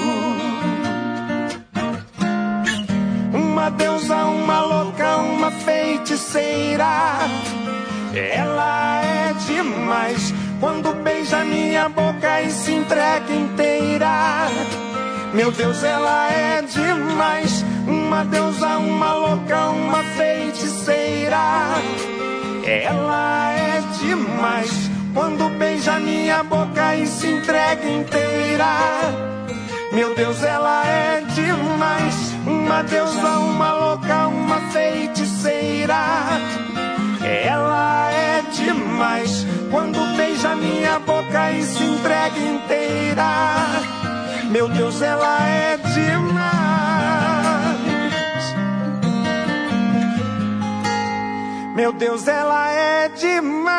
Uma 3.34 3.70
deusa, 3.72 4.16
uma 4.26 4.62
louca, 4.62 5.18
uma 5.18 5.52
feiticeira. 5.52 7.18
Ela 8.14 9.02
é 9.04 9.34
demais 9.48 10.34
quando 10.60 10.94
beija 11.04 11.44
minha 11.44 11.90
boca 11.90 12.42
e 12.42 12.52
se 12.52 12.72
entrega 12.72 13.34
inteira. 13.34 14.48
Meu 15.34 15.52
Deus, 15.52 15.84
ela 15.84 16.32
é 16.32 16.62
demais. 16.62 17.64
Uma 17.88 18.24
deusa, 18.26 18.78
uma 18.78 19.14
louca, 19.14 19.70
uma 19.70 20.04
feiticeira. 20.04 21.38
Ela 22.66 23.54
é 23.54 23.82
demais 24.00 24.97
quando 25.18 25.50
beija 25.58 26.00
minha 26.00 26.44
boca 26.44 26.96
e 26.96 27.08
se 27.08 27.26
entrega 27.26 27.90
inteira. 27.90 28.68
Meu 29.92 30.14
Deus, 30.14 30.44
ela 30.44 30.86
é 30.86 31.22
demais. 31.22 32.36
Uma 32.46 32.84
deusa, 32.84 33.40
uma 33.40 33.74
louca, 33.74 34.28
uma 34.28 34.60
feiticeira. 34.70 35.98
Ela 37.24 38.12
é 38.12 38.44
demais. 38.52 39.44
Quando 39.72 39.98
beija 40.16 40.56
minha 40.56 41.00
boca 41.00 41.52
e 41.52 41.64
se 41.64 41.84
entrega 41.84 42.38
inteira. 42.38 43.32
Meu 44.52 44.70
Deus, 44.70 45.02
ela 45.02 45.40
é 45.48 45.78
demais. 45.78 46.57
Meu 51.78 51.94
Deus, 51.94 52.28
ela 52.28 52.72
é 52.72 53.08
demais. 53.08 53.78